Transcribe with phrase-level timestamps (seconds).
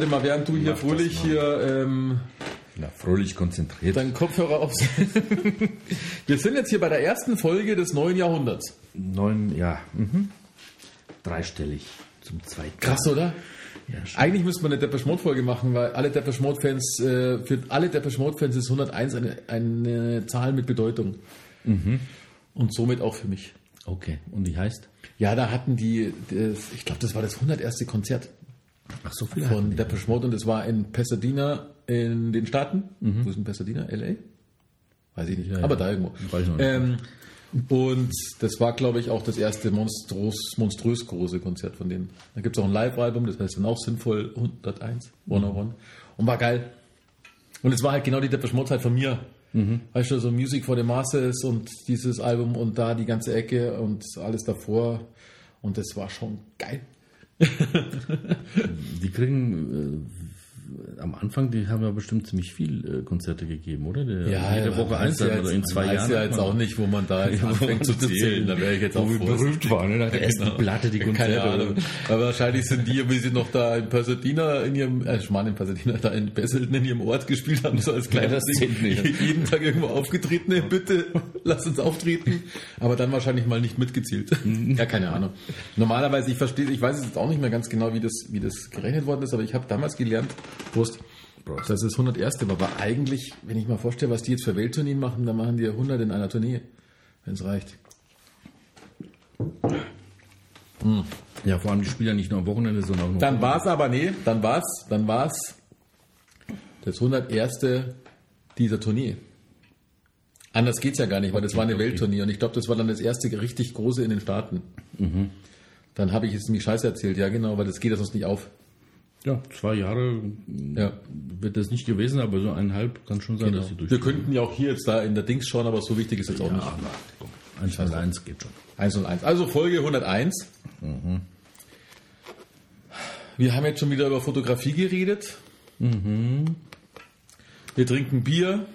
[0.00, 2.20] Waldemar, während du hier fröhlich hier ähm,
[2.76, 3.96] Na, fröhlich konzentriert.
[3.96, 4.72] deinen Kopfhörer auf.
[6.26, 8.78] Wir sind jetzt hier bei der ersten Folge des neuen Jahrhunderts.
[8.94, 9.78] Neun, ja.
[9.92, 10.30] Mhm.
[11.22, 11.84] Dreistellig
[12.22, 12.80] zum zweiten.
[12.80, 13.34] Krass, oder?
[13.88, 14.20] Ja, schon.
[14.22, 17.58] Eigentlich müsste man eine Depeche Mode Folge machen, weil alle Depeche Mode Fans, äh, für
[17.68, 21.16] alle Depeche Mode Fans ist 101 eine, eine Zahl mit Bedeutung.
[22.54, 23.52] Und somit auch für mich.
[23.84, 24.18] Okay.
[24.30, 24.88] Und die heißt?
[25.18, 27.86] Ja, da hatten die, das, ich glaube, das war das 101.
[27.86, 28.30] Konzert
[29.04, 32.84] Ach, so viel von Depeche Mode und das war in Pasadena in den Staaten.
[33.00, 33.84] Wo ist denn Pasadena?
[33.86, 34.16] L.A.?
[35.18, 35.80] Weiß ich nicht, Ja, aber ja.
[35.80, 36.12] da irgendwo.
[36.58, 36.96] Ähm,
[37.68, 42.10] und das war, glaube ich, auch das erste monströs, monströs große Konzert von denen.
[42.34, 45.74] Da gibt es auch ein Live-Album, das heißt dann auch sinnvoll 101, 101.
[46.16, 46.70] Und war geil.
[47.62, 49.18] Und es war halt genau die Depeche Mode Zeit von mir.
[49.94, 53.80] Weißt du, so Music for the Masses und dieses Album und da die ganze Ecke
[53.80, 55.00] und alles davor.
[55.60, 56.82] Und das war schon geil.
[59.02, 60.19] Die kriegen äh,
[60.98, 64.04] am Anfang, die haben ja bestimmt ziemlich viel äh, Konzerte gegeben, oder?
[64.04, 66.10] Der, jede Woche man eins weiß ja oder jetzt, in zwei man weiß Jahren.
[66.12, 68.46] ja jetzt auch nicht, wo man da jetzt Ja, anfängt zu zählen.
[68.46, 69.96] Da wäre ich jetzt Wo auch wir berühmt waren, ne?
[69.98, 71.42] Nach der ersten Platte, die Keine Konzerte.
[71.50, 71.74] Ahnung.
[72.08, 75.54] Aber wahrscheinlich sind die, wie sie noch da in Pasadena, in ihrem, äh, Schmarrn in
[75.54, 78.76] Pasadena, da in Besselten in ihrem Ort gespielt haben, so als kleines das Ding.
[78.82, 79.20] nicht.
[79.20, 81.06] Jeden Tag irgendwo aufgetreten, ne, bitte,
[81.44, 82.42] lass uns auftreten.
[82.78, 84.30] Aber dann wahrscheinlich mal nicht mitgezielt.
[84.44, 84.76] Mhm.
[84.76, 85.30] ja, keine Ahnung.
[85.76, 88.70] Normalerweise, ich verstehe, ich weiß jetzt auch nicht mehr ganz genau, wie das, wie das
[88.70, 90.30] gerechnet worden ist, aber ich habe damals gelernt,
[90.72, 90.98] Prost,
[91.44, 91.70] Prost.
[91.70, 92.48] dass es 101.
[92.48, 92.56] war.
[92.56, 95.64] Aber eigentlich, wenn ich mal vorstelle, was die jetzt für Welttourneen machen, dann machen die
[95.64, 96.60] ja 100 in einer Tournee,
[97.24, 97.78] wenn es reicht.
[101.44, 103.20] Ja, vor allem die spielen ja nicht nur am Wochenende, sondern auch noch.
[103.20, 105.54] Dann war es aber, nee, dann war es, dann war es
[106.84, 107.92] das 101.
[108.56, 109.16] dieser Tournee.
[110.52, 112.76] Anders geht's ja gar nicht, weil das war eine Welttournee und ich glaube, das war
[112.76, 114.62] dann das erste richtig große in den Staaten.
[115.94, 118.24] Dann habe ich jetzt nämlich Scheiße erzählt, ja genau, weil das geht ja sonst nicht
[118.24, 118.50] auf.
[119.24, 120.22] Ja, zwei Jahre
[120.74, 120.92] Ja.
[121.40, 123.60] wird das nicht gewesen, aber so eineinhalb kann schon sein, Genau.
[123.60, 123.90] dass sie durch.
[123.90, 126.30] Wir könnten ja auch hier jetzt da in der Dings schauen, aber so wichtig ist
[126.30, 126.64] jetzt auch nicht.
[126.64, 126.88] Ja, na,
[127.18, 127.28] komm.
[127.62, 128.50] 1 plus 1 geht schon.
[128.78, 129.22] 101.
[129.24, 130.48] Also Folge 101.
[133.36, 135.36] Wir haben jetzt schon wieder über Fotografie geredet.
[135.78, 136.46] Wir
[137.86, 138.66] trinken Bier.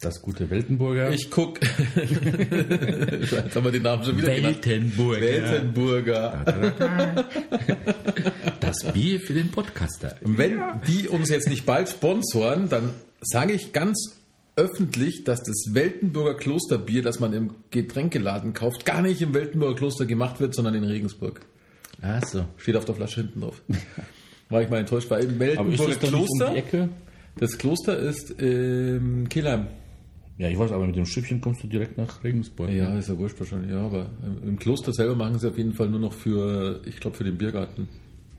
[0.00, 1.10] Das gute Weltenburger.
[1.10, 1.58] Ich guck.
[1.96, 4.28] Jetzt haben wir den Namen schon wieder.
[4.28, 5.20] Weltenburger.
[5.20, 7.26] Weltenburger.
[8.60, 10.16] Das Bier für den Podcaster.
[10.20, 12.90] Wenn die uns jetzt nicht bald sponsoren, dann
[13.22, 14.18] sage ich ganz
[14.56, 20.04] öffentlich, dass das Weltenburger Klosterbier, das man im Getränkeladen kauft, gar nicht im Weltenburger Kloster
[20.04, 21.40] gemacht wird, sondern in Regensburg.
[22.02, 22.44] Ach so.
[22.58, 23.62] Steht auf der Flasche hinten drauf.
[24.50, 26.88] War ich mal enttäuscht, weil im Weltenburger Kloster, um die Ecke?
[27.36, 29.68] das Kloster ist ähm, Kelheim.
[30.38, 32.70] Ja, ich weiß, aber mit dem Schiffchen kommst du direkt nach Regensburg.
[32.70, 34.08] Ja, ist ja wurscht wahrscheinlich, ja, aber
[34.46, 37.36] im Kloster selber machen sie auf jeden Fall nur noch für, ich glaube, für den
[37.36, 37.88] Biergarten.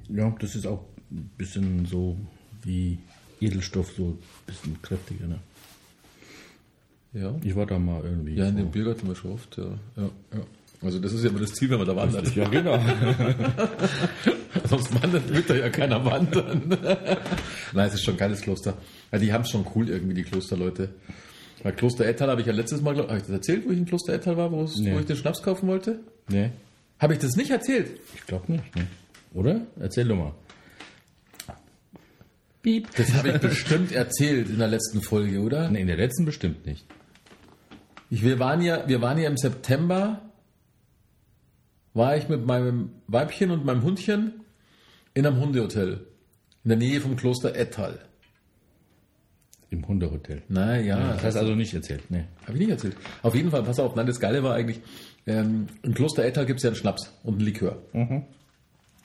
[0.08, 2.16] Ja, das ist auch ein bisschen so
[2.64, 2.98] wie
[3.42, 5.28] Edelstoff, so ein bisschen kräftiger.
[5.28, 5.40] Ne?
[7.14, 7.36] Ja.
[7.44, 8.36] Ich war da mal irgendwie.
[8.36, 9.66] Ja, in dem Biergarten war schon oft, ja.
[9.98, 10.42] ja, ja.
[10.82, 12.34] Also das ist ja immer das Ziel, wenn man da wandert.
[12.34, 12.80] Ja, genau.
[14.64, 16.62] Sonst wandert wird da ja keiner wandern.
[17.74, 18.76] Nein, es ist schon ein geiles Kloster.
[19.12, 20.90] Ja, die haben es schon cool irgendwie, die Klosterleute.
[21.64, 23.86] Bei Kloster Ettal habe ich ja letztes Mal, habe ich das erzählt, wo ich in
[23.86, 24.94] Kloster Ettal war, wo, Nee.
[24.96, 26.00] wo ich den Schnaps kaufen wollte?
[26.30, 26.52] nee,
[27.00, 28.00] Habe ich das nicht erzählt?
[28.16, 28.76] ich glaube nicht.
[28.76, 28.88] Ne?
[29.34, 29.62] Oder?
[29.80, 30.34] Erzähl doch mal.
[32.62, 32.90] Piep.
[32.96, 35.70] Das habe ich bestimmt erzählt in der letzten Folge, oder?
[35.70, 36.86] Nee, in der letzten bestimmt nicht.
[38.10, 40.22] Ich, wir, waren ja, wir waren ja im September,
[41.94, 44.42] war ich mit meinem Weibchen und meinem Hundchen
[45.14, 46.08] in einem Hundehotel.
[46.66, 48.00] In der Nähe vom Kloster Ettal.
[49.72, 50.42] Im Hundehotel.
[50.50, 52.02] Naja, das hast du also nicht erzählt.
[52.10, 52.24] Nee.
[52.44, 52.96] Habe ich nicht erzählt.
[53.22, 54.82] Auf jeden Fall, pass auf, nein, das Geile war eigentlich,
[55.28, 57.78] ähm, im Kloster Ettal gibt es ja einen Schnaps und einen Likör.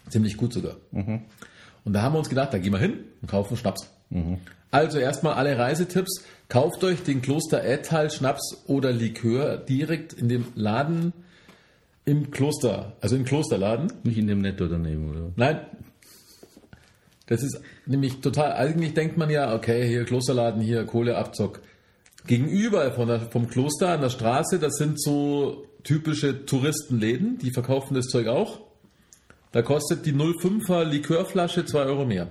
[0.09, 0.77] Ziemlich gut sogar.
[0.93, 3.91] Und da haben wir uns gedacht, da gehen wir hin und kaufen Schnaps.
[4.71, 6.25] Also erstmal alle Reisetipps.
[6.49, 11.13] Kauft euch den Kloster Ettal Schnaps oder Likör direkt in dem Laden
[12.07, 13.93] im Kloster, also im Klosterladen.
[14.03, 15.33] Nicht in dem Netto daneben, oder?
[15.37, 15.61] Nein.
[17.27, 21.61] Das ist nämlich total, eigentlich denkt man ja, okay, hier Klosterladen, hier Kohleabzock.
[22.27, 27.95] Gegenüber von der, vom Kloster an der Straße, das sind so typische Touristenläden, die verkaufen
[27.95, 28.61] das Zeug auch.
[29.53, 32.29] Da kostet die 05er Likörflasche 2 Euro mehr.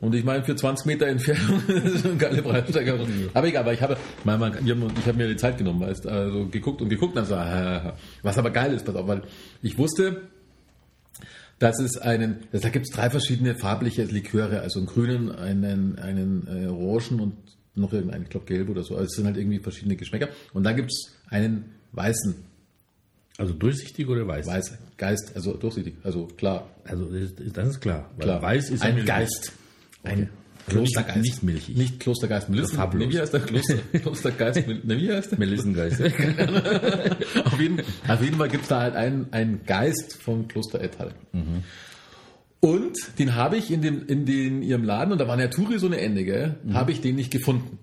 [0.00, 3.08] Und ich meine, für 20 Meter Entfernung das ist eine geile Preissteigerung.
[3.34, 6.46] Aber egal, aber ich habe, mein, mein, ich habe mir die Zeit genommen, weißt, also
[6.46, 7.92] geguckt und geguckt und dann so,
[8.22, 9.22] was aber geil ist, pass auf, weil
[9.62, 10.28] ich wusste,
[11.58, 16.46] dass es einen, da gibt es drei verschiedene farbliche Liköre, also einen grünen, einen, einen
[16.46, 17.34] äh, orangen und
[17.74, 18.94] noch irgendeinen, ich glaube gelb oder so.
[18.94, 20.28] Also es sind halt irgendwie verschiedene Geschmäcker.
[20.52, 22.34] Und dann gibt es einen weißen,
[23.38, 24.46] Also durchsichtig oder weiß?
[24.46, 28.10] weiß, Geist, also durchsichtig, also klar, Also das ist, das ist klar.
[28.18, 28.42] Klar.
[28.42, 29.04] Weiß ist ein.
[29.04, 29.52] Geist.
[30.02, 30.28] Ein Okay.
[30.68, 31.16] Klostergeist.
[31.16, 31.76] Nicht- nicht milchig.
[31.76, 32.48] Nicht Klostergeist.
[32.48, 33.40] Melissen, nee, wie heißt der?
[33.40, 34.66] Kloster, Klostergeist.
[34.66, 35.38] Ne, wie heißt der?
[35.38, 36.00] Melissengeist.
[37.44, 41.12] auf, jeden, auf jeden Fall gibt es da halt einen, einen Geist vom Kloster Ettal.
[42.60, 45.78] Und den habe ich in, dem, in den, ihrem Laden, und da waren ja Touri
[45.78, 47.78] so eine Ende, gell, habe ich den nicht gefunden.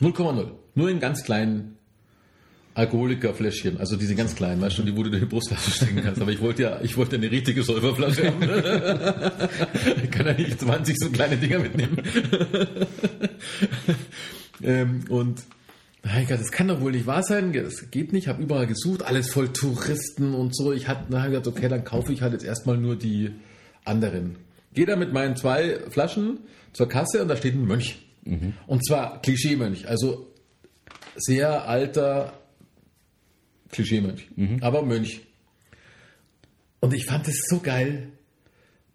[0.00, 0.50] 0,0.
[0.74, 1.76] Nur in ganz kleinen
[2.74, 6.20] Alkoholikerfläschchen, also diese ganz kleinen, weißt du, die wo du in die Brustflasche stecken kannst.
[6.20, 8.42] Aber ich wollte ja, ich wollte eine richtige Säuferflasche haben.
[10.02, 12.02] ich kann ja nicht 20 so kleine Dinger mitnehmen.
[14.62, 15.42] ähm, und
[16.02, 17.52] mein Gott, das kann doch wohl nicht wahr sein.
[17.52, 18.24] Das geht nicht.
[18.24, 20.72] Ich habe überall gesucht, alles voll Touristen und so.
[20.72, 23.30] Ich hatte nachher gedacht, okay, dann kaufe ich halt jetzt erstmal nur die
[23.84, 24.34] anderen.
[24.74, 26.40] Gehe da mit meinen zwei Flaschen
[26.72, 28.00] zur Kasse und da steht ein Mönch.
[28.66, 30.32] Und zwar Klischee-Mönch, also
[31.16, 32.32] sehr alter
[33.74, 34.28] Klischee-Mönch,
[34.60, 35.20] aber Mönch.
[36.80, 38.08] Und ich fand es so geil.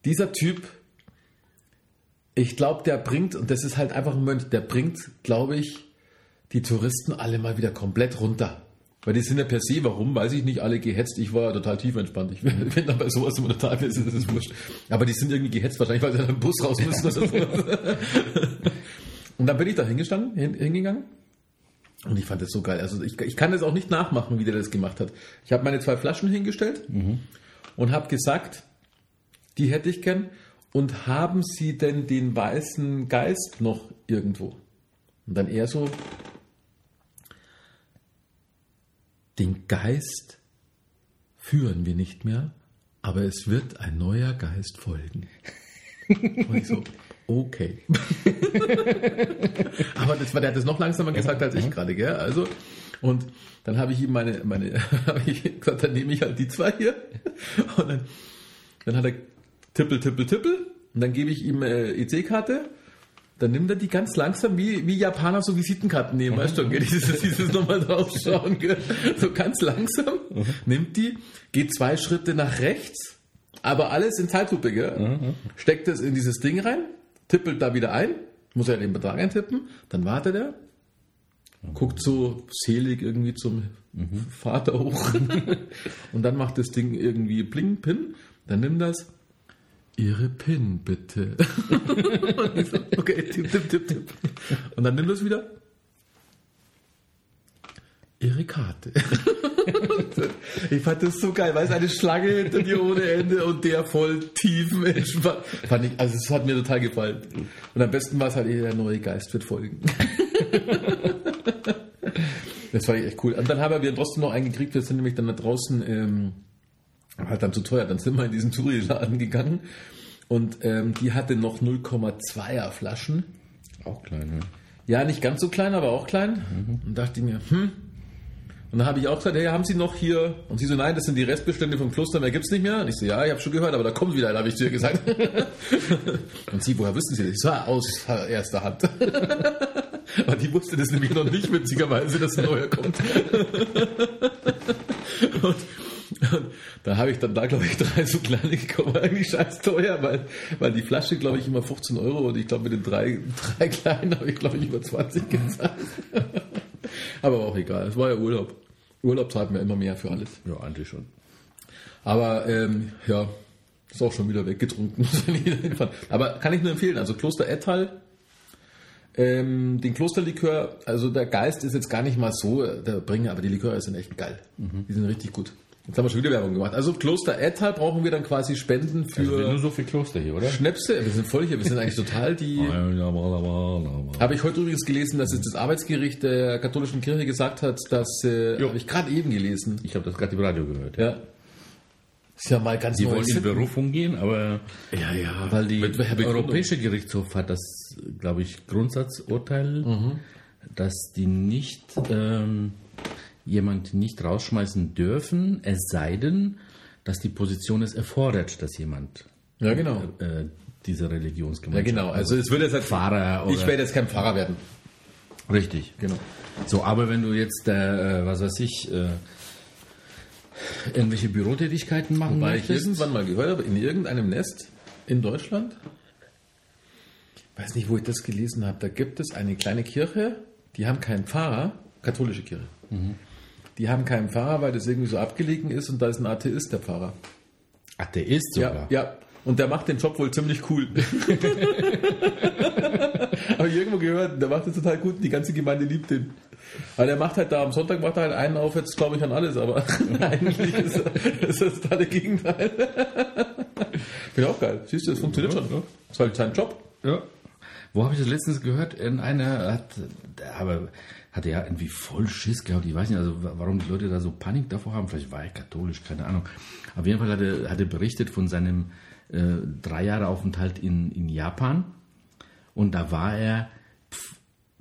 [0.05, 0.61] Dieser Typ,
[2.35, 5.79] ich glaube, der bringt, und das ist halt einfach ein Mönch, der bringt, glaube ich,
[6.53, 8.65] die Touristen alle mal wieder komplett runter.
[9.03, 11.17] Weil die sind ja per se, warum, weiß ich nicht, alle gehetzt.
[11.19, 12.31] Ich war total tief entspannt.
[12.31, 14.53] Ich bin bin dabei sowas immer total, ist, das ist wurscht.
[14.89, 17.11] Aber die sind irgendwie gehetzt, wahrscheinlich, weil sie dann im Bus raus müssen.
[17.11, 17.21] So.
[19.37, 21.03] Und dann bin ich da hingestanden, hin, hingegangen.
[22.05, 22.79] Und ich fand das so geil.
[22.79, 25.11] Also ich, ich kann das auch nicht nachmachen, wie der das gemacht hat.
[25.45, 26.87] Ich habe meine zwei Flaschen hingestellt
[27.75, 28.63] und habe gesagt,
[29.57, 30.29] die hätte ich gern.
[30.71, 34.55] Und haben Sie denn den weißen Geist noch irgendwo?
[35.25, 35.89] Und dann eher so,
[39.39, 40.37] den Geist
[41.37, 42.51] führen wir nicht mehr,
[43.01, 45.27] aber es wird ein neuer Geist folgen.
[46.09, 46.83] Und ich so,
[47.29, 47.83] okay.
[49.95, 52.13] aber das war, der hat das noch langsamer gesagt als ich gerade, gell?
[52.13, 52.47] Also,
[53.01, 53.25] und
[53.63, 54.73] dann habe ich ihm meine, meine,
[55.05, 56.95] habe ich gesagt, dann nehme ich halt die zwei hier.
[57.77, 58.01] Und dann,
[58.85, 59.13] dann hat er
[59.73, 60.67] Tippel, Tippel, Tippel.
[60.93, 62.69] Und dann gebe ich ihm äh, EC-Karte.
[63.37, 66.81] Dann nimmt er die ganz langsam, wie, wie Japaner so Visitenkarten nehmen, weißt du, gell?
[66.81, 68.77] dieses, dieses nochmal draufschauen, gell?
[69.15, 70.19] so ganz langsam,
[70.65, 71.17] nimmt die,
[71.53, 73.17] geht zwei Schritte nach rechts,
[73.61, 75.35] aber alles in Zeitlupe, gell?
[75.55, 76.79] steckt es in dieses Ding rein,
[77.29, 78.09] tippelt da wieder ein,
[78.53, 80.53] muss er den Betrag eintippen, dann wartet er,
[81.73, 83.63] guckt so selig irgendwie zum
[84.29, 85.13] Vater hoch
[86.11, 88.15] und dann macht das Ding irgendwie Pling, Pin,
[88.47, 89.07] dann nimmt das,
[89.99, 91.35] Ihre PIN bitte.
[92.97, 94.13] okay, tipp, tipp, tipp, tipp.
[94.77, 95.51] Und dann nimmt das wieder.
[98.21, 98.91] Ihre Karte.
[100.69, 103.85] ich fand das so geil, weil es eine Schlange hinter dir ohne Ende und der
[103.85, 105.45] voll tiefen entspannt.
[105.45, 107.21] Fand ich, also es hat mir total gefallen.
[107.73, 109.79] Und am besten war es halt, der neue Geist wird folgen.
[112.73, 113.33] das fand ich echt cool.
[113.33, 116.33] Und dann haben wir trotzdem noch einen gekriegt, wir sind nämlich dann da draußen, ähm,
[117.17, 117.85] halt dann zu teuer.
[117.85, 119.61] Dann sind wir in diesen Touri-Laden gegangen
[120.27, 123.23] und ähm, die hatte noch 0,2er Flaschen.
[123.85, 124.39] Auch klein, ne?
[124.87, 126.43] Ja, nicht ganz so klein, aber auch klein.
[126.85, 127.71] Und dachte ich mir, hm.
[128.71, 130.35] Und dann habe ich auch gesagt, hey, haben Sie noch hier?
[130.47, 132.81] Und sie so, nein, das sind die Restbestände vom Kloster, mehr gibt's nicht mehr.
[132.81, 134.55] Und ich so, ja, ich habe schon gehört, aber da kommt wieder, einer, habe ich
[134.55, 134.99] zu ihr gesagt.
[136.51, 137.31] Und sie, woher wissen Sie das?
[137.31, 138.83] Ich so, "Ah, aus erster Hand.
[140.25, 142.97] Aber die wusste das nämlich noch nicht, witzigerweise, dass ein neuer kommt.
[145.41, 145.55] Und,
[146.31, 146.45] und
[146.83, 150.01] da habe ich dann da, glaube ich, drei so kleine gekauft, war eigentlich scheiß teuer,
[150.01, 150.25] weil,
[150.57, 153.19] weil die Flasche, glaube ich, immer 15 Euro und ich glaube, mit den drei,
[153.57, 155.71] drei kleinen habe ich, glaube ich, über 20 gezahlt.
[157.21, 158.55] Aber auch egal, es war ja Urlaub.
[159.01, 160.29] Urlaub zahlt mir immer mehr für alles.
[160.45, 161.05] Ja, eigentlich schon.
[162.03, 163.27] Aber ähm, ja,
[163.89, 165.07] ist auch schon wieder weggetrunken.
[166.09, 166.97] Aber kann ich nur empfehlen.
[166.97, 168.01] Also Kloster Ettal,
[169.15, 173.41] ähm, den Klosterlikör, also der Geist ist jetzt gar nicht mal so der Bringer, aber
[173.41, 174.39] die Liköre sind echt geil.
[174.57, 175.51] Die sind richtig gut.
[175.87, 176.73] Jetzt haben wir schon wieder Werbung gemacht.
[176.75, 180.35] Also Kloster Ettal brauchen wir dann quasi Spenden Also für nur so viel Kloster hier,
[180.35, 180.47] oder?
[180.49, 181.03] Schnäpse.
[181.03, 182.59] Wir sind voll hier, wir sind eigentlich total die...
[184.19, 188.23] Habe ich heute übrigens gelesen, dass jetzt das Arbeitsgericht der katholischen Kirche gesagt hat, dass...
[188.23, 188.61] Äh.
[188.61, 189.79] Habe ich gerade eben gelesen.
[189.83, 190.97] Ich habe das gerade im Radio gehört.
[190.97, 191.17] Ja.
[192.37, 193.41] Ist ja mal ganz Die wollen in.
[193.41, 194.59] Berufung gehen, aber
[194.91, 195.47] Ja, ja.
[195.51, 196.25] weil die Begründung?
[196.27, 200.19] Europäische Gerichtshof hat das, glaube ich, Grundsatzurteil, Mhm.
[200.75, 202.73] dass die nicht ähm,
[203.49, 206.57] jemand nicht rausschmeißen dürfen, es sei denn,
[207.03, 209.25] dass die Position es erfordert, dass jemand
[209.59, 210.03] Ja, genau.
[210.19, 210.45] äh,
[210.85, 211.87] diese Religionsgemeinschaft.
[211.87, 212.11] Ja, genau.
[212.13, 214.55] Also es wird jetzt halt Pfarrer oder Ich werde jetzt kein Pfarrer werden.
[215.51, 215.93] richtig.
[215.99, 216.15] Genau.
[216.67, 219.07] So, aber wenn du jetzt, äh, was weiß ich, äh,
[220.93, 224.67] irgendwelche Bürotätigkeiten machen Weil ich möchtest, irgendwann mal gehört habe, in irgendeinem Nest
[225.07, 225.75] in Deutschland,
[227.55, 230.37] weiß nicht, wo ich das gelesen habe, da gibt es eine kleine Kirche,
[230.75, 232.67] die haben keinen Pfarrer, katholische Kirche.
[233.79, 236.71] Die haben keinen Pfarrer, weil das irgendwie so abgelegen ist und da ist ein Atheist
[236.71, 237.13] der Pfarrer.
[237.97, 238.87] Atheist sogar.
[238.89, 239.13] Ja, ja.
[239.45, 240.87] Und der macht den Job wohl ziemlich cool.
[243.57, 246.31] Habe ich irgendwo gehört, der macht das total gut die ganze Gemeinde liebt den.
[246.97, 249.23] Aber der macht halt da am Sonntag macht er halt einen auf, jetzt glaube ich
[249.23, 249.83] an alles, aber
[250.19, 250.97] eigentlich ist,
[251.47, 252.69] ist das da der Gegenteil.
[254.33, 254.81] Finde ich auch geil.
[254.85, 255.71] Siehst du, das funktioniert Ja, schon.
[255.71, 255.81] ja.
[256.11, 256.75] Ist halt sein Job.
[257.03, 257.21] Ja.
[257.93, 258.93] Wo habe ich das letztens gehört?
[258.93, 259.85] In einer hat,
[260.37, 260.59] der
[261.31, 262.85] aber hatte ja irgendwie voll Schiss gehabt.
[262.85, 265.07] Ich weiß nicht, also wa- warum die Leute da so Panik davor haben.
[265.07, 266.43] Vielleicht war er katholisch, keine Ahnung.
[266.95, 268.85] Auf jeden Fall hat er, hat er berichtet von seinem
[269.31, 271.85] äh, drei Jahre Aufenthalt in, in Japan.
[272.73, 273.69] Und da war er
[274.11, 274.35] Pf-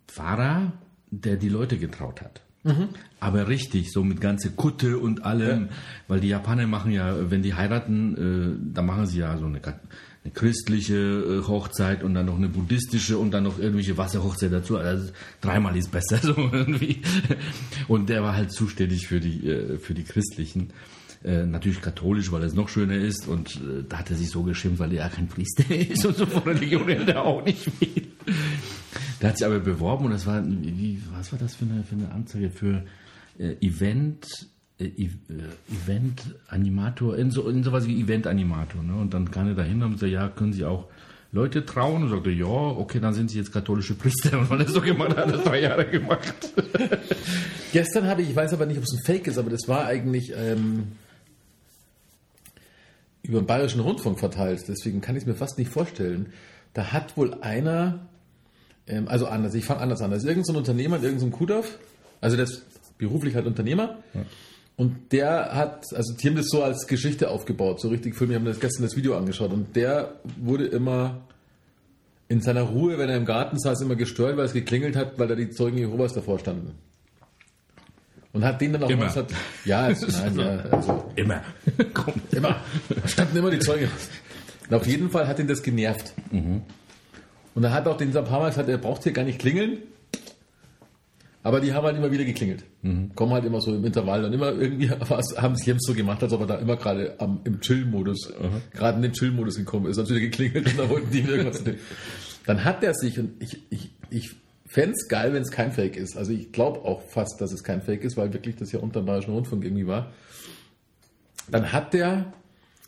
[0.07, 0.73] Pfarrer,
[1.11, 2.43] der die Leute getraut hat.
[3.21, 5.69] Aber richtig, so mit ganze Kutte und allem,
[6.07, 8.17] weil die Japaner machen ja, wenn die heiraten,
[8.67, 9.61] äh, da machen sie ja so eine,
[10.29, 14.77] eine christliche äh, Hochzeit und dann noch eine buddhistische und dann noch irgendwelche Wasserhochzeit dazu.
[14.77, 17.03] Also dreimal ist besser so irgendwie.
[17.89, 20.71] Und der war halt zuständig für die äh, für die christlichen.
[21.25, 24.79] Äh, natürlich katholisch, weil es noch schöner ist und da hat er sich so geschimpft,
[24.79, 28.07] weil er ja kein Priester ist und so von Religion hält er auch nicht viel.
[29.21, 31.97] Der hat sich aber beworben und das war, wie, was war das für eine, für
[31.97, 32.85] eine Anzeige für
[33.37, 34.29] äh, Event,
[34.79, 38.83] äh, Ev- äh, Event Animator, in, so, in sowas wie Event Animator.
[38.83, 38.95] Ne?
[38.95, 40.87] Und dann kam er dahin und sagte, ja, können Sie auch
[41.33, 42.03] Leute trauen?
[42.05, 44.39] Und sagte, ja, okay, dann sind Sie jetzt katholische Priester.
[44.39, 46.35] Und weil er so gemacht hat, hat er drei Jahre gemacht.
[47.73, 49.85] Gestern habe ich, ich weiß aber nicht, ob es ein Fake ist, aber das war
[49.87, 50.89] eigentlich ähm,
[53.23, 54.63] über den Bayerischen Rundfunk verteilt.
[54.69, 56.33] Deswegen kann ich es mir fast nicht vorstellen.
[56.73, 58.07] Da hat wohl einer,
[58.87, 60.11] ähm, also anders, ich fange anders an.
[60.11, 61.79] Das ist irgendein so Unternehmer in irgendeinem Kudorf,
[62.21, 62.65] also der ist
[62.99, 63.99] beruflich halt Unternehmer.
[64.79, 68.31] Und der hat, also die haben das so als Geschichte aufgebaut, so richtig Film.
[68.31, 71.23] Wir haben das gestern das Video angeschaut und der wurde immer
[72.29, 75.27] in seiner Ruhe, wenn er im Garten saß, immer gestört, weil es geklingelt hat, weil
[75.27, 76.79] da die Zeugen Jehovas davor standen.
[78.33, 79.03] Und hat den dann auch Immer.
[79.03, 81.43] immer gesagt, ja, es, nein, ja, also Immer.
[82.31, 83.89] Immer, da standen immer die Zeugen.
[84.69, 86.13] Und auf jeden Fall hat ihn das genervt.
[86.31, 89.41] Und er hat auch den so ein paar Mal gesagt, er braucht hier gar nicht
[89.41, 89.79] klingeln.
[91.43, 92.65] Aber die haben halt immer wieder geklingelt.
[93.15, 96.23] Kommen halt immer so im Intervall und immer irgendwie was, haben sie es so gemacht,
[96.23, 98.33] als ob er da immer gerade am, im Chill-Modus,
[98.73, 101.79] gerade in den Chill-Modus gekommen ist, wieder geklingelt und da wollten die irgendwas erzählen.
[102.47, 104.35] Dann hat er sich, und ich, ich, ich
[104.67, 106.17] fände es geil, wenn es kein Fake ist.
[106.17, 109.01] Also ich glaube auch fast, dass es kein Fake ist, weil wirklich das ja unter
[109.01, 110.13] dem Bayerischen Rundfunk irgendwie war.
[111.51, 112.33] Dann hat der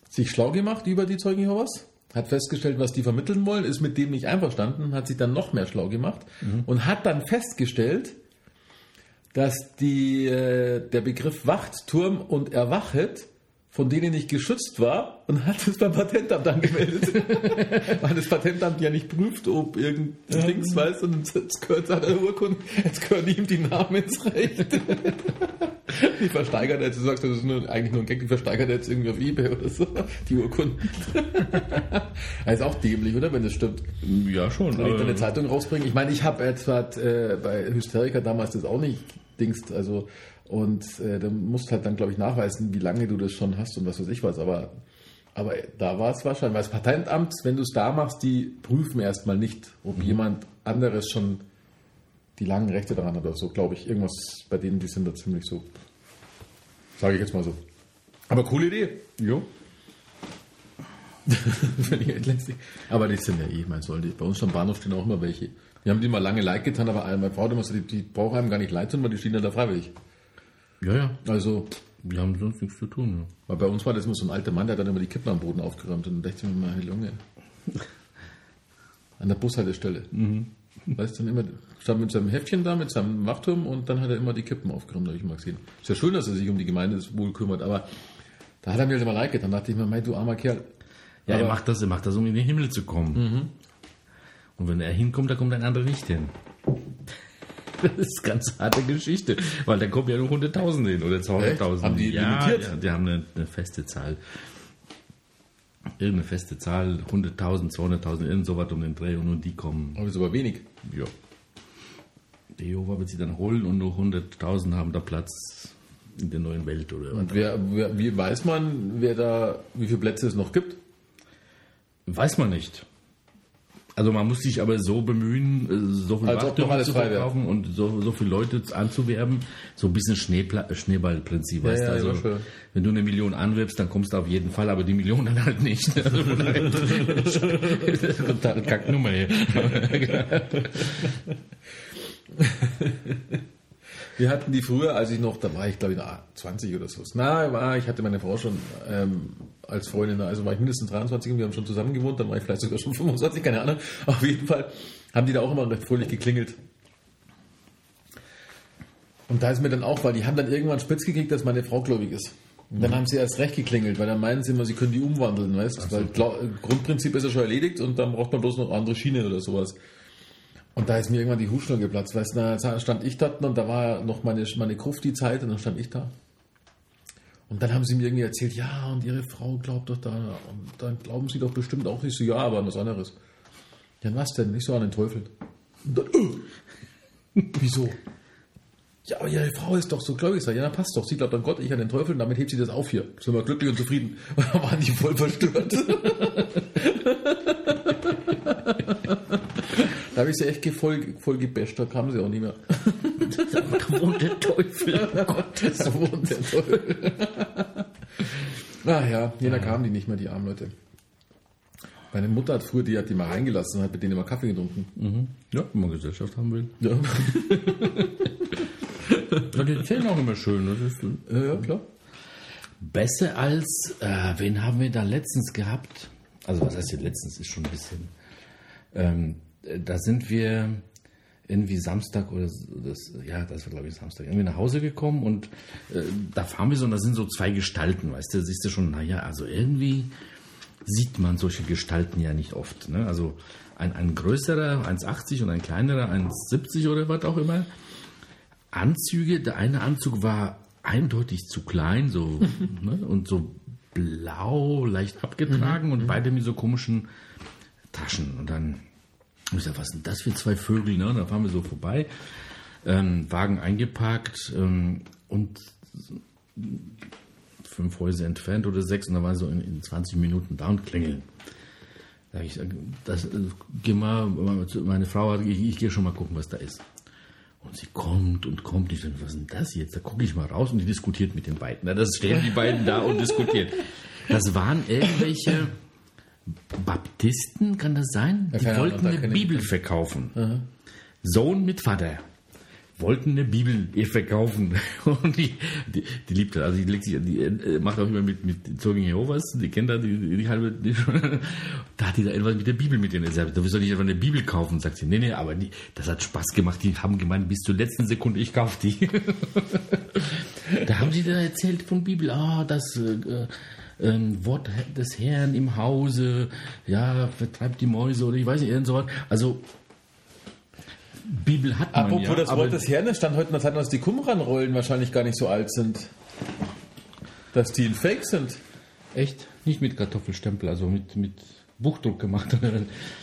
[0.08, 3.96] sich schlau gemacht über die Zeugen Jehovas, hat festgestellt, was die vermitteln wollen, ist mit
[3.96, 6.26] dem nicht einverstanden, hat sich dann noch mehr schlau gemacht
[6.66, 8.12] und hat dann festgestellt,
[9.32, 13.28] dass die, äh, der Begriff Wachturm und Erwachet
[13.70, 17.14] von denen nicht geschützt war und hat es beim Patentamt angemeldet.
[18.02, 22.58] Weil das Patentamt ja nicht prüft, ob irgendein Dings weiß und jetzt gehört seiner Urkunde,
[22.84, 24.66] jetzt gehören ihm die Namensrechte.
[26.20, 28.88] Die versteigert jetzt, du sagst, das ist nur, eigentlich nur ein Gag, die versteigert jetzt
[28.88, 29.86] irgendwie auf Ebay oder so,
[30.28, 30.78] die Urkunden.
[32.44, 33.82] Das ist auch dämlich, oder, wenn das stimmt.
[34.28, 34.76] Ja, schon.
[34.76, 35.86] Kann ich da eine Zeitung rausbringen?
[35.86, 39.00] Ich meine, ich habe etwa äh, bei Hysterica damals das auch nicht
[39.40, 40.08] dingst, also
[40.50, 43.78] und äh, da musst halt dann, glaube ich, nachweisen, wie lange du das schon hast
[43.78, 44.72] und was weiß ich was, aber
[45.32, 49.00] aber da war es wahrscheinlich, weil das Patentamt, wenn du es da machst, die prüfen
[49.00, 51.40] erstmal nicht, ob jemand anderes schon
[52.40, 53.86] die langen Rechte daran hat oder so, glaube ich.
[53.86, 55.62] Irgendwas bei denen, die sind da ziemlich so,
[56.98, 57.54] sage ich jetzt mal so.
[58.28, 58.88] Aber coole Idee.
[59.20, 59.42] Jo.
[61.28, 62.56] Finde ich lästig.
[62.88, 64.08] Aber die sind ja eh, mein soll die.
[64.08, 65.50] Bei uns am Bahnhof stehen auch immer welche.
[65.84, 68.02] Wir haben die mal lange Like getan, aber meine Frau hat immer so, die, die
[68.02, 69.92] brauchen einem gar nicht Leid tun, weil die stehen ja da freiwillig.
[70.82, 71.10] Ja, ja.
[71.28, 71.66] Also,
[72.02, 73.26] Die haben sonst nichts zu tun.
[73.46, 75.06] weil bei uns war das immer so ein alter Mann, der hat dann immer die
[75.06, 77.12] Kippen am Boden aufgeräumt und dann dachte ich mir mal, hey Junge.
[79.18, 80.04] An der Bushaltestelle.
[80.86, 84.08] Weißt du, dann immer, stand mit seinem Heftchen da, mit seinem Wachturm und dann hat
[84.08, 85.58] er immer die Kippen aufgeräumt, habe ich mal gesehen.
[85.82, 87.86] Ist ja schön, dass er sich um die Gemeindewohl kümmert, aber
[88.62, 89.50] da hat er mir halt immer leid getan.
[89.50, 90.64] Da dachte ich mir, mein, du armer Kerl.
[91.26, 93.50] Ja, er Aber- macht das, er macht das, um in den Himmel zu kommen.
[94.56, 96.30] Und wenn er hinkommt, da kommt ein anderer nicht hin.
[97.96, 101.44] Das ist eine ganz harte Geschichte, weil da kommen ja nur 100.000 hin oder 200.000.
[101.44, 101.60] Echt?
[101.60, 102.70] Haben die ja, limitiert?
[102.70, 104.16] Ja, die haben eine, eine feste Zahl.
[105.98, 109.94] Irgendeine feste Zahl, 100.000, 200.000, irgend sowas um den Dreh und nur die kommen.
[109.96, 110.60] Aber ist aber wenig.
[110.96, 111.04] Ja.
[112.58, 115.74] Der Jehova wird sie dann holen und nur 100.000 haben da Platz
[116.20, 117.18] in der neuen Welt oder was.
[117.18, 120.76] Und wer, wer, wie weiß man, wer da, wie viele Plätze es noch gibt?
[122.06, 122.84] Weiß man nicht.
[124.00, 126.92] Also man muss sich aber so bemühen, äh, so viel Als ob noch Wachtürme zu
[126.94, 129.40] verkaufen und so, so viele Leute anzuwerben.
[129.76, 132.08] So ein bisschen Schneepla Schneeballprinzip, weißt ja, du?
[132.08, 132.38] Also, ja,
[132.72, 135.44] wenn du eine Million anwirbst, dann kommst du auf jeden Fall, aber die Million dann
[135.44, 135.94] halt nicht.
[135.94, 139.28] Also, von daher- das ist eine total Kacknummer hier.
[144.18, 146.88] Wir hatten die früher, als ich noch, da war ich glaube ich na, 20 oder
[146.88, 147.02] so.
[147.14, 149.30] Na, war, ich hatte meine Frau schon ähm,
[149.66, 152.36] als Freundin, also war ich mindestens 23 und wir haben schon zusammen gewohnt, dann war
[152.36, 153.76] ich vielleicht sogar schon 25, keine Ahnung.
[154.06, 154.66] Auf jeden Fall
[155.14, 156.54] haben die da auch immer recht fröhlich geklingelt.
[159.28, 161.62] Und da ist mir dann auch, weil die haben dann irgendwann spitz gekriegt, dass meine
[161.62, 162.32] Frau gläubig ist.
[162.70, 165.00] Und dann haben sie erst recht geklingelt, weil dann meinen sie immer, sie können die
[165.00, 165.90] umwandeln, weißt du?
[165.90, 169.26] Weil Glau- Grundprinzip ist ja schon erledigt und dann braucht man bloß noch andere Schienen
[169.26, 169.74] oder sowas.
[170.74, 173.58] Und da ist mir irgendwann die Hutschnur geplatzt, weißt du, da stand ich da und
[173.58, 176.08] da war noch meine, meine Krufti-Zeit und dann stand ich da.
[177.48, 180.10] Und dann haben sie mir irgendwie erzählt, ja, und ihre Frau glaubt doch da,
[180.48, 182.02] und dann glauben sie doch bestimmt auch.
[182.04, 183.12] Ich so, ja, aber an was anderes.
[184.02, 184.52] Ja, was denn?
[184.52, 185.24] Nicht so an den Teufel.
[185.84, 187.88] Und dann, äh, wieso?
[189.06, 190.46] Ja, aber ihre Frau ist doch so gläubig.
[190.46, 191.04] Ja, dann passt doch.
[191.04, 193.08] Sie glaubt an Gott, ich an den Teufel und damit hebt sie das auf hier.
[193.18, 194.16] Sind wir glücklich und zufrieden.
[194.36, 195.74] Und dann waren die voll verstört.
[200.20, 202.52] da habe ich sie echt voll, voll gebasht, da kamen sie auch nicht mehr.
[203.30, 205.08] Da wohnt der Teufel.
[205.62, 207.12] Das wohnt der Teufel.
[208.84, 210.68] Ach ja, nee, da kamen die nicht mehr, die armen Leute.
[212.12, 214.48] Meine Mutter hat früher, die hat die mal reingelassen und hat mit denen immer Kaffee
[214.48, 215.28] getrunken.
[215.54, 216.68] Ja, wenn man Gesellschaft haben will.
[216.80, 216.90] Ja,
[219.54, 220.66] Ja, die erzählen auch immer schön.
[220.66, 221.02] Das ist,
[221.32, 221.80] ja, ja klar.
[222.80, 226.10] Besser als, äh, wen haben wir da letztens gehabt?
[226.46, 228.08] Also was heißt hier letztens, ist schon ein bisschen.
[228.94, 230.68] Ähm, äh, da sind wir
[231.48, 232.48] irgendwie Samstag oder
[232.84, 235.46] das, ja, das war glaube ich Samstag, irgendwie nach Hause gekommen und
[235.92, 238.68] äh, da fahren wir so und da sind so zwei Gestalten, weißt du, siehst du
[238.68, 240.04] schon, naja, also irgendwie
[240.86, 242.88] sieht man solche Gestalten ja nicht oft.
[242.88, 243.06] Ne?
[243.06, 243.36] Also
[243.76, 247.66] ein, ein größerer, 1,80 und ein kleinerer, 1,70 oder was auch immer.
[248.70, 252.40] Anzüge, der eine Anzug war eindeutig zu klein, so
[252.82, 253.54] ne, und so
[253.92, 257.08] blau, leicht abgetragen und beide mit so komischen
[257.92, 258.38] Taschen.
[258.38, 258.80] Und dann
[259.58, 260.96] ich gesagt, was sind das für zwei Vögel?
[260.96, 261.12] Ne?
[261.12, 262.06] Dann fahren wir so vorbei,
[262.86, 265.58] ähm, Wagen eingeparkt ähm, und
[267.64, 270.84] fünf Häuser entfernt oder sechs und da waren so in, in 20 Minuten da und
[270.84, 271.22] klingeln.
[272.32, 272.60] Da ich
[273.04, 273.28] das, äh,
[273.82, 276.80] geh mal, meine Frau hat, ich, ich gehe schon mal gucken, was da ist.
[277.62, 278.92] Und sie kommt und kommt.
[278.92, 279.94] Ich sage, was ist denn das jetzt?
[279.94, 281.80] Da gucke ich mal raus und die diskutiert mit den beiden.
[281.82, 283.68] Na, das stehen die beiden da und diskutieren.
[284.28, 285.66] Das waren irgendwelche
[286.84, 288.50] Baptisten, kann das sein?
[288.54, 290.62] Die keine Ahnung, wollten da eine ich Bibel verkaufen.
[291.22, 292.18] Sohn mit Vater
[293.00, 294.74] wollten eine Bibel ihr verkaufen
[295.04, 295.54] und die,
[295.86, 296.64] die, die liebt das.
[296.64, 299.90] Also die, legt sich, die äh, macht auch immer mit, mit Zeugen Jehovas, die kennt
[299.90, 300.94] da die, die, die halbe, die,
[301.96, 303.30] da hat die da etwas mit der Bibel mit denen.
[303.32, 305.06] Sag, Da soll ich einfach eine Bibel kaufen, sagt sie.
[305.06, 306.82] Nee, nee, aber die, das hat Spaß gemacht.
[306.82, 308.96] Die haben gemeint, bis zur letzten Sekunde, ich kauf die.
[310.86, 313.46] da haben sie dann erzählt von Bibel, ah, das äh,
[314.02, 316.48] äh, Wort des Herrn im Hause,
[316.86, 319.06] ja, vertreibt die Mäuse oder ich weiß nicht, irgend sowas.
[319.28, 319.60] Also
[321.44, 323.78] Bibel hat man Apropos ja, das Wort des Herrn, es stand heute in der Zeitung,
[323.78, 325.98] dass die Qumran-Rollen wahrscheinlich gar nicht so alt sind.
[327.52, 328.56] Dass die ein Fake sind.
[329.14, 329.46] Echt?
[329.64, 331.34] Nicht mit Kartoffelstempel, also mit, mit
[331.78, 332.56] Buchdruck gemacht.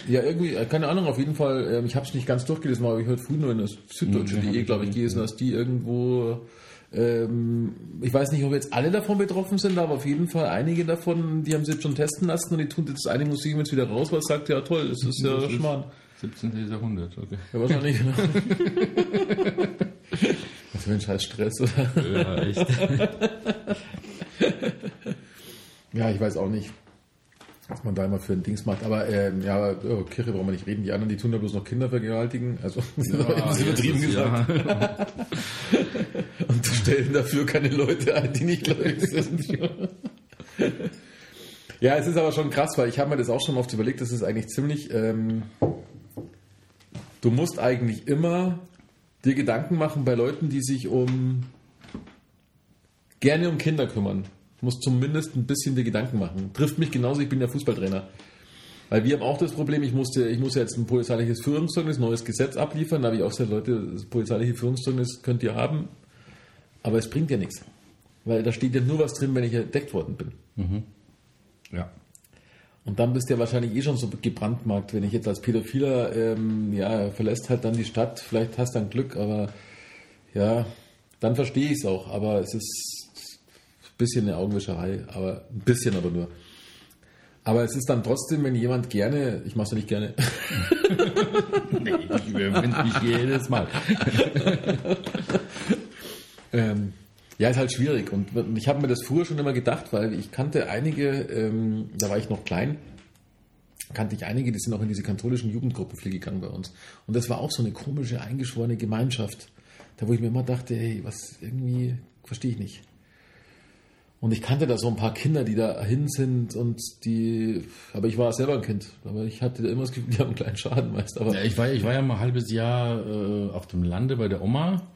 [0.08, 2.86] Ja, irgendwie, äh, keine Ahnung, auf jeden Fall, ähm, ich habe es nicht ganz durchgelesen,
[2.86, 6.32] aber ich heute früh nur in der hab ich glaube ich, gelesen, dass die irgendwo,
[6.32, 6.40] ähm,
[6.90, 11.44] ich weiß nicht, ob jetzt alle davon betroffen sind, aber auf jeden Fall einige davon,
[11.44, 13.90] die haben sie jetzt schon testen lassen und die tun jetzt eine Musik jetzt wieder
[13.90, 15.84] raus, weil es sagt, ja toll, das ist ja Schmarrn.
[16.22, 16.70] 17.
[16.70, 17.38] Jahrhundert, okay.
[17.54, 18.00] Ja, wahrscheinlich.
[20.74, 21.92] Was für ein scheiß Stress, oder?
[22.10, 22.66] Ja, echt.
[25.94, 26.70] Ja, ich weiß auch nicht,
[27.68, 28.84] was man da immer für ein Dings macht.
[28.84, 30.84] Aber ähm, ja, oh, Kirche brauchen wir nicht reden.
[30.84, 32.60] Die anderen, die tun ja bloß noch Kinder vergewaltigen.
[32.62, 34.50] Also das ist übertrieben gesagt.
[34.50, 35.08] Ja.
[36.48, 39.46] Und stellen dafür keine Leute ein, die nicht gläubig sind.
[41.80, 44.02] ja, es ist aber schon krass, weil ich habe mir das auch schon oft überlegt,
[44.02, 45.44] das ist eigentlich ziemlich, ähm,
[47.22, 48.60] du musst eigentlich immer
[49.26, 51.44] dir Gedanken machen bei Leuten, die sich um
[53.20, 54.24] gerne um Kinder kümmern.
[54.60, 56.52] Du musst zumindest ein bisschen dir Gedanken machen.
[56.54, 58.08] Trifft mich genauso, ich bin ja Fußballtrainer.
[58.90, 62.24] Weil wir haben auch das Problem, ich musste, ich muss jetzt ein polizeiliches Führungszeugnis, neues
[62.24, 63.02] Gesetz abliefern.
[63.02, 65.90] Da habe ich auch gesagt, Leute, das polizeiliche Führungszeugnis könnt ihr haben,
[66.88, 67.62] aber es bringt ja nichts.
[68.24, 70.32] Weil da steht ja nur was drin, wenn ich entdeckt worden bin.
[71.72, 71.92] Ja.
[72.86, 76.16] Und dann bist du ja wahrscheinlich eh schon so gebrandmarkt, wenn ich jetzt als Pädophiler,
[76.16, 79.52] ähm, ja, verlässt halt dann die Stadt, vielleicht hast du dann Glück, aber
[80.34, 80.66] ja,
[81.20, 82.08] dann verstehe ich es auch.
[82.10, 83.40] Aber es ist
[83.84, 86.30] ein bisschen eine Augenwischerei, aber ein bisschen aber nur.
[87.44, 90.14] Aber es ist dann trotzdem, wenn jemand gerne, ich mache es ja nicht gerne,
[91.82, 93.68] Nee, ich überwinde mich jedes Mal.
[96.54, 96.94] Ähm,
[97.38, 98.12] ja, ist halt schwierig.
[98.12, 102.10] Und ich habe mir das früher schon immer gedacht, weil ich kannte einige, ähm, da
[102.10, 102.78] war ich noch klein,
[103.94, 106.74] kannte ich einige, die sind auch in diese katholischen Jugendgruppen viel gegangen bei uns.
[107.06, 109.50] Und das war auch so eine komische, eingeschworene Gemeinschaft.
[109.98, 112.82] Da wo ich mir immer dachte, hey, was irgendwie, verstehe ich nicht.
[114.20, 118.08] Und ich kannte da so ein paar Kinder, die da hin sind und die, aber
[118.08, 118.88] ich war selber ein Kind.
[119.06, 121.20] Aber ich hatte immer das Gefühl, die haben einen kleinen Schaden meist.
[121.20, 124.18] Aber Ja, ich, war, ich war ja mal ein halbes Jahr äh, auf dem Lande
[124.18, 124.88] bei der Oma,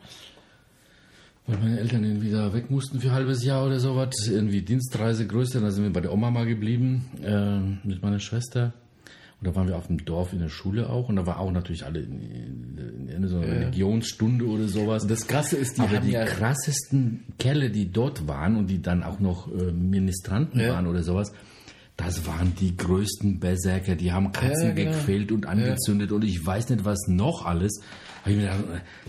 [1.48, 4.14] weil meine Eltern irgendwie da weg mussten für ein halbes Jahr oder sowas.
[4.28, 8.74] Irgendwie Dienstreise größer, da sind wir bei der Oma mal geblieben äh, mit meiner Schwester.
[9.40, 11.52] Und da waren wir auf dem Dorf in der Schule auch und da war auch
[11.52, 15.02] natürlich alle in, in, in so einer Religionsstunde oder sowas.
[15.02, 18.84] Und das Krasse ist, die Aber die ja- krassesten Kerle, die dort waren und die
[18.84, 20.74] dann auch noch äh, Ministranten Ja.
[20.76, 21.34] waren oder sowas,
[21.98, 23.96] das waren die größten Berserker.
[23.96, 24.92] Die haben Katzen Ja, genau.
[24.98, 27.80] gequält und angezündet und ich weiß nicht, was noch alles.
[28.24, 28.64] Hab ich mir gedacht,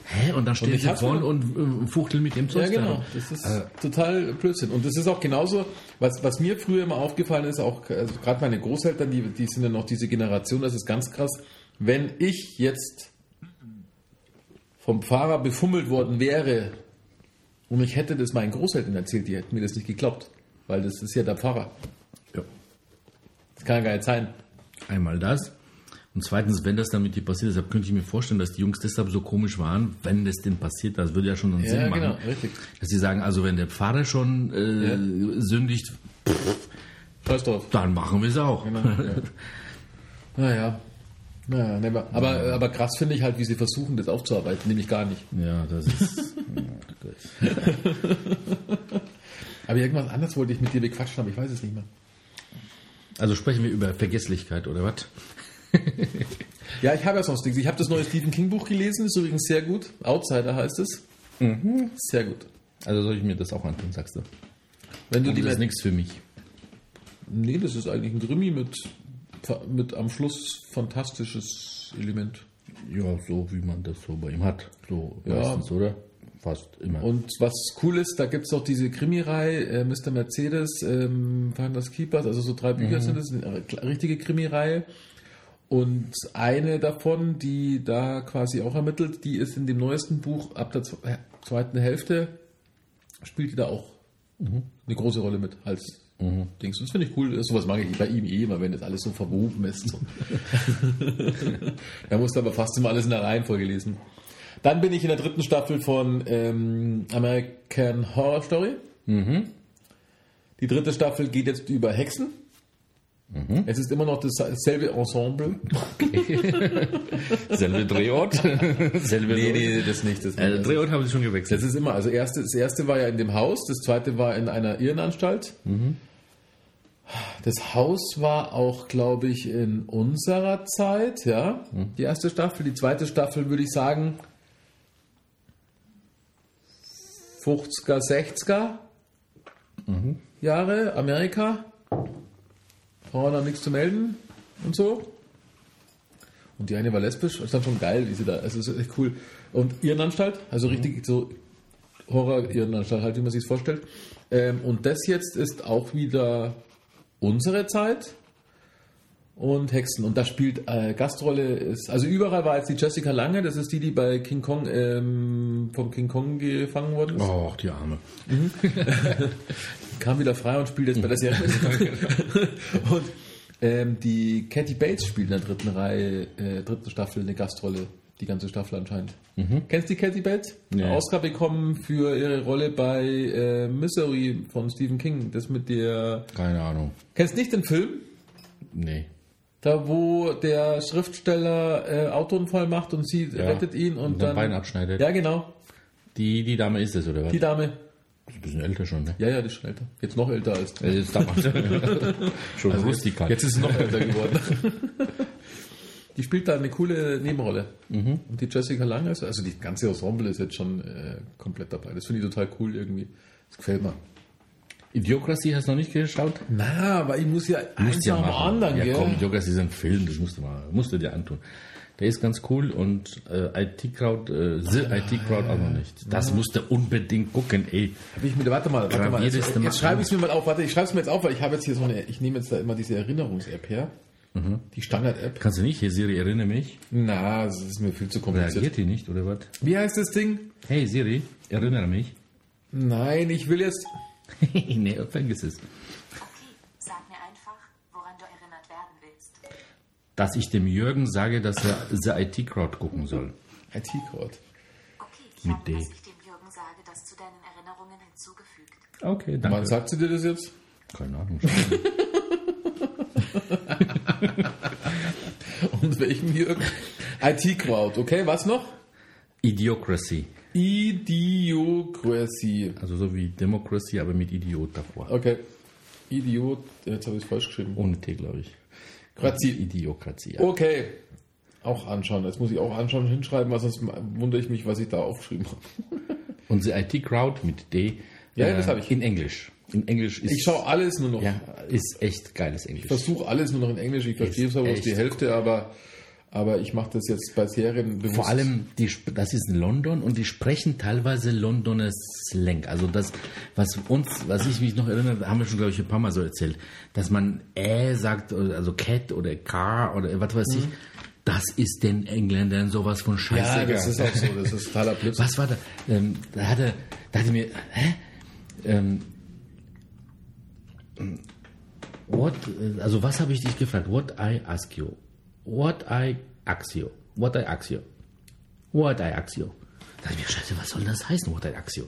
[0.06, 0.32] hä?
[0.32, 3.02] Und dann ich sie vorne und äh, fuchteln mit dem Ja, Zeug da genau.
[3.14, 4.70] Das ist Äh, total Blödsinn.
[4.70, 5.66] Und das ist auch genauso,
[6.00, 9.62] was, was mir früher immer aufgefallen ist, auch also gerade meine Großeltern, die, die sind
[9.62, 11.30] ja noch diese Generation, das ist ganz krass.
[11.78, 13.10] Wenn ich jetzt
[14.78, 16.72] vom Pfarrer befummelt worden wäre
[17.68, 20.30] und ich hätte das meinen Großeltern erzählt, die hätten mir das nicht geglaubt.
[20.66, 21.70] Weil das ist ja der Pfarrer.
[23.62, 23.64] Ja.
[23.64, 24.28] Das kann ja gar nicht sein.
[24.88, 25.52] Einmal das.
[26.14, 28.60] Und zweitens, wenn das dann mit dir passiert ist, könnte ich mir vorstellen, dass die
[28.60, 31.70] Jungs deshalb so komisch waren, wenn das denn passiert, das würde ja schon einen Ja,
[31.70, 32.02] Sinn machen.
[32.02, 32.50] genau, richtig.
[32.80, 35.90] Dass sie sagen, also wenn der Pfarrer schon äh, sündigt,
[37.26, 37.64] Scheiß drauf.
[37.70, 38.64] dann machen wir es auch.
[38.64, 39.14] Genau, ja.
[40.36, 40.80] Naja.
[41.46, 42.06] Naja, never.
[42.12, 45.22] Aber, aber krass finde ich halt, wie sie versuchen, das aufzuarbeiten, nämlich gar nicht.
[45.32, 46.34] Ja, das ist.
[47.40, 48.20] ja, gut.
[49.66, 51.84] Aber irgendwas anderes wollte ich mit dir bequatschen, aber ich weiß es nicht mehr.
[53.18, 55.06] Also sprechen wir über Vergesslichkeit oder was?
[56.80, 57.58] Ja, ich habe ja sonst nichts.
[57.60, 59.90] Ich habe das neue Stephen King Buch gelesen, ist übrigens sehr gut.
[60.02, 61.02] Outsider heißt es.
[61.96, 62.46] Sehr gut.
[62.86, 64.22] Also soll ich mir das auch antun, sagst du?
[65.10, 66.08] Wenn du Und die das ist nichts für mich.
[67.28, 68.74] Nee, das ist eigentlich ein Krimi mit,
[69.68, 72.42] mit am Schluss fantastisches Element.
[72.90, 74.68] Ja, so wie man das so bei ihm hat.
[74.88, 75.34] So Ja.
[75.34, 75.94] meistens, oder?
[76.42, 77.04] Fast immer.
[77.04, 77.52] Und was
[77.84, 80.10] cool ist, da gibt es auch diese Krimireihe, äh, Mr.
[80.10, 84.84] Mercedes, ähm, Finders Keepers, also so drei Bücher sind es, eine richtige Krimireihe.
[85.68, 90.72] Und eine davon, die da quasi auch ermittelt, die ist in dem neuesten Buch ab
[90.72, 92.26] der äh, zweiten Hälfte,
[93.22, 93.84] spielt die da auch
[94.40, 96.78] eine große Rolle mit als Dings.
[96.80, 97.42] Und das finde ich cool.
[97.44, 99.96] Sowas mag ich bei ihm eh immer, wenn das alles so verwoben ist.
[102.10, 103.96] Da musst du aber fast immer alles in der Reihenfolge lesen.
[104.62, 108.76] Dann bin ich in der dritten Staffel von ähm, American Horror Story.
[109.06, 112.28] Die dritte Staffel geht jetzt über Hexen.
[113.64, 115.54] Es ist immer noch dasselbe Ensemble.
[117.50, 118.34] Selbe Drehort.
[119.02, 119.88] Selbe Drehort.
[119.88, 120.22] das nicht.
[120.24, 121.60] Das, Äh, Drehort haben sie schon gewechselt.
[121.62, 124.36] das ist immer, also erste, das erste war ja in dem Haus, das zweite war
[124.36, 125.54] in einer Irrenanstalt.
[127.42, 131.64] Das Haus war auch, glaube ich, in unserer Zeit, ja.
[131.96, 132.64] Die erste Staffel.
[132.64, 134.14] Die zweite Staffel würde ich sagen
[137.44, 138.78] 50er, 60er
[140.40, 141.64] Jahre, Amerika.
[143.10, 144.16] Frauen haben nichts zu melden
[144.64, 145.12] und so.
[146.58, 148.78] Und die eine war lesbisch, ist dann schon geil, wie sie da, also es ist
[148.78, 149.12] echt cool.
[149.52, 151.30] Und Irrenanstalt, also richtig so
[152.08, 153.82] Horror-Irrenanstalt, halt, wie man sich vorstellt.
[154.30, 156.54] Ähm, und das jetzt ist auch wieder
[157.20, 158.14] unsere Zeit
[159.36, 160.04] und Hexen.
[160.04, 163.72] Und da spielt äh, Gastrolle, ist, also überall war jetzt die Jessica Lange, das ist
[163.72, 167.22] die, die bei King Kong, ähm, von King Kong gefangen worden ist.
[167.22, 167.98] Oh, die Arme.
[169.98, 171.38] Kam wieder frei und spielt jetzt bei der Serie.
[172.90, 173.04] und
[173.60, 177.86] ähm, die Kathy Bates spielt in der dritten Reihe, äh, dritten Staffel eine Gastrolle.
[178.20, 179.14] Die ganze Staffel anscheinend.
[179.68, 180.54] Kennst du die Kathy Bates?
[180.70, 180.84] Nee.
[180.84, 185.32] Oscar bekommen für ihre Rolle bei äh, Misery von Stephen King.
[185.32, 186.24] Das mit der.
[186.32, 186.92] Keine Ahnung.
[187.14, 187.88] Kennst nicht den Film?
[188.72, 189.06] Nee.
[189.62, 193.44] Da, wo der Schriftsteller äh, Autounfall macht und sie Ja.
[193.46, 195.00] rettet ihn und, Und dann dann Bein abschneidet.
[195.00, 195.52] Ja, genau.
[196.16, 197.32] Die, die Dame ist es, oder was?
[197.32, 197.72] Die Dame.
[198.28, 199.14] Ist ein bisschen älter schon, ne?
[199.18, 199.84] Ja, ja, die ist schon älter.
[200.00, 200.80] Jetzt noch älter als.
[200.82, 201.42] Äh, Jetzt damals
[202.58, 203.30] schon Also rustikal.
[203.30, 204.38] Jetzt ist sie noch älter geworden.
[206.16, 207.64] Die spielt da eine coole Nebenrolle.
[207.88, 208.20] Mhm.
[208.28, 211.92] Und die Jessica Lange ist, also die ganze Ensemble ist jetzt schon äh, komplett dabei.
[211.94, 213.08] Das finde ich total cool irgendwie.
[213.48, 213.94] Das gefällt mir.
[214.94, 216.34] Idiocracy hast du noch nicht geschaut?
[216.48, 218.94] Na, aber ich muss ja eins Musst ja nach dem anderen, ja, gell?
[218.94, 221.38] komm, Idiocracy ist ein Film, das musst du, mal, musst du dir antun.
[221.98, 226.12] Der ist ganz cool und äh, IT-Crowd, äh, The IT-Crowd auch noch nicht.
[226.12, 227.94] Das musst du unbedingt gucken, ey.
[228.16, 229.22] Hab ich mir, warte mal, warte mal.
[229.22, 230.46] Jetzt, jetzt schreibe ich es mir mal auf.
[230.46, 232.20] Warte, ich schreibe es mir jetzt auf, weil ich habe jetzt hier so eine, ich
[232.20, 233.90] nehme jetzt da immer diese Erinnerungs-App her.
[234.34, 234.60] Mhm.
[234.74, 235.38] Die Standard-App.
[235.38, 235.78] Kannst du nicht?
[235.80, 236.78] Hier, Siri, erinnere mich.
[236.90, 238.54] Na, das ist mir viel zu kompliziert.
[238.54, 239.38] Reagiert die nicht, oder was?
[239.60, 240.40] Wie heißt das Ding?
[240.66, 242.14] Hey Siri, erinnere mich.
[242.72, 243.84] Nein, ich will jetzt.
[244.52, 245.56] nee, vergiss es.
[245.56, 245.66] Okay,
[246.78, 247.56] sag mir einfach,
[247.92, 249.32] woran du erinnert werden willst.
[250.16, 253.32] Dass ich dem Jürgen sage, dass er The IT-Crowd gucken soll.
[253.74, 254.36] IT-Code.
[254.98, 255.74] Okay, ich Mit habe, D.
[255.76, 258.72] was ich dem Jürgen sage, das zu deinen Erinnerungen hinzugefügt.
[259.02, 259.66] Okay, Wann danke.
[259.66, 260.52] sagt sie dir das jetzt?
[260.96, 261.40] Keine Ahnung.
[265.80, 266.62] Und welchem Jürgen?
[267.20, 268.64] IT-Crowd, okay, was noch?
[269.42, 270.26] Idiocracy.
[271.52, 272.72] Idiocracy.
[272.80, 275.10] Also so wie Democracy, aber mit Idiot davor.
[275.10, 275.36] Okay.
[276.10, 277.72] Idiot, jetzt habe ich es falsch geschrieben.
[277.76, 278.54] Ohne T, glaube ich.
[279.14, 279.50] Grazi.
[279.50, 280.34] Idiokratie.
[280.34, 280.40] Ja.
[280.40, 280.84] Okay.
[281.62, 282.24] Auch anschauen.
[282.24, 283.80] Jetzt muss ich auch anschauen und hinschreiben, weil sonst
[284.14, 285.60] wundere ich mich, was ich da aufgeschrieben habe.
[286.48, 287.98] Und The IT-Crowd mit D.
[288.34, 288.90] Ja, äh, das habe ich.
[288.90, 289.52] In Englisch.
[289.72, 291.22] In Englisch ist, Ich schaue alles nur noch.
[291.22, 292.84] ja, ist echt geiles Englisch.
[292.84, 294.06] Ich versuche alles nur noch in Englisch.
[294.06, 295.74] Ich verstehe zwar bloß die Hälfte, aber,
[296.34, 298.16] aber ich mache das jetzt bei Serien bewusst.
[298.16, 302.64] Vor allem, die, das ist in London und die sprechen teilweise Londoner Slang.
[302.64, 303.12] Also das,
[303.54, 306.10] was uns, was ich mich noch erinnere, haben wir schon, glaube ich, ein paar Mal
[306.10, 306.56] so erzählt,
[306.94, 310.64] dass man äh sagt, also cat oder car oder was weiß ich.
[311.26, 313.60] Das ist den Engländern sowas von scheiße.
[313.60, 314.26] ja, das ist auch so.
[314.42, 315.18] Das ist totaler Blitz.
[315.18, 315.56] Was war da?
[315.86, 316.72] Ähm, da hat er,
[317.12, 317.94] da hat er mir, hä?
[318.64, 319.02] Ähm,
[322.06, 322.34] what,
[322.80, 323.90] also was habe ich dich gefragt?
[323.90, 324.92] What I ask you?
[325.44, 326.90] What I ask you?
[327.16, 327.80] What I ask you?
[328.72, 329.46] What I ask you?
[330.02, 331.84] Da dachte ich mir, scheiße, was soll das heißen, what I ask you?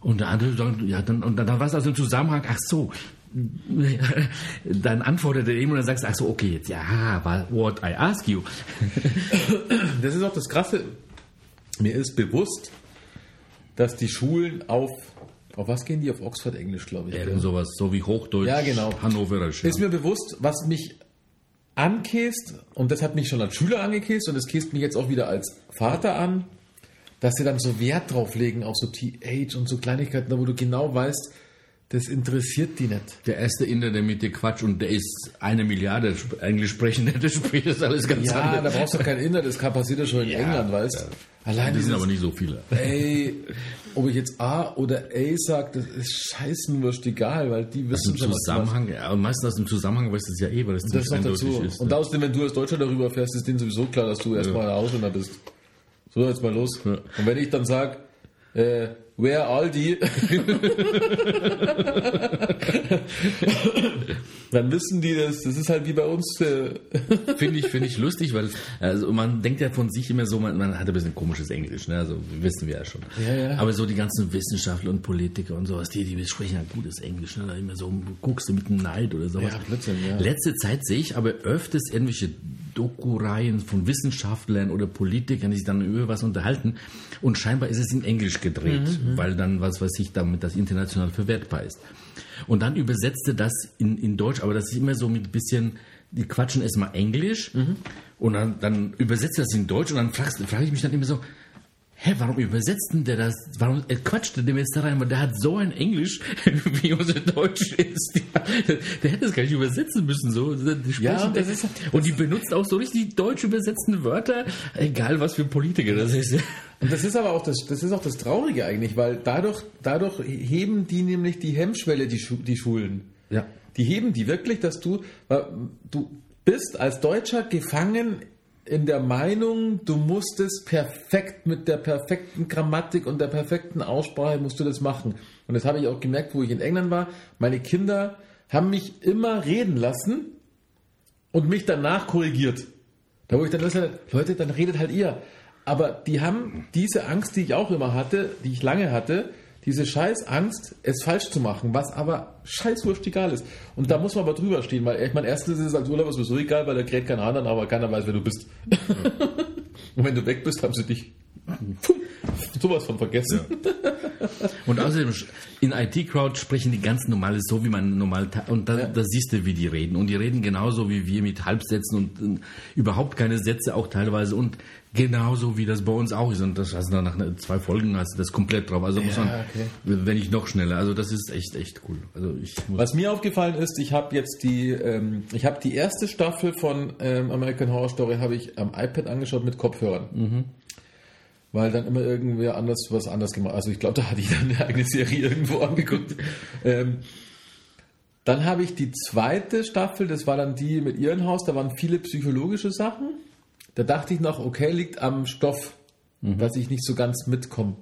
[0.00, 2.58] Und der andere sagt, ja, dann, und dann, dann war es also im Zusammenhang, ach
[2.58, 2.90] so,
[4.64, 7.94] dann antwortet er ihm und dann sagst du, ach so, okay, jetzt, ja, what I
[7.94, 8.42] ask you.
[10.02, 10.84] Das ist auch das Krasse.
[11.78, 12.72] Mir ist bewusst,
[13.76, 14.90] dass die Schulen auf,
[15.56, 16.10] auf was gehen die?
[16.10, 17.16] Auf Oxford Englisch, glaube ich.
[17.16, 18.92] Irgend sowas, so wie Hochdeutsch, Ja, genau.
[19.00, 19.64] Hannoverisch.
[19.64, 20.96] Ist mir bewusst, was mich
[21.74, 25.08] ankäst, und das hat mich schon als Schüler angekäst und das käst mich jetzt auch
[25.08, 26.44] wieder als Vater an,
[27.20, 30.54] dass sie dann so Wert drauf legen auf so TH und so Kleinigkeiten, wo du
[30.54, 31.32] genau weißt,
[31.90, 33.26] das interessiert die nicht.
[33.26, 37.28] Der erste Inder, der mit dir quatscht und der ist eine Milliarde Englisch sprechende, der
[37.28, 38.74] spricht das alles ganz Ja, da anders.
[38.74, 41.08] brauchst du kein Inner, das kann passiert ja schon in Ja, England, weißt
[41.42, 42.62] Allein Die sind aber nicht so viele.
[42.70, 43.34] ey,
[43.94, 48.28] ob ich jetzt A oder A sage, das ist scheißenwurscht egal, weil die wissen schon,
[48.30, 48.44] was du.
[48.52, 50.90] Zusammenhang, ja, und meistens aus dem Zusammenhang weißt du es ja eh, weil es Das
[51.06, 51.62] ziemlich eindeutig dazu.
[51.64, 51.80] ist.
[51.80, 51.96] Und ne?
[51.96, 54.72] außerdem, wenn du als Deutscher darüber fährst, ist denen sowieso klar, dass du erstmal ein
[54.74, 55.30] Ausländer bist.
[56.14, 56.78] So, jetzt mal los.
[56.84, 56.92] Ja.
[56.92, 57.96] Und wenn ich dann sage,
[58.54, 58.88] äh,
[59.20, 59.98] where Aldi,
[64.50, 65.42] dann wissen die das.
[65.42, 66.40] Das ist halt wie bei uns.
[66.40, 66.74] Äh,
[67.36, 68.48] Finde ich, finde ich lustig, weil
[68.80, 71.88] also man denkt ja von sich immer so, man, man hat ein bisschen komisches Englisch,
[71.88, 71.98] ne?
[71.98, 73.02] also wissen wir ja schon.
[73.24, 73.58] Ja, ja.
[73.58, 77.36] Aber so die ganzen Wissenschaftler und Politiker und sowas, die, die sprechen ja gutes Englisch,
[77.36, 77.44] ne?
[77.46, 79.52] da immer so guckst du mit einem Neid oder sowas.
[79.52, 80.18] Ja, Blödsinn, ja.
[80.18, 82.30] Letzte Zeit sehe ich aber öfters irgendwelche
[82.74, 86.76] Doku-Reihen von Wissenschaftlern oder Politikern, die sich dann über was unterhalten
[87.22, 90.56] und scheinbar ist es in Englisch gedreht, Mhm, weil dann, was weiß ich, damit das
[90.56, 91.78] international verwertbar ist.
[92.46, 95.72] Und dann übersetzte das in, in Deutsch, aber das ist immer so mit ein bisschen,
[96.10, 97.76] die quatschen erstmal Englisch Mhm.
[98.18, 101.04] und dann, dann übersetzt er das in Deutsch und dann frage ich mich dann immer
[101.04, 101.20] so,
[102.02, 105.08] hä, warum übersetzt denn der das, warum er quatscht der dem jetzt da rein, weil
[105.08, 106.20] der hat so ein Englisch,
[106.82, 108.22] wie unser Deutsch ist.
[109.02, 110.54] Der hätte es gar nicht übersetzen müssen, so.
[111.00, 115.44] Ja, das ist- und die benutzt auch so richtig deutsch übersetzten Wörter, egal was für
[115.44, 116.32] Politiker das ist.
[116.80, 120.18] Und das ist aber auch das, das ist auch das Traurige eigentlich, weil dadurch, dadurch
[120.26, 123.02] heben die nämlich die Hemmschwelle, die, Schu die Schulen.
[123.28, 123.46] Ja.
[123.76, 125.04] Die heben die wirklich, dass du,
[125.90, 126.10] du
[126.46, 128.24] bist als Deutscher gefangen
[128.70, 134.38] in der Meinung, du musst es perfekt mit der perfekten Grammatik und der perfekten Aussprache
[134.38, 135.16] musst du das machen.
[135.48, 137.08] Und das habe ich auch gemerkt, wo ich in England war.
[137.40, 140.36] Meine Kinder haben mich immer reden lassen
[141.32, 142.64] und mich danach korrigiert.
[143.26, 145.20] Da wo ich dann gesagt Leute, dann redet halt ihr.
[145.64, 149.30] Aber die haben diese Angst, die ich auch immer hatte, die ich lange hatte,
[149.66, 153.44] diese scheiß Angst, es falsch zu machen, was aber scheißwurscht egal ist.
[153.76, 156.12] Und da muss man aber drüber stehen, weil ich meine, erstens ist es als Urlauber
[156.12, 158.46] sowieso egal, weil da kräht keiner anderen, aber keiner weiß, wer du bist.
[159.96, 161.12] Und wenn du weg bist, haben sie dich
[162.60, 163.40] sowas von vergessen.
[164.66, 165.12] Und außerdem,
[165.60, 168.86] in IT-Crowd sprechen die ganz normal so, wie man normal, und da, Ja.
[168.86, 169.96] da siehst du, wie die reden.
[169.96, 172.40] Und die reden genauso wie wir mit Halbsätzen und äh,
[172.76, 174.58] überhaupt keine Sätze auch teilweise und
[174.94, 176.40] genauso wie das bei uns auch ist.
[176.40, 178.84] Und das hast du dann nach zwei Folgen hast du das komplett drauf.
[178.84, 179.64] Also muss Ja, man, okay.
[179.84, 180.76] wenn nicht noch schneller.
[180.76, 181.98] Also das ist echt, echt cool.
[182.14, 185.74] Also ich muss, Was mir aufgefallen ist, ich habe jetzt die, ähm, ich habe die
[185.74, 190.44] erste Staffel von ähm, American Horror Story habe ich am iPad angeschaut mit Kopfhörern.
[191.52, 193.54] Weil dann immer irgendwer anders was anders gemacht.
[193.54, 196.16] Also ich glaube, da hatte ich dann eine eigene Serie irgendwo angeguckt.
[196.64, 196.98] ähm,
[198.24, 201.98] dann habe ich die zweite Staffel, das war dann die mit Irrenhaus, da waren viele
[201.98, 203.14] psychologische Sachen.
[203.74, 205.74] Da dachte ich noch, okay, liegt am Stoff,
[206.20, 207.76] dass ich nicht so ganz mitkomme.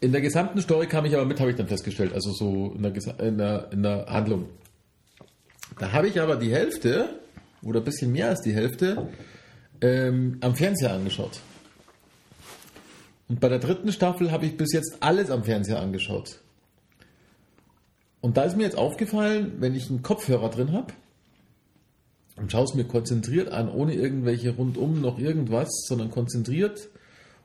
[0.00, 2.82] In der gesamten Story kam ich aber mit, habe ich dann festgestellt, also so in
[2.82, 4.46] der, in der, in der Handlung.
[5.78, 7.08] Da habe ich aber die Hälfte
[7.62, 9.08] oder ein bisschen mehr als die Hälfte
[9.80, 11.40] ähm, am Fernseher angeschaut.
[13.28, 16.40] Und bei der dritten Staffel habe ich bis jetzt alles am Fernseher angeschaut.
[18.20, 20.92] Und da ist mir jetzt aufgefallen, wenn ich einen Kopfhörer drin habe
[22.36, 26.88] und schaue es mir konzentriert an, ohne irgendwelche rundum noch irgendwas, sondern konzentriert.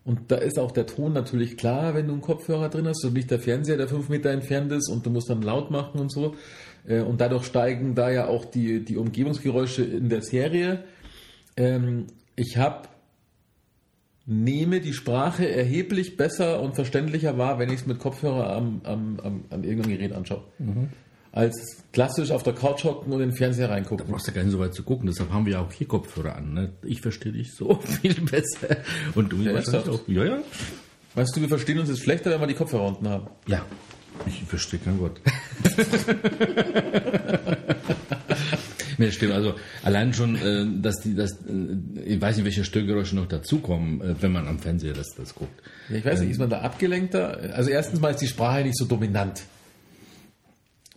[0.05, 3.13] Und da ist auch der Ton natürlich klar, wenn du einen Kopfhörer drin hast und
[3.13, 6.11] nicht der Fernseher, der fünf Meter entfernt ist und du musst dann laut machen und
[6.11, 6.35] so.
[6.87, 10.83] Äh, Und dadurch steigen da ja auch die, die Umgebungsgeräusche in der Serie.
[12.35, 12.87] Ich habe
[14.25, 19.19] nehme die Sprache erheblich besser und verständlicher wahr, wenn ich es mit Kopfhörer am, am,
[19.21, 20.43] am, an irgendeinem Gerät anschaue.
[21.31, 24.05] Als klassisch auf der Couch hocken und in den Fernseher reingucken.
[24.05, 25.87] Du brauchst ja gar nicht so weit zu gucken, deshalb haben wir ja auch hier
[25.87, 26.53] Kopfhörer an.
[26.53, 26.73] Ne?
[26.83, 28.77] Ich verstehe dich so viel besser.
[29.15, 30.07] Und du Ja, wahrscheinlich auch.
[30.07, 30.37] Ja, ja.
[31.15, 33.27] Weißt du, wir verstehen uns jetzt schlechter, wenn wir die Kopfhörer unten haben.
[33.47, 33.65] Ja.
[34.27, 35.19] Ich verstehe kein Wort.
[38.97, 39.33] nee, stimmt.
[39.33, 44.01] Also allein schon, äh, dass die, dass, äh, ich weiß nicht, welche Störgeräusche noch dazukommen,
[44.01, 45.61] äh, wenn man am Fernseher das, das guckt.
[45.89, 47.53] Ja, ich weiß nicht, ist man da abgelenkter?
[47.53, 49.43] Also erstens mal ist die Sprache nicht so dominant.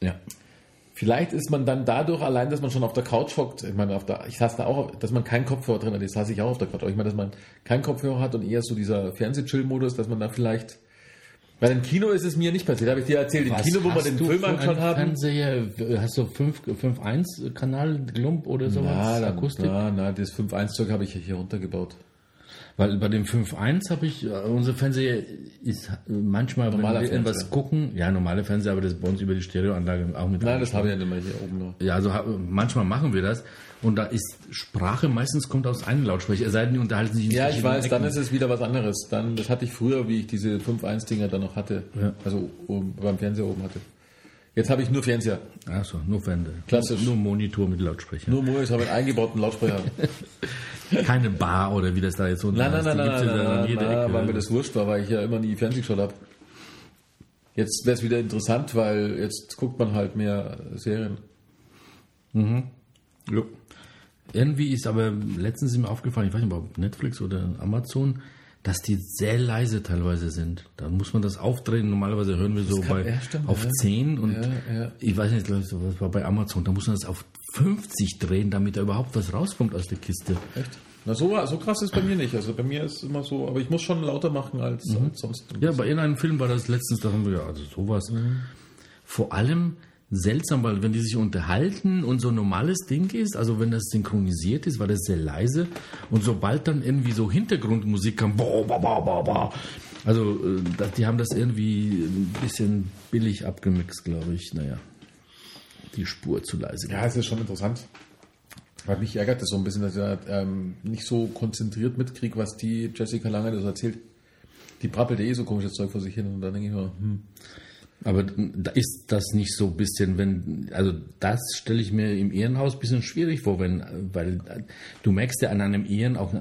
[0.00, 0.14] Ja.
[0.98, 3.94] Vielleicht ist man dann dadurch allein, dass man schon auf der Couch hockt, ich meine,
[3.94, 6.40] auf der, ich saß da auch, dass man keinen Kopfhörer drin hat, das saß ich
[6.40, 7.32] auch auf der Couch, aber ich meine, dass man
[7.64, 10.78] keinen Kopfhörer hat und eher so dieser Fernsehchill-Modus, dass man da vielleicht,
[11.60, 13.94] weil im Kino ist es mir nicht passiert, habe ich dir erzählt, im Kino, wo
[13.94, 14.94] wir den Film angeschaut haben.
[14.96, 15.66] Fernseher,
[15.98, 18.92] hast du 5.1 Kanal Glump oder sowas?
[18.94, 19.66] Na, dann, Akustik?
[19.66, 21.96] na, na, das 5.1-Zeug habe ich hier runtergebaut.
[22.78, 25.22] Weil bei dem 5.1 habe ich, äh, unser Fernseher
[25.64, 27.50] ist manchmal, Normaler wenn wir irgendwas Fernseher.
[27.50, 30.60] gucken, ja, normale Fernseher, aber das ist bei uns über die Stereoanlage auch mit Nein,
[30.60, 31.74] das habe ich ja nicht mehr hier oben noch.
[31.80, 33.44] Ja, also manchmal machen wir das
[33.82, 37.26] und da ist Sprache meistens kommt aus einem Lautsprecher, es sei denn, die unterhalten sich
[37.26, 38.10] in Ja, ich weiß, dann Ecken.
[38.10, 39.06] ist es wieder was anderes.
[39.10, 41.82] Dann, das hatte ich früher, wie ich diese 5.1-Dinger dann noch hatte.
[42.00, 42.12] Ja.
[42.24, 43.80] Also oben, beim Fernseher oben hatte.
[44.54, 45.38] Jetzt habe ich nur Fernseher.
[45.70, 46.54] Ach so, nur Fernseher.
[46.66, 47.02] Klassisch.
[47.02, 48.30] Nur Monitor mit Lautsprecher.
[48.30, 49.80] Nur Mois habe einen eingebauten Lautsprecher.
[51.04, 53.68] Keine Bar oder wie das da jetzt so Nein, nein, nein, nein, nein, dann nein,
[53.68, 54.12] jeder nein, Ecke.
[54.14, 56.14] weil mir das wurscht war, weil ich ja immer nie Fernsehen geschaut habe.
[57.54, 61.18] Jetzt wäre es wieder interessant, weil jetzt guckt man halt mehr Serien.
[62.32, 62.62] Ja.
[64.36, 68.20] Irgendwie ist aber letztens ist mir aufgefallen, ich weiß nicht, ob Netflix oder Amazon,
[68.62, 70.64] dass die sehr leise teilweise sind.
[70.76, 71.88] Da muss man das aufdrehen.
[71.88, 73.70] Normalerweise hören wir so kann- bei ja, stimmt, auf ja.
[73.70, 77.24] 10 und Ja, ich weiß nicht, das war bei Amazon, da muss man das auf
[77.54, 80.36] 50 drehen, damit da überhaupt was rauskommt aus der Kiste.
[80.54, 80.70] Echt?
[81.04, 82.34] Na, so, so krass ist bei mir nicht.
[82.34, 85.20] Also bei mir ist es immer so, aber ich muss schon lauter machen als, als
[85.20, 85.44] sonst.
[85.60, 88.12] Ja, bei irgendeinem Film war das letztens, da haben wir ja, also sowas.
[89.04, 89.76] Vor allem
[90.10, 93.84] seltsam, weil wenn die sich unterhalten und so ein normales Ding ist, also wenn das
[93.90, 95.66] synchronisiert ist, war das sehr leise.
[96.10, 99.52] Und sobald dann irgendwie so Hintergrundmusik kam, boah, boah, boah, boah, boah.
[100.04, 104.54] Also äh, die haben das irgendwie ein bisschen billig abgemixt, glaube ich.
[104.54, 104.78] Naja,
[105.96, 106.88] die Spur zu leise.
[106.90, 107.80] Ja, es ist schon interessant.
[108.84, 112.36] Weil mich ärgert das so ein bisschen, dass ich da, ähm, nicht so konzentriert mitkriege,
[112.36, 113.98] was die Jessica Lange das erzählt.
[114.82, 117.22] Die brabbelt eh so komisches Zeug vor sich hin und dann denke ich mir, hm,
[118.04, 118.24] Aber
[118.74, 122.80] ist das nicht so ein bisschen, wenn, also das stelle ich mir im Ehrenhaus ein
[122.80, 123.82] bisschen schwierig vor, wenn,
[124.12, 124.40] weil
[125.02, 126.32] du merkst ja an einem Ehren auch,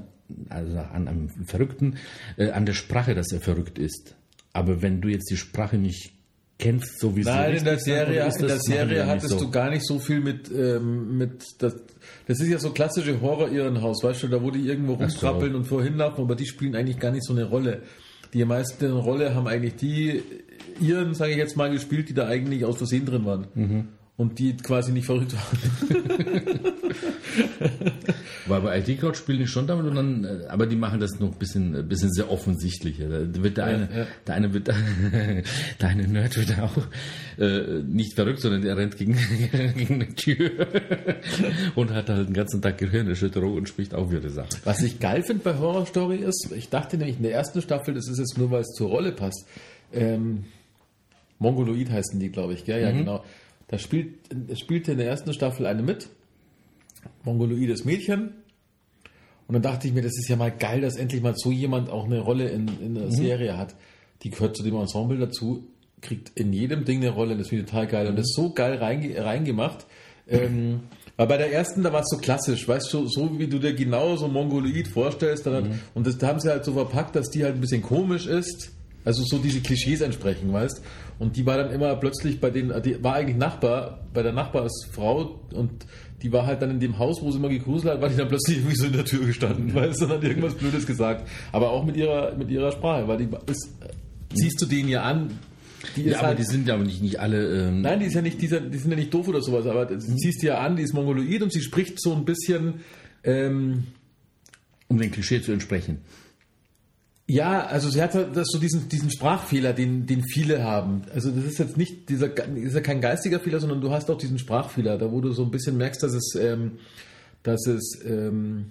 [0.48, 1.96] also an einem Verrückten,
[2.36, 4.14] äh, an der Sprache, dass er verrückt ist.
[4.52, 6.12] Aber wenn du jetzt die Sprache nicht
[6.58, 9.38] kennst, so wie sie Nein, in der Serie, ist in der das- Serie hattest so?
[9.40, 11.74] du gar nicht so viel mit, ähm, mit das,
[12.26, 15.26] das ist ja so klassische Horror-Irrenhaus, weißt du, da wo die irgendwo Ach so.
[15.26, 17.82] rumkrabbeln und vorhin laufen, aber die spielen eigentlich gar nicht so eine Rolle.
[18.32, 20.22] Die meisten Rolle haben eigentlich die
[20.80, 23.46] Iren, sage ich jetzt mal, gespielt, die da eigentlich aus Versehen drin waren.
[23.54, 23.88] Mhm.
[24.16, 26.60] und die quasi nicht verrückt waren.
[28.46, 31.18] Weil bei IT Crowd spielen die schon damit, und dann, äh, aber die machen das
[31.18, 33.08] noch ein bisschen, ein bisschen sehr offensichtlicher.
[33.08, 34.06] Da wird der eine, ja.
[34.26, 34.68] der eine wird,
[35.80, 36.76] der eine Nerd wird auch
[37.38, 39.18] äh, nicht verrückt, sondern der rennt gegen,
[39.74, 40.66] gegen eine Tür
[41.74, 44.60] und hat halt den ganzen Tag Gehirnerschütterung und spricht auch wieder Sachen.
[44.64, 47.94] Was ich geil finde bei Horror Story ist, ich dachte nämlich in der ersten Staffel,
[47.94, 49.46] das ist jetzt nur, weil es zur Rolle passt.
[49.92, 50.44] Ähm,
[51.38, 52.82] Mongoloid heißen die, glaube ich, gell?
[52.82, 53.24] Ja, genau.
[53.68, 54.14] Da spielt,
[54.54, 56.08] spielte in der ersten Staffel eine mit.
[57.24, 58.32] Mongoloides Mädchen.
[59.48, 61.90] Und dann dachte ich mir, das ist ja mal geil, dass endlich mal so jemand
[61.90, 63.74] auch eine Rolle in, in der Serie hat.
[64.22, 65.66] Die gehört zu dem Ensemble dazu,
[66.00, 68.06] kriegt in jedem Ding eine Rolle, das finde ich total geil.
[68.08, 69.86] Und das ist so geil reinge reingemacht.
[70.28, 70.80] Ähm,
[71.16, 73.74] weil bei der ersten, da war es so klassisch, weißt du, so wie du dir
[73.74, 75.46] genau so Mongoloid vorstellst.
[75.46, 78.26] Dann, Und das da haben sie halt so verpackt, dass die halt ein bisschen komisch
[78.26, 78.72] ist.
[79.06, 80.82] Also so diese Klischees entsprechen, weißt
[81.20, 85.40] Und die war dann immer plötzlich bei denen, die war eigentlich Nachbar, bei der Nachbarsfrau
[85.54, 85.86] und
[86.22, 88.28] die war halt dann in dem Haus, wo sie immer gegruselt hat, war die dann
[88.28, 91.28] plötzlich irgendwie so in der Tür gestanden, weißt du, und hat irgendwas Blödes gesagt.
[91.52, 93.70] Aber auch mit ihrer, mit ihrer Sprache, weil die ist,
[94.34, 95.38] siehst du den ja an,
[95.94, 98.22] Ja, aber halt, die sind ja aber nicht, nicht alle, ähm, Nein, die ist ja
[98.22, 100.82] nicht, die sind ja nicht doof oder sowas, aber du siehst die ja an, die
[100.82, 102.80] ist mongoloid und sie spricht so ein bisschen,
[103.22, 103.84] ähm,
[104.88, 105.98] um dem Klischee zu entsprechen.
[107.28, 111.02] Ja, also sie hat halt so diesen, diesen Sprachfehler, den, den viele haben.
[111.12, 114.18] Also das ist jetzt nicht dieser, ist ja kein geistiger Fehler, sondern du hast auch
[114.18, 116.78] diesen Sprachfehler, da wo du so ein bisschen merkst, dass es, ähm,
[117.42, 118.66] dass es, ähm,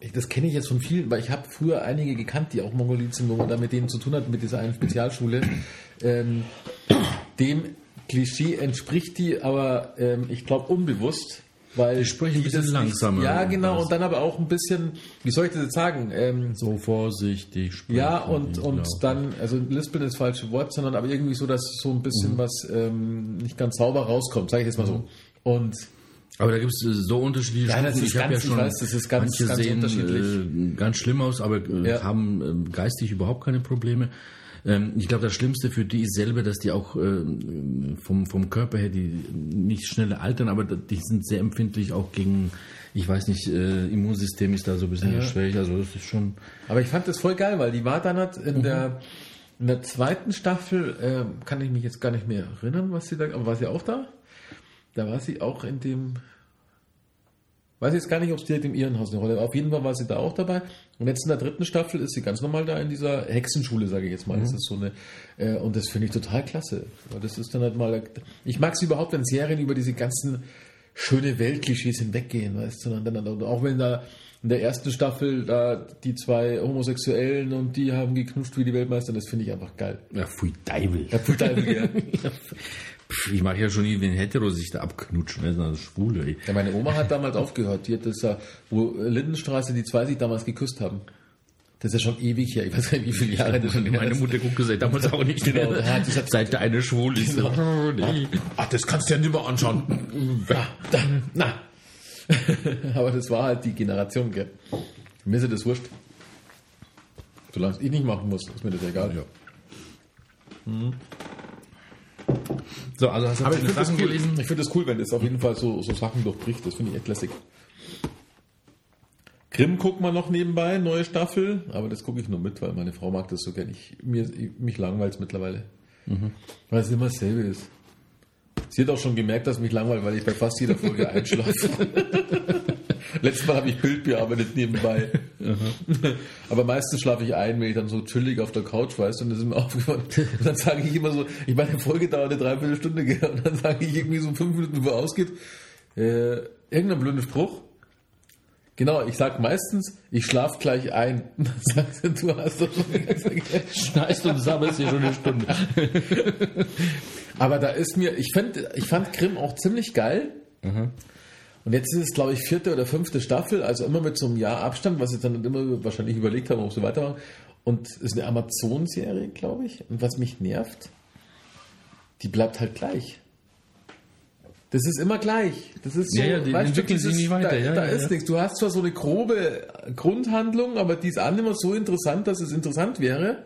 [0.00, 2.72] ich- das kenne ich jetzt von vielen, weil ich habe früher einige gekannt, die auch
[2.72, 5.40] Mongolid sind, wo man da mit denen zu tun hat, mit dieser einen Spezialschule.
[6.02, 6.44] Ähm,
[7.40, 7.62] dem
[8.08, 11.42] Klischee entspricht die, aber ähm, ich glaube unbewusst,
[11.76, 13.22] weil sprechen ein bisschen langsamer.
[13.22, 16.10] Ja, genau, und dann aber auch ein bisschen, wie soll ich das jetzt sagen?
[16.12, 17.98] Ähm, So vorsichtig sprechen.
[17.98, 21.60] ja, und, und dann, also lispeln ist das falsche Wort, sondern aber irgendwie so, dass
[21.82, 25.08] so ein bisschen was ähm, nicht ganz sauber rauskommt, sage ich jetzt mal so.
[25.42, 25.74] Und
[26.38, 28.04] Aber da gibt es so unterschiedliche Ja, Stufen.
[28.06, 31.40] ich habe ja schon weiß, das ist ganz- manche ganz sehen äh, ganz schlimm aus,
[31.40, 32.02] aber äh, Ja.
[32.02, 34.08] haben äh, geistig überhaupt keine Probleme.
[34.66, 37.24] Ähm, ich glaube, das Schlimmste für die ist selber, dass die auch äh,
[38.02, 42.50] vom, vom Körper her die nicht schneller altern, aber die sind sehr empfindlich auch gegen,
[42.94, 45.56] ich weiß nicht, äh, Immunsystem ist da so ein bisschen schwierig.
[45.56, 46.34] Also das ist schon.
[46.68, 49.00] Aber ich fand das voll geil, weil die war dann halt in der
[49.60, 53.16] in der zweiten Staffel, äh, kann ich mich jetzt gar nicht mehr erinnern, was sie
[53.16, 54.08] da, aber war sie auch da?
[54.94, 56.14] Da war sie auch in dem,
[57.84, 59.44] weiß jetzt gar nicht, ob es direkt im Irrenhaus eine Rolle war.
[59.44, 60.62] Auf jeden Fall war sie da auch dabei.
[60.98, 64.06] Und jetzt in der dritten Staffel ist sie ganz normal da in dieser Hexenschule, sage
[64.06, 64.40] ich jetzt mal.
[64.40, 64.92] Das ist so eine,
[65.36, 66.86] äh, und das finde ich total klasse.
[67.10, 68.02] Weil das ist dann halt mal,
[68.44, 70.44] ich mag es überhaupt, wenn Serien über diese ganzen
[70.94, 74.02] schöne Weltklischees hinweggehen, weißt du, sondern dann, auch wenn da
[74.42, 79.12] in der ersten Staffel da die zwei Homosexuellen und die haben geknutscht wie die Weltmeister,
[79.12, 79.98] das finde ich einfach geil.
[80.12, 81.06] Ja, pfui Deibel.
[81.10, 81.88] Ja, put einfach, ja.
[83.32, 86.24] Ich mag ja schon nie, wenn Hetero sich da abknutschen, das ist also Schwule.
[86.26, 86.36] Ey.
[86.46, 87.86] ja, meine Oma hat damals aufgehört.
[87.86, 88.38] Die hat das ja,
[88.70, 91.00] wo Lindenstraße die zwei sich damals geküsst haben.
[91.80, 92.66] Das ist ja schon ewig her.
[92.66, 94.14] Ich weiß gar nicht, wie viele Jahre das schon Meine.
[94.14, 95.44] Mutter guckt gesagt, damals auch nicht.
[95.44, 97.36] Genau, hat- das hat- Seit der eine schwul ist.
[97.36, 97.52] Genau.
[97.88, 98.26] Oh, nee.
[98.56, 99.82] Ach, das kannst du ja nicht mehr anschauen.
[100.48, 100.98] Ja, da,
[101.34, 101.54] na.
[102.94, 104.50] Aber das war halt die Generation, gell.
[105.26, 105.82] Mir ist das wurscht.
[107.52, 109.14] Solange es ich nicht machen muss, ist mir das egal.
[109.14, 109.22] Ja.
[112.96, 113.96] So, also hast du Aber ich finde das, cool.
[113.96, 114.32] gelesen?
[114.38, 116.64] Ich find das cool, wenn das auf jeden Fall so, so Sachen durchbricht.
[116.64, 117.30] Das finde ich echt lässig.
[119.50, 122.92] Grimm guckt man noch nebenbei, neue Staffel, aber das gucke ich nur mit, weil meine
[122.92, 123.68] Frau mag das so gern.
[123.70, 125.64] Ich, mir, mich langweilt es mittlerweile.
[126.70, 127.68] Weil es immer dasselbe ist.
[128.68, 131.70] Sie hat auch schon gemerkt, dass mich langweilt, weil ich bei fast jeder Folge einschlafe.
[133.24, 135.08] Letztes Mal habe ich Bild bearbeitet nebenbei.
[136.50, 139.30] Aber meistens schlafe ich ein, wenn ich dann so chillig auf der Couch weiß und
[139.30, 140.02] das ist mir aufgefallen.
[140.02, 143.56] Und dann sage ich immer so, ich meine, die Folge dauert eine Dreiviertelstunde und dann
[143.56, 145.32] sage ich irgendwie so fünf Minuten, bevor es ausgeht,
[145.96, 146.36] äh,
[146.68, 147.62] irgendein blöden Spruch.
[148.76, 151.30] Genau, ich sag meistens, ich schlafe gleich ein.
[151.38, 155.14] Und dann sagst du, du hast doch schon gesagt, Schneist und sammelst hier schon eine
[155.14, 155.46] Stunde.
[157.38, 160.30] Aber da ist mir, ich fand, ich fand Grimm auch ziemlich geil.
[161.64, 164.36] Und jetzt ist es, glaube ich, vierte oder fünfte Staffel, also immer mit so einem
[164.36, 167.16] Jahr Abstand, was ich dann immer wahrscheinlich überlegt habe, ob sie weitermachen.
[167.64, 169.82] Und es ist eine Amazon-Serie, glaube ich.
[169.88, 170.90] Und was mich nervt,
[172.22, 173.20] die bleibt halt gleich.
[174.70, 175.72] Das ist immer gleich.
[175.82, 177.92] Das ist so, Ja, ja, die weißt entwickeln sich nie weiter, Da, ja, da ja,
[177.92, 178.08] ist ja.
[178.08, 178.24] nichts.
[178.26, 182.26] Du hast zwar so eine grobe Grundhandlung, aber die ist auch nicht mehr so interessant,
[182.26, 183.44] dass es interessant wäre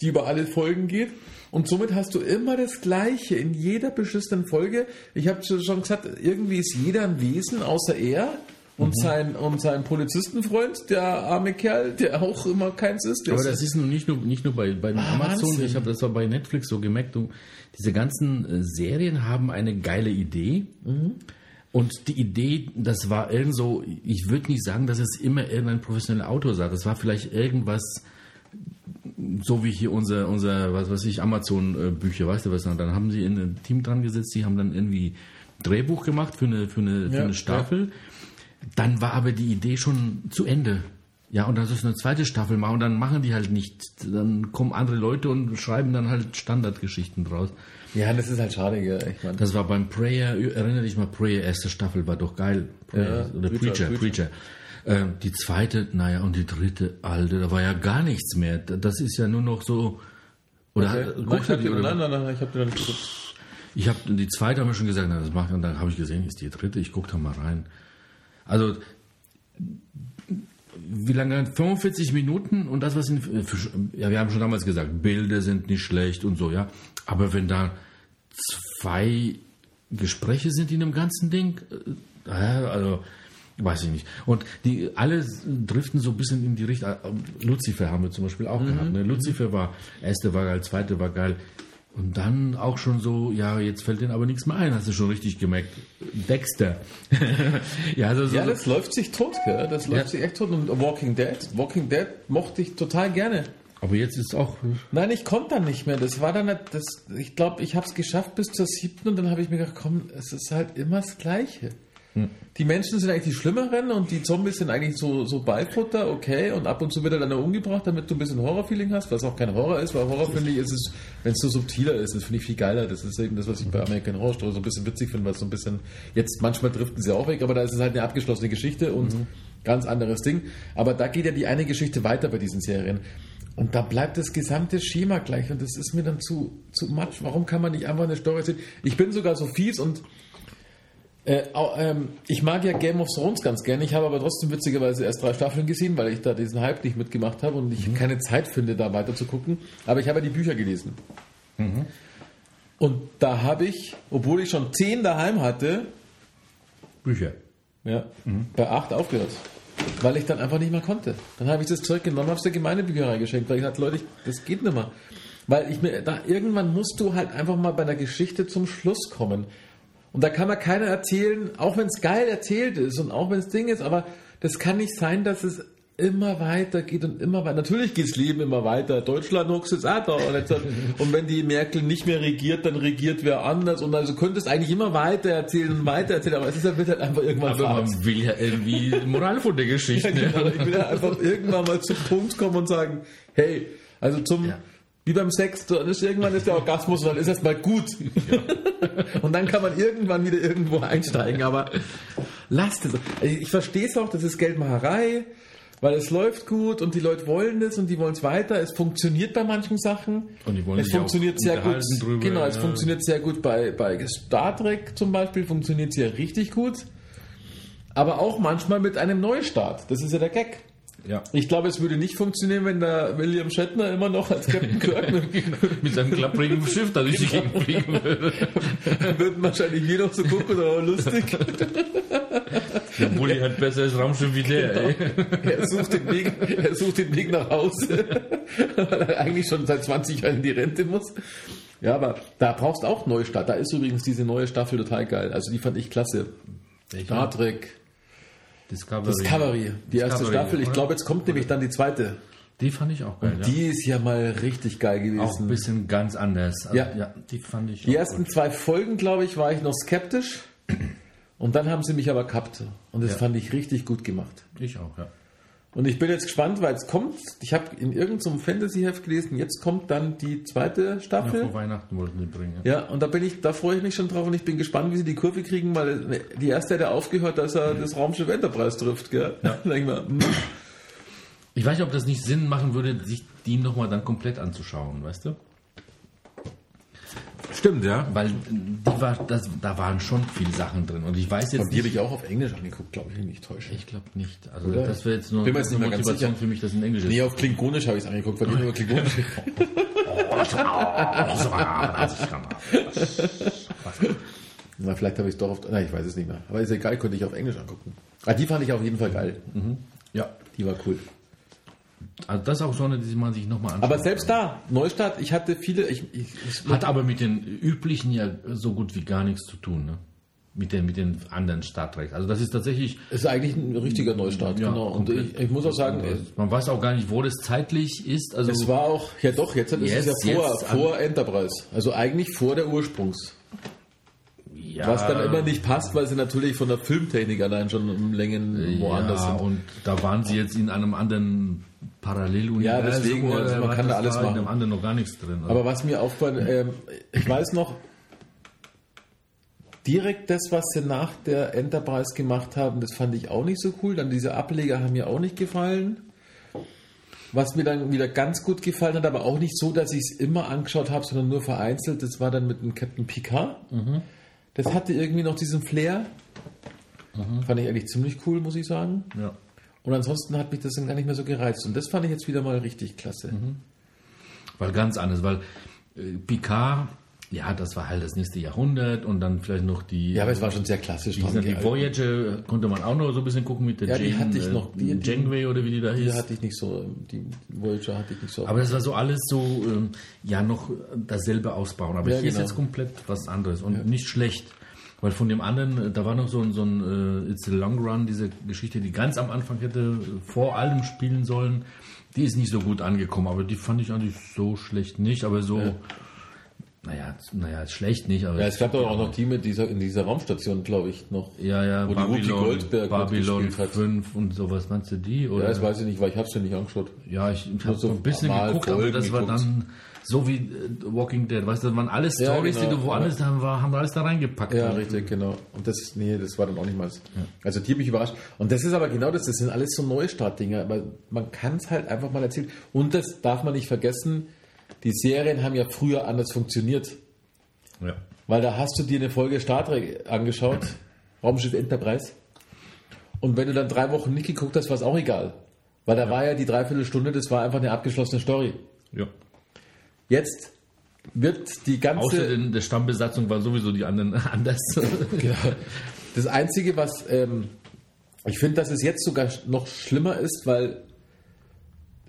[0.00, 1.10] die über alle Folgen geht.
[1.50, 4.86] Und somit hast du immer das Gleiche in jeder beschissenen Folge.
[5.14, 8.32] Ich habe schon gesagt, irgendwie ist jeder ein Wesen, außer er.
[8.76, 13.28] Und, sein, und sein Polizistenfreund, der arme Kerl, der auch immer keins ist.
[13.28, 15.64] Aber das ist nun nicht nur, nicht nur bei, bei Ah, Amazon, Wahnsinn.
[15.66, 17.28] ich habe das war bei Netflix so gemerkt, du,
[17.76, 20.66] diese ganzen äh, Serien haben eine geile Idee.
[20.84, 21.16] Mhm.
[21.72, 25.80] Und die Idee, das war irgend so, ich würde nicht sagen, dass es immer irgendein
[25.80, 26.72] professioneller Autor sagt.
[26.72, 27.82] Das war vielleicht irgendwas,
[29.42, 32.62] so wie hier unser, unser was weiß ich, Amazon-Bücher, weißt du was?
[32.62, 35.14] Dann haben sie in ein Team dran gesetzt, die haben dann irgendwie
[35.62, 37.90] Drehbuch gemacht für eine, für eine, für Ja, eine Staffel.
[38.76, 40.82] Dann war aber die Idee schon zu Ende.
[41.30, 43.82] Ja, und dann sollst du eine zweite Staffel machen und dann machen die halt nicht.
[44.10, 47.50] Dann kommen andere Leute und schreiben dann halt Standardgeschichten draus.
[47.94, 49.14] ja, das ist halt schade, gell?
[49.16, 52.68] Ich meine, Das war beim Prayer, erinnere dich mal, Prayer, erste Staffel war doch geil.
[52.86, 54.30] Prayer, Ja, oder Preacher, Preacher, Preacher.
[54.88, 58.56] Ähm, die zweite, naja, und die dritte, Alter, da war ja gar nichts mehr.
[58.56, 60.00] Das ist ja nur noch so.
[60.72, 61.24] Oder Okay.
[61.26, 61.94] Nein, ich hab die, oder?
[61.94, 63.34] nein, nein, nein, ich habe die noch nicht geguckt.
[63.74, 65.96] Ich habe die zweite haben wir schon gesagt, na, das macht und dann habe ich
[65.96, 67.66] gesehen, ist die dritte, ich gucke da mal rein.
[68.46, 68.76] Also
[70.90, 71.44] wie lange?
[71.44, 75.68] 45 Minuten und das, was in, äh, ja, wir haben schon damals gesagt, Bilder sind
[75.68, 76.68] nicht schlecht und so, ja.
[77.04, 77.72] Aber wenn da
[78.80, 79.34] zwei
[79.90, 81.60] Gespräche sind in dem ganzen Ding,
[82.26, 83.04] äh, also
[83.60, 84.06] weiß ich nicht.
[84.26, 85.24] Und die alle
[85.66, 86.90] driften so ein bisschen in die Richtung.
[86.90, 88.92] äh, Lucifer haben wir zum Beispiel auch gehabt.
[88.92, 89.02] Ne?
[89.02, 91.36] Lucifer war, erste war geil, zweite war geil.
[91.94, 94.92] Und dann auch schon so, ja, jetzt fällt denen aber nichts mehr ein, hast du
[94.92, 95.70] schon richtig gemerkt.
[96.28, 96.76] Dexter.
[97.96, 99.66] ja, also so, Ja, das läuft sich tot, gell?
[99.68, 100.08] Das läuft Ja.
[100.10, 100.50] sich echt tot.
[100.50, 103.44] Und Walking Dead, Walking Dead mochte ich total gerne.
[103.80, 104.56] aber jetzt ist auch,
[104.92, 105.96] Nein, ich konnte dann nicht mehr.
[105.96, 106.84] Das war dann, nicht- das,
[107.16, 109.74] ich glaube, ich habe es geschafft bis zur siebten und dann habe ich mir gedacht,
[109.76, 111.70] komm, es ist halt immer das Gleiche.
[112.56, 116.50] Die Menschen sind eigentlich die Schlimmeren und die Zombies sind eigentlich so, so Beifutter, okay,
[116.50, 119.22] und ab und zu wird er dann umgebracht, damit du ein bisschen Horrorfeeling hast, was
[119.22, 120.92] auch kein Horror ist, weil Horror finde ich, ist es,
[121.22, 122.86] wenn es so subtiler ist, das finde ich viel geiler.
[122.86, 125.26] Das ist eben das, was ich bei American Horror Story so ein bisschen witzig finde,
[125.26, 125.80] weil es so ein bisschen,
[126.14, 129.14] jetzt manchmal driften sie auch weg, aber da ist es halt eine abgeschlossene Geschichte und
[129.64, 130.42] ganz anderes Ding.
[130.74, 133.00] Aber da geht ja die eine Geschichte weiter bei diesen Serien.
[133.58, 137.22] Und da bleibt das gesamte Schema gleich und das ist mir dann zu, zu much.
[137.22, 138.58] Warum kann man nicht einfach eine Story erzählen?
[138.84, 140.02] Ich bin sogar so fies und
[141.28, 141.44] äh,
[141.76, 143.84] ähm, ich mag ja Game of Thrones ganz gerne.
[143.84, 146.96] Ich habe aber trotzdem witzigerweise erst drei Staffeln gesehen, weil ich da diesen Hype nicht
[146.96, 149.58] mitgemacht habe und ich keine Zeit finde, da weiter zu gucken.
[149.84, 150.94] Aber ich habe ja die Bücher gelesen.
[152.78, 155.86] Und da habe ich, obwohl ich schon zehn daheim hatte,
[157.04, 157.32] Bücher.
[157.84, 158.06] ja,
[158.56, 159.30] bei acht aufgehört.
[160.00, 161.14] Weil ich dann einfach nicht mehr konnte.
[161.38, 163.96] Dann habe ich das Zeug genommen, habe es der Gemeindebücherei geschenkt, weil ich dachte, Leute,
[163.96, 164.90] ich, das geht nicht mehr.
[165.46, 169.10] Weil ich mir, da irgendwann musst du halt einfach mal bei der Geschichte zum Schluss
[169.10, 169.46] kommen.
[170.12, 173.38] Und da kann mir keiner erzählen, auch wenn es geil erzählt ist und auch wenn
[173.38, 174.06] es Ding ist, aber
[174.40, 175.64] das kann nicht sein, dass es
[175.98, 177.56] immer weiter geht und immer weiter.
[177.56, 179.00] Natürlich geht das Leben immer weiter.
[179.00, 180.12] Deutschland huckt jetzt auch da.
[180.98, 183.82] Und, wenn die Merkel nicht mehr regiert, dann regiert wer anders.
[183.82, 186.88] Und also könnte es eigentlich immer weiter erzählen und weiter erzählen, aber es ist, wird
[186.88, 187.88] halt einfach irgendwann Aber fad.
[187.88, 190.08] man will ja irgendwie Moral von der Geschichte.
[190.14, 190.46] Ja, genau.
[190.46, 193.00] Ich will ja einfach irgendwann mal zum Punkt kommen und sagen,
[193.34, 193.66] hey,
[194.00, 194.58] also zum, Ja.
[195.08, 197.86] Wie beim Sex, dann ist irgendwann ist der Orgasmus und dann ist erstmal gut.
[199.22, 201.70] und dann kann man irgendwann wieder irgendwo einsteigen, aber
[202.50, 202.92] lasst es.
[203.22, 205.24] Ich verstehe es auch, das ist Geldmacherei,
[205.80, 208.60] weil es läuft gut und die Leute wollen es und die wollen es weiter.
[208.60, 210.28] Es funktioniert bei manchen Sachen.
[210.44, 211.82] Und die wollen es funktioniert sehr gut.
[212.00, 212.60] drüber, genau, es ja.
[212.60, 216.84] funktioniert sehr gut bei, bei Star Trek zum Beispiel, funktioniert es ja richtig gut.
[217.94, 219.90] Aber auch manchmal mit einem Neustart.
[219.90, 220.58] Das ist ja der Gag.
[221.06, 221.22] Ja.
[221.32, 225.12] Ich glaube, es würde nicht funktionieren, wenn der William Shatner immer noch als Captain Kirk
[225.82, 228.32] mit, seinem klapprigen Schiff da durch die Gegend fliegen würde.
[229.00, 231.24] dann würden wahrscheinlich wir noch so gucken, aber lustig.
[232.98, 234.96] Der Bulli hat besseres Raumschiff wie der, ey.
[235.44, 238.04] Er sucht den Weg, er sucht den Weg nach Hause,
[238.76, 241.14] weil er eigentlich schon seit 20 Jahren in die Rente muss.
[241.80, 243.48] Ja, aber da brauchst du auch Neustart.
[243.48, 245.32] Da ist übrigens diese neue Staffel total geil.
[245.32, 246.26] Also die fand ich klasse.
[247.04, 247.68] Star Trek,
[248.70, 249.12] Discovery.
[249.12, 250.60] Discovery, die erste Discovery, Staffel.
[250.62, 252.16] Ich glaube, jetzt kommt nämlich dann die zweite.
[252.60, 253.36] Die fand ich auch geil.
[253.40, 253.46] ja.
[253.46, 255.48] Die ist ja mal richtig geil auch ein gewesen.
[255.48, 256.54] bisschen ganz anders.
[256.66, 256.88] Also, Ja.
[256.96, 257.14] ja.
[257.30, 260.40] Die fand ich Die ersten zwei Folgen, glaube ich, war ich noch skeptisch.
[261.38, 262.64] Und dann haben sie mich aber gehabt.
[262.90, 263.18] Und das Ja.
[263.18, 264.44] fand ich richtig gut gemacht.
[264.54, 264.62] gut.
[264.62, 265.06] Ich auch, ja.
[265.78, 269.62] Und ich bin jetzt gespannt, weil es kommt, ich habe in irgendeinem Fantasy-Heft gelesen, jetzt
[269.62, 271.00] kommt dann die zweite ja.
[271.00, 271.42] Staffel.
[271.42, 272.54] Vor Weihnachten wollten die bringen.
[272.64, 274.92] Ja, und da bin ich, da freue ich mich schon drauf und ich bin gespannt,
[274.92, 278.28] wie sie die Kurve kriegen, weil die erste hat ja aufgehört, dass er das Raumschiff
[278.28, 279.36] Enterprise trifft, gell?
[279.44, 279.52] Ja.
[279.64, 280.18] Denk mal, hm.
[281.54, 285.04] Ich weiß nicht, ob das nicht Sinn machen würde, sich die nochmal dann komplett anzuschauen,
[285.04, 285.36] weißt du?
[287.52, 288.06] Stimmt, ja.
[288.12, 291.04] Weil die war, das, da waren schon viele Sachen drin.
[291.04, 291.94] Und ich weiß jetzt Und die habe nicht.
[291.94, 293.72] ich auch auf Englisch angeguckt, glaube ich, nicht täusche.
[293.72, 294.48] Ich glaube nicht.
[294.52, 294.86] Also Oder?
[294.86, 296.40] das wäre jetzt nur Bin nicht eine mehr ganz Motivation sicher.
[296.40, 297.08] für mich, das in Englisch ist.
[297.10, 299.12] Nee, auf Klingonisch habe ich es angeguckt, weil ich nur Klingonisch.
[304.78, 306.38] Na, vielleicht habe ich es doch auf, na, ich weiß es nicht mehr.
[306.48, 307.92] Aber ist egal, könnte ich auf Englisch angucken.
[308.24, 309.36] Ah, die fand ich auf jeden Fall geil.
[310.12, 310.28] Ja.
[310.56, 310.98] Die war cool.
[312.26, 313.84] Also das ist auch so eine, die man sich nochmal anschaut.
[313.90, 318.10] Aber selbst da, Neustart, ich hatte viele, ich, ich, ich Hat aber mit den üblichen
[318.12, 319.98] ja so gut wie gar nichts zu tun, ne?
[320.54, 322.12] Mit den, mit den anderen Star Trek.
[322.12, 322.98] Also das ist tatsächlich.
[323.10, 324.88] ist eigentlich ein richtiger Neustart, Ja, genau.
[324.88, 328.04] Und ich, ich muss auch sagen, äh, Man weiß auch gar nicht, wo das zeitlich
[328.08, 328.34] ist.
[328.34, 331.54] Also es war auch, ja doch, jetzt ist Jetzt- es ja vor, jetzt vor Enterprise.
[331.72, 333.34] Also eigentlich vor der Ursprungs.
[334.74, 338.12] Ja, Was dann immer nicht passt, weil sie natürlich von der Filmtechnik allein schon um
[338.12, 339.40] Längen woanders ja, sind.
[339.40, 341.64] und da waren sie jetzt in einem anderen
[342.00, 342.62] Paralleluniversum.
[342.62, 344.34] Ja, deswegen, also man kann da alles In machen.
[344.34, 345.38] dem anderen noch gar nichts drin.
[345.42, 346.70] Also Aber was mir aufgefallen, ähm,
[347.12, 347.76] ich weiß noch,
[349.86, 353.72] direkt das, was sie nach der Enterprise gemacht haben, das fand ich auch nicht so
[353.82, 353.94] cool.
[353.96, 356.00] Dann diese Ableger haben mir auch nicht gefallen.
[357.32, 360.18] Was mir dann wieder ganz gut gefallen hat, aber auch nicht so, dass ich es
[360.18, 363.56] immer angeschaut habe, sondern nur vereinzelt, das war dann mit dem Captain Picard.
[364.58, 366.04] Das hatte irgendwie noch diesen Flair.
[367.46, 369.04] Fand ich eigentlich ziemlich cool, muss ich sagen.
[369.16, 369.32] ja.
[369.84, 371.64] Und ansonsten hat mich das dann gar nicht mehr so gereizt.
[371.64, 373.32] Und das fand ich jetzt wieder mal richtig klasse.
[374.58, 375.40] Weil ganz anders, weil
[375.96, 376.88] äh, Picard,
[377.30, 380.14] ja, das war halt das nächste Jahrhundert und dann vielleicht noch die.
[380.14, 381.16] Ja, aber es war schon sehr klassisch.
[381.16, 384.04] die dran Voyager konnte man auch noch so ein bisschen gucken mit der Ja, die
[384.06, 384.72] Jane, hatte ich noch.
[384.74, 386.14] Die- äh, die- Janeway oder wie die da Die hieß.
[386.14, 388.46] hatte ich nicht so, die Voyager hatte ich nicht so.
[388.46, 389.90] Aber das war so alles so, ähm,
[390.24, 390.70] ja, noch
[391.06, 391.96] dasselbe ausbauen.
[391.98, 392.46] Aber Ja, hier ist genau.
[392.46, 394.46] jetzt komplett was anderes und nicht schlecht.
[395.00, 397.52] Weil von dem anderen, äh, da war noch so ein, so ein äh, It's a
[397.52, 401.64] Long Run, diese Geschichte, die ganz am Anfang hätte äh, vor allem spielen sollen.
[402.16, 405.22] Die ist nicht so gut angekommen, aber die fand ich eigentlich so schlecht nicht.
[405.22, 405.60] Aber so,
[406.86, 408.24] naja, naja, schlecht nicht.
[408.26, 411.10] Aber ja, es gab doch auch noch die mit dieser, in dieser Raumstation, glaube ich,
[411.10, 411.30] noch.
[411.38, 413.74] ja, ja, wo die Whoopi Babylon, Goldberg Babylon mitgespielt hat.
[413.74, 415.28] 5 und sowas, meinst du die?
[415.28, 415.44] Oder?
[415.44, 416.90] Ja, das weiß ich nicht, weil ich habe es ja nicht angeschaut.
[417.08, 419.38] Ja, ich habe so ein bisschen geguckt, aber Folgen das war geguckt.
[419.40, 419.66] dann
[420.04, 421.44] so wie äh, Walking Dead.
[421.44, 423.78] Weißt du, das waren alles Ja, Stories, genau, die du woanders haben, war, haben wir
[423.78, 424.54] alles da reingepackt.
[424.54, 425.34] Ja, Und- richtig, genau.
[425.52, 426.88] Und das, nee, das war dann auch nicht mal.
[427.44, 428.14] Also die hat mich überrascht.
[428.38, 431.70] Und das ist aber genau das, das sind alles so Neustartdinger, aber man kann es
[431.70, 432.48] halt einfach mal erzählen.
[432.72, 434.28] Und das darf man nicht vergessen,
[434.84, 436.88] die Serien haben ja früher anders funktioniert.
[437.80, 437.96] Ja.
[438.26, 440.66] Weil da hast du dir eine Folge Star Trek angeschaut,
[441.22, 442.12] Raumschiff Enterprise.
[443.20, 445.34] Und wenn du dann drei Wochen nicht geguckt hast, war es auch egal.
[445.86, 448.54] Weil da war ja die Dreiviertelstunde, das war einfach eine abgeschlossene Story.
[448.92, 449.06] ja.
[450.08, 450.52] Jetzt
[451.14, 452.04] wird die ganze.
[452.04, 454.58] Außer den, der Stammbesatzung war sowieso die anderen anders.
[455.18, 455.34] Genau.
[456.14, 457.48] Das Einzige, was ähm,
[458.24, 460.82] ich finde, dass es jetzt sogar noch schlimmer ist, weil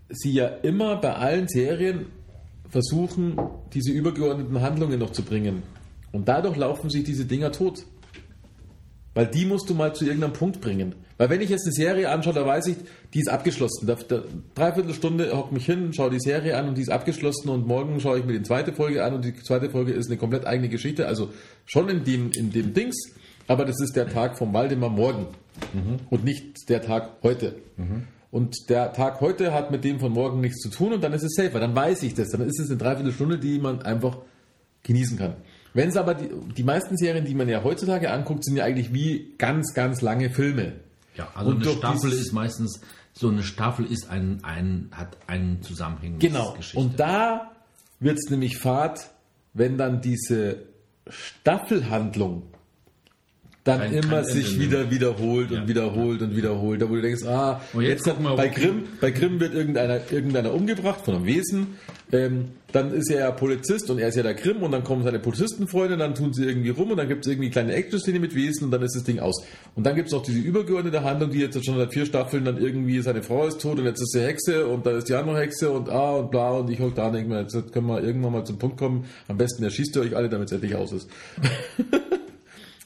[0.10, 2.08] sie ja immer bei allen Serien
[2.70, 3.38] versuchen,
[3.74, 5.64] diese übergeordneten Handlungen noch zu bringen.
[6.12, 7.86] Und dadurch laufen sich diese Dinger tot.
[9.14, 10.96] Weil die musst du mal zu irgendeinem Punkt bringen.
[11.18, 12.78] Weil wenn ich jetzt eine Serie anschaue, da weiß ich,
[13.14, 13.88] die ist abgeschlossen.
[13.88, 14.24] Da, da,
[14.56, 18.00] dreiviertel Stunde hock mich hin, schaue die Serie an und die ist abgeschlossen und morgen
[18.00, 20.70] schaue ich mir die zweite Folge an und die zweite Folge ist eine komplett eigene
[20.70, 21.08] Geschichte.
[21.08, 21.30] Also
[21.66, 22.96] schon in dem, in dem Dings,
[23.48, 25.26] aber das ist der Tag vom Waldemar morgen
[26.10, 27.56] und nicht der Tag heute.
[28.32, 31.24] Und der Tag heute hat mit dem von morgen nichts zu tun und dann ist
[31.24, 31.60] es safer.
[31.60, 32.30] Dann weiß ich das.
[32.30, 34.18] Dann ist es eine Dreiviertelstunde, die man einfach
[34.84, 35.36] genießen kann.
[35.74, 38.94] Wenn es aber die, die meisten Serien, die man ja heutzutage anguckt, sind ja eigentlich
[38.94, 40.74] wie ganz, ganz lange Filme.
[41.16, 42.82] ja, also Und eine Staffel ist meistens,
[43.14, 46.54] so eine Staffel ist ein, ein hat einen zusammenhängendes Genau.
[46.54, 46.80] Geschichte.
[46.80, 47.52] Und da
[48.00, 49.10] wird es nämlich fad,
[49.54, 50.68] wenn dann diese
[51.08, 52.44] Staffelhandlung
[53.70, 55.68] dann Kein- immer kein sich Ende wieder wiederholt und Ja.
[55.68, 56.82] wiederholt und wiederholt.
[56.82, 59.54] Da wo du denkst, ah, Und jetzt jetzt, gucken wir, bei Grimm, bei Grimm wird
[59.54, 61.68] irgendeiner, irgendeiner umgebracht von einem Wesen.
[62.12, 65.04] Ähm, dann ist er ja Polizist und er ist ja der Grimm und dann kommen
[65.04, 68.34] seine Polizistenfreunde, dann tun sie irgendwie rum und dann gibt es irgendwie kleine Action-Szene mit
[68.36, 69.44] Wesen und dann ist das Ding aus.
[69.76, 72.58] Und dann gibt es noch diese übergeordnete Handlung, die jetzt schon seit vier Staffeln dann
[72.58, 75.40] irgendwie seine Frau ist tot und jetzt ist sie Hexe und dann ist die andere
[75.40, 78.04] Hexe und ah und bla und ich hock da und denke mir, jetzt können wir
[78.04, 79.06] irgendwann mal zum Punkt kommen.
[79.28, 81.08] Am besten erschießt ihr euch alle, damit es endlich aus ist.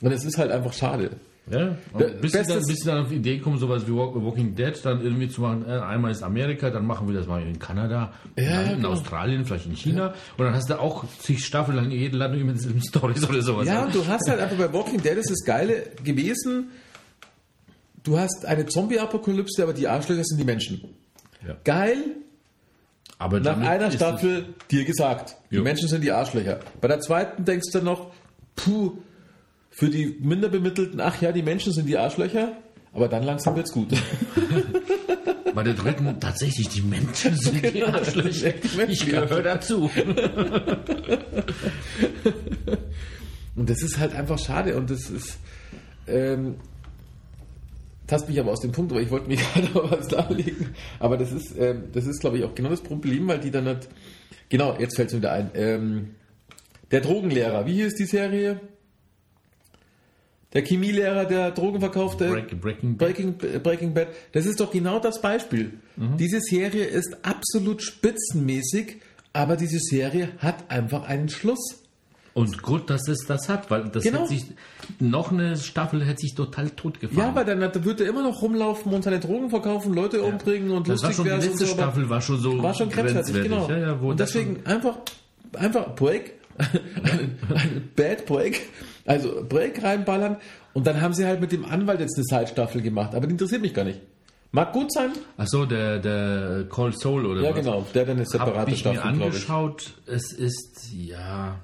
[0.04, 1.12] und es ist halt einfach schade.
[1.51, 1.76] Ja,
[2.22, 4.74] bis sie, dann, bis sie dann auf die Idee kommen, sowas wie Walk- Walking Dead
[4.84, 8.14] dann irgendwie zu machen, äh, einmal ist Amerika, dann machen wir das mal in Kanada,
[8.38, 8.91] Ja, dann in genau.
[8.91, 12.36] Australien, vielleicht in China und dann hast du auch zig Staffeln lang in jedem Land
[12.39, 13.68] immer dieselben Stories oder sowas.
[13.68, 16.70] Ja, du hast halt einfach bei Walking Dead ist das Geile gewesen,
[18.04, 20.82] du hast eine Zombie-Apokalypse, aber die Arschlöcher sind die Menschen.
[21.45, 21.58] Ja.
[21.66, 21.97] Geil,
[23.18, 25.64] aber nach einer Staffel dir gesagt, die Jo.
[25.64, 26.62] Menschen sind die Arschlöcher.
[26.80, 28.12] Bei der zweiten denkst du noch,
[28.56, 28.93] puh,
[29.74, 32.51] für die Minderbemittelten, ach ja, die Menschen sind die Arschlöcher,
[32.93, 33.89] aber dann langsam wird's gut.
[35.55, 38.51] bei der dritten tatsächlich die Menschen sind die Arschlöcher.
[38.51, 39.89] Die Menschen Ich gehöre dazu.
[43.55, 45.38] Und das ist halt einfach schade und das ist,
[46.07, 46.55] ähm,
[48.07, 50.69] tastet mich aber aus dem Punkt, aber ich wollte mir gerade noch was darlegen.
[50.99, 53.65] Aber das ist, ähm, das ist, glaube ich, auch genau das Problem, weil die dann
[53.65, 53.89] nicht,
[54.49, 56.15] genau, jetzt fällt es mir wieder ein, ähm,
[56.89, 58.59] der Drogenlehrer, wie hieß die Serie?
[60.54, 62.30] Der Chemielehrer, der Drogen verkaufte.
[62.30, 64.08] Break- Breaking- Breaking, Breaking Bad.
[64.34, 65.74] Das ist doch genau das Beispiel.
[65.95, 66.18] Mhm.
[66.18, 68.97] Diese Serie ist absolut spitzenmäßig,
[69.34, 71.80] aber diese Serie hat einfach einen Schluss.
[72.36, 74.22] Und gut, dass es das hat, weil das Genau.
[74.22, 74.45] hätte sich,
[74.99, 77.30] noch eine Staffel hätte sich total tot gefahren.
[77.30, 80.88] Ja, weil dann wird er immer noch rumlaufen und seine Drogen verkaufen, Leute umbringen und
[80.89, 81.41] das lustig schon die werden.
[81.45, 83.70] letzte so, aber- Staffel, war schon so War schon grenzwertig, genau.
[83.70, 84.97] Ja, ja, und deswegen einfach,
[85.54, 86.34] einfach Break,
[87.04, 88.62] ein Bad Break,
[89.06, 90.38] also Break reinballern
[90.74, 93.62] und dann haben sie halt mit dem Anwalt jetzt eine Side-Staffel gemacht, aber die interessiert
[93.62, 94.01] mich gar nicht.
[94.51, 97.56] Mag gut sein, Ach so, der, der Cold Soul oder ja was?
[97.56, 99.26] genau, der hat eine Habe separate ich mir Staffel, glaube ich.
[99.26, 99.93] angeschaut.
[100.06, 101.60] Es ist, ja,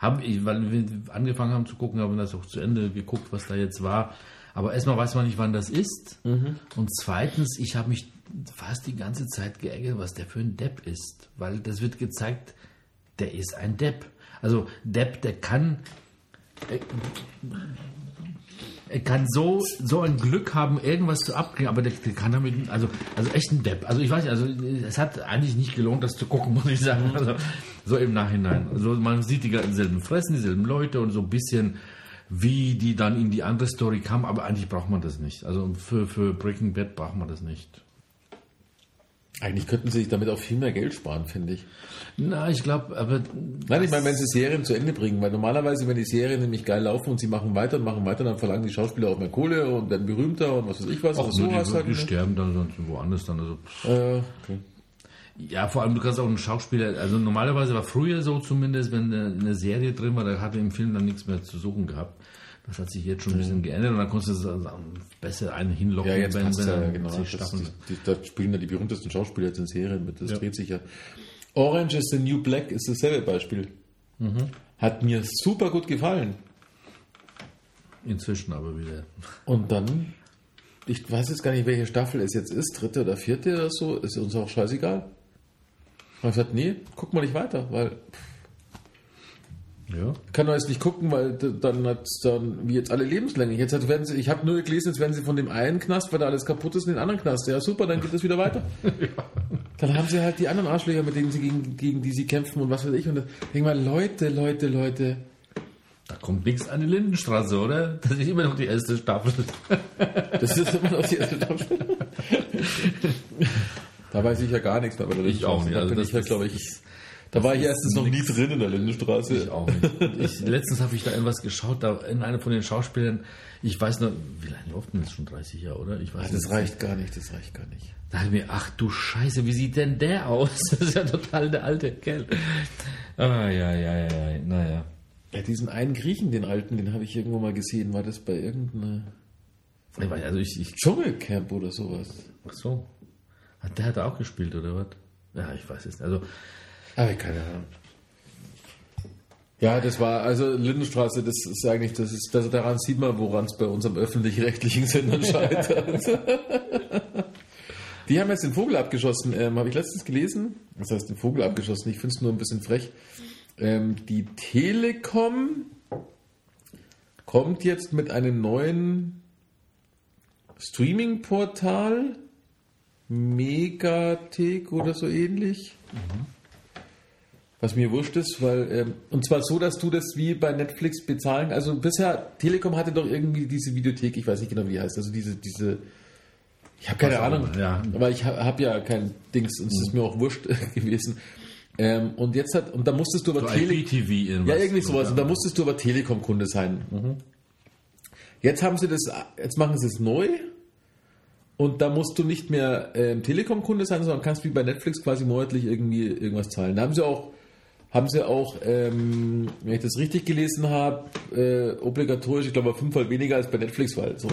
[0.00, 0.84] hab ich, weil wir
[1.14, 4.14] angefangen haben zu gucken, haben wir das auch zu Ende geguckt, was da jetzt war.
[4.54, 6.18] Aber erstmal weiß man nicht, wann das ist.
[6.24, 6.56] Mhm.
[6.74, 8.10] Und zweitens, ich habe mich
[8.52, 11.28] fast die ganze Zeit geärgert, was der für ein Depp ist.
[11.36, 12.54] Weil das wird gezeigt,
[13.20, 14.06] der ist ein Depp.
[14.42, 15.78] Also Depp, der kann,
[18.90, 22.68] er kann so, so ein Glück haben, irgendwas zu abkriegen, aber der, der kann damit,
[22.70, 23.88] also, also echt ein Depp.
[23.88, 26.80] Also ich weiß nicht, also es hat eigentlich nicht gelohnt, das zu gucken, muss ich
[26.80, 27.12] sagen.
[27.14, 27.34] Also,
[27.86, 28.66] so im Nachhinein.
[28.72, 31.76] Also man sieht die selben Fressen, dieselben Leute und so ein bisschen,
[32.28, 35.44] wie die dann in die andere Story kamen, aber eigentlich braucht man das nicht.
[35.44, 37.82] Also für, für Breaking Bad braucht man das nicht.
[39.40, 41.64] Eigentlich könnten sie sich damit auch viel mehr Geld sparen, finde ich.
[42.18, 43.20] Na, ich glaube, aber
[43.68, 46.64] Nein, ich meine, wenn sie Serien zu Ende bringen, weil normalerweise, wenn die Serien nämlich
[46.66, 49.30] geil laufen und sie machen weiter und machen weiter, dann verlangen die Schauspieler auch mehr
[49.30, 51.16] Kohle und werden berühmter und was weiß ich was.
[51.16, 52.00] auch so, hast die, du halt die nicht.
[52.02, 53.40] sterben dann sonst woanders dann.
[53.40, 53.58] Also.
[53.84, 54.58] Äh, okay.
[55.48, 59.04] Ja, vor allem du kannst auch einen Schauspieler, also normalerweise war früher so zumindest, wenn
[59.12, 62.20] eine eine Serie drin war, da hatte im Film dann nichts mehr zu suchen gehabt.
[62.70, 64.66] Das hat sich jetzt schon ein bisschen geändert und dann konntest du es
[65.20, 67.10] besser einen hinlocken, Ja, jetzt wenn, passt wenn ja, genau.
[68.04, 70.20] da spielen ja die berühmtesten Schauspieler jetzt in Serien mit.
[70.20, 70.38] Das Ja.
[70.38, 70.78] dreht sich ja.
[71.54, 73.66] Orange is the New Black ist dasselbe Beispiel.
[74.20, 74.50] Mhm.
[74.78, 76.36] Hat mir super gut gefallen.
[78.04, 79.04] Inzwischen aber wieder.
[79.46, 80.14] Und dann,
[80.86, 83.96] ich weiß jetzt gar nicht, welche Staffel es jetzt ist, dritte oder vierte oder so,
[83.96, 85.10] ist uns auch scheißegal.
[86.16, 87.92] Ich gesagt, nee, guck mal nicht weiter, weil
[89.92, 90.14] Ja.
[90.32, 93.58] kann doch jetzt nicht gucken, weil dann hat dann wie jetzt alle lebenslänglich.
[93.58, 96.12] Jetzt hat, werden sie, ich habe nur gelesen, jetzt werden sie von dem einen Knast,
[96.12, 97.48] weil da alles kaputt ist, in den anderen Knast.
[97.48, 98.62] Ja, super, dann geht es wieder weiter.
[99.78, 102.60] Dann haben sie halt die anderen Arschlöcher, mit denen sie gegen, gegen die sie kämpfen
[102.60, 103.08] und was weiß ich.
[103.08, 105.16] Und da denke ich mal, Leute, Leute, Leute.
[106.06, 107.98] Da kommt nichts an die Lindenstraße, oder?
[108.02, 109.32] Das ist immer noch die erste Staffel.
[110.38, 111.78] Das ist immer noch die erste Staffel.
[114.12, 115.74] da weiß ich ja gar nichts mehr bei der Ich auch nicht.
[115.74, 116.60] Da, Also bin das ich ja, glaube ich,
[117.30, 119.34] da war ich erstens noch nie drin in der Lindenstraße.
[119.36, 120.00] Ich auch nicht.
[120.18, 123.24] Ich, letztens habe ich da irgendwas geschaut, da in einer von den Schauspielern,
[123.62, 126.00] ich weiß noch, wie lange oft denn das schon 30 Jahre, oder?
[126.00, 126.50] Ich weiß Ah, das nicht.
[126.50, 127.94] reicht gar nicht, das reicht gar nicht.
[128.10, 130.50] Da dachte ich mir, ach du Scheiße, wie sieht denn der aus?
[130.70, 132.26] Das ist ja total der alte Kerl.
[133.16, 134.84] Ah, ja, ja, ja, ja, naja.
[135.32, 137.92] Ja, diesen einen Griechen, den alten, den habe ich irgendwo mal gesehen.
[137.92, 139.02] War das bei irgendeiner
[140.00, 142.08] Ich weiß, also ich, ich, Dschungelcamp oder sowas?
[142.48, 142.84] ach so.
[143.76, 144.86] Der hat auch gespielt, oder was?
[145.34, 146.02] Ja, ich weiß es nicht.
[146.02, 146.22] Also,
[147.00, 147.64] Aber keine Ahnung.
[149.58, 153.46] Ja, das war, also Lindenstraße, das ist eigentlich, das ist, das, daran sieht man, woran
[153.46, 156.06] es bei unserem öffentlich-rechtlichen Sendern scheitert.
[158.10, 160.56] Die haben jetzt den Vogel abgeschossen, ähm, habe ich letztens gelesen.
[160.76, 162.90] Das heißt, den Vogel abgeschossen, ich finde es nur ein bisschen frech.
[163.56, 165.66] Ähm, die Telekom
[167.24, 169.22] kommt jetzt mit einem neuen
[170.58, 172.16] Streaming-Portal,
[173.08, 175.76] Megathek oder so ähnlich.
[177.62, 181.04] Was mir wurscht ist, weil, ähm, und zwar so, dass du das wie bei Netflix
[181.04, 184.80] bezahlen, also bisher, Telekom hatte doch irgendwie diese Videothek, ich weiß nicht genau, wie die
[184.80, 185.76] heißt, also diese, diese,
[186.80, 187.82] ich habe keine auch Ahnung, ja.
[187.92, 191.18] aber ich habe hab ja kein Dings, und es ist mir auch wurscht gewesen.
[191.76, 194.56] Ähm, und jetzt hat, und da musstest du aber so Tele IPTV irgendwas.
[194.56, 195.10] ja, irgendwie sowas.
[195.10, 196.82] Und da musstest du aber Telekom-Kunde sein.
[198.42, 199.04] Jetzt haben sie das,
[199.38, 200.28] jetzt machen sie es neu.
[201.56, 205.26] Und da musst du nicht mehr ähm, Telekom-Kunde sein, sondern kannst wie bei Netflix quasi
[205.26, 206.76] monatlich irgendwie irgendwas zahlen.
[206.76, 207.32] Da haben sie auch,
[207.90, 213.10] haben sie auch, ähm, wenn ich das richtig gelesen habe, äh, obligatorisch, ich glaube, fünfmal
[213.10, 214.28] weniger als bei Netflix, weil so,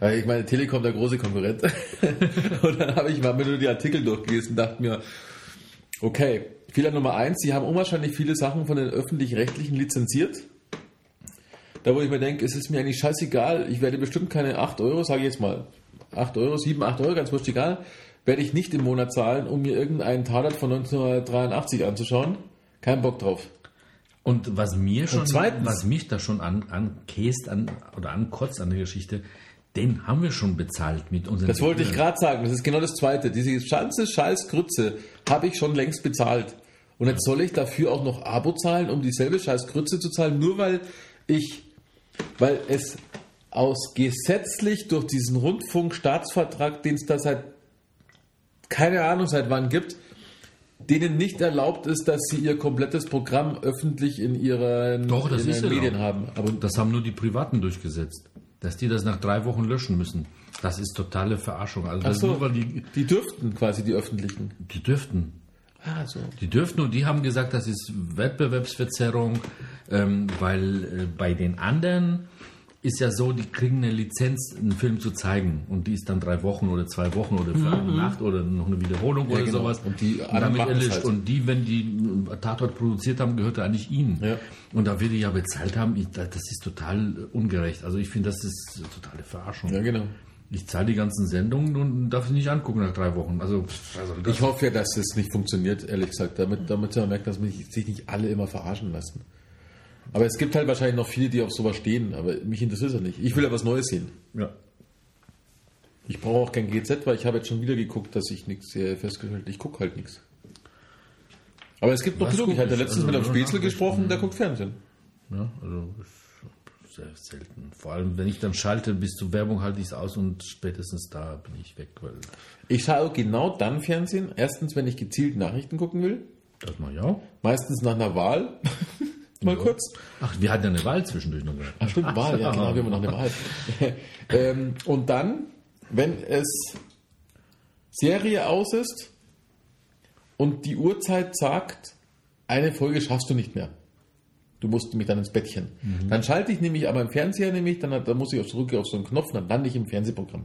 [0.00, 1.62] äh, ich meine, Telekom der große Konkurrent.
[2.62, 5.02] und dann habe ich mal mir nur die Artikel durchgelesen und dachte mir,
[6.02, 6.42] Okay,
[6.72, 10.36] Fehler Nummer eins, sie haben unwahrscheinlich viele Sachen von den öffentlich-rechtlichen lizenziert.
[11.84, 14.82] Da wo ich mir denke, es ist mir eigentlich scheißegal, ich werde bestimmt keine 8
[14.82, 15.66] Euro, sage ich jetzt mal,
[16.14, 17.78] 8 Euro, 7, 8 Euro, ganz wurscht egal,
[18.26, 22.36] werde ich nicht im Monat zahlen, um mir irgendeinen Tatort von 1983 anzuschauen.
[22.82, 23.48] Kein Bock drauf.
[24.22, 28.70] Und was mir schon, zweitens- was mich da schon an, ankäst an, oder ankotzt an
[28.70, 29.22] der Geschichte,
[29.76, 32.80] den haben wir schon bezahlt mit unseren Das wollte ich gerade sagen, das ist genau
[32.80, 33.30] das Zweite.
[33.30, 34.98] Diese ganze scheiß Grütze
[35.28, 36.56] habe ich schon längst bezahlt.
[36.98, 40.38] Und jetzt soll ich dafür auch noch Abo zahlen, um dieselbe scheiß Grütze zu zahlen,
[40.38, 40.80] nur weil
[41.26, 41.62] ich
[42.38, 42.96] weil es
[43.50, 47.44] aus gesetzlich durch diesen Rundfunkstaatsvertrag, den es da seit
[48.68, 49.96] keine Ahnung seit wann gibt,
[50.78, 55.50] denen nicht erlaubt ist, dass sie ihr komplettes Programm öffentlich in ihren, Doch, das in
[55.50, 56.28] ist ihren Medien erlaubt.
[56.36, 56.38] haben.
[56.38, 58.28] Aber Das haben nur die Privaten durchgesetzt.
[58.60, 60.26] Dass die das nach drei Wochen löschen müssen.
[60.62, 61.86] Das ist totale Verarschung.
[61.88, 64.50] Also so, nur, weil die, die dürften quasi die öffentlichen.
[64.58, 65.32] die dürften.
[65.84, 66.18] Ah, so.
[66.40, 69.38] Die dürften und die haben gesagt, das ist Wettbewerbsverzerrung,
[69.90, 72.26] ähm, weil äh, bei den anderen
[72.86, 76.20] ist ja so, die kriegen eine Lizenz, einen Film zu zeigen und die ist dann
[76.20, 79.58] drei Wochen oder zwei Wochen oder für eine Nacht oder noch eine Wiederholung oder genau.
[79.58, 79.80] sowas.
[79.84, 80.92] Und die und damit erlischt.
[80.92, 81.04] halt.
[81.04, 81.98] Und die, wenn die
[82.40, 84.18] Tatort produziert haben, gehörte eigentlich ihnen.
[84.22, 84.38] Ja.
[84.72, 87.84] Und da wir die ja bezahlt haben, ich, das ist total ungerecht.
[87.84, 89.72] Also ich finde, das ist totale Verarschung.
[89.72, 90.04] Ja, genau.
[90.50, 93.40] Ich zahle die ganzen Sendungen und darf sie nicht angucken nach drei Wochen.
[93.40, 93.64] Also,
[93.98, 97.40] also Ich hoffe ja, dass es nicht funktioniert, ehrlich gesagt, damit, damit man merkt, dass
[97.40, 99.22] mich, sich nicht alle immer verarschen lassen.
[100.12, 102.94] Aber es gibt halt wahrscheinlich noch viele, die auf sowas stehen, aber mich interessiert es
[102.94, 103.18] ja nicht.
[103.22, 104.10] Ich will ja was Neues sehen.
[104.34, 104.50] ja.
[106.08, 108.72] Ich brauche auch kein GZ, weil ich habe jetzt schon wieder geguckt, dass ich nichts
[108.72, 110.20] festgestellt ich gucke halt nichts.
[111.80, 112.48] Aber es gibt noch genug.
[112.48, 112.78] Ich hatte ich?
[112.78, 114.74] letztens Also mit einem Spätzle gesprochen, der guckt Fernsehen.
[115.30, 115.88] Ja, also
[116.96, 117.70] sehr selten.
[117.76, 121.08] Vor allem, wenn ich dann schalte, bis zur Werbung halte ich es aus und spätestens
[121.10, 122.14] da bin ich weg, weil
[122.68, 124.32] Ich schaue genau dann Fernsehen.
[124.36, 126.22] Erstens, wenn ich gezielt Nachrichten gucken will.
[126.60, 127.20] das mal ja.
[127.42, 128.60] Meistens nach einer Wahl.
[129.46, 129.92] Mal kurz.
[130.20, 131.54] Ach, wir hatten ja eine Wahl zwischendurch noch.
[131.78, 133.30] Ach, stimmt, Wahl, ja, genau, wir haben noch eine Wahl.
[134.28, 135.46] ähm, und dann,
[135.88, 136.74] wenn es
[137.92, 139.12] Serie aus ist
[140.36, 141.94] und die Uhrzeit sagt,
[142.48, 143.70] eine Folge schaffst du nicht mehr.
[144.58, 145.68] Du musst nämlich dann ins Bettchen.
[146.08, 148.86] Dann schalte ich nämlich aber im Fernseher nämlich, dann, dann muss ich auf zurück auf
[148.86, 150.44] so einen Knopf, dann lande ich im Fernsehprogramm.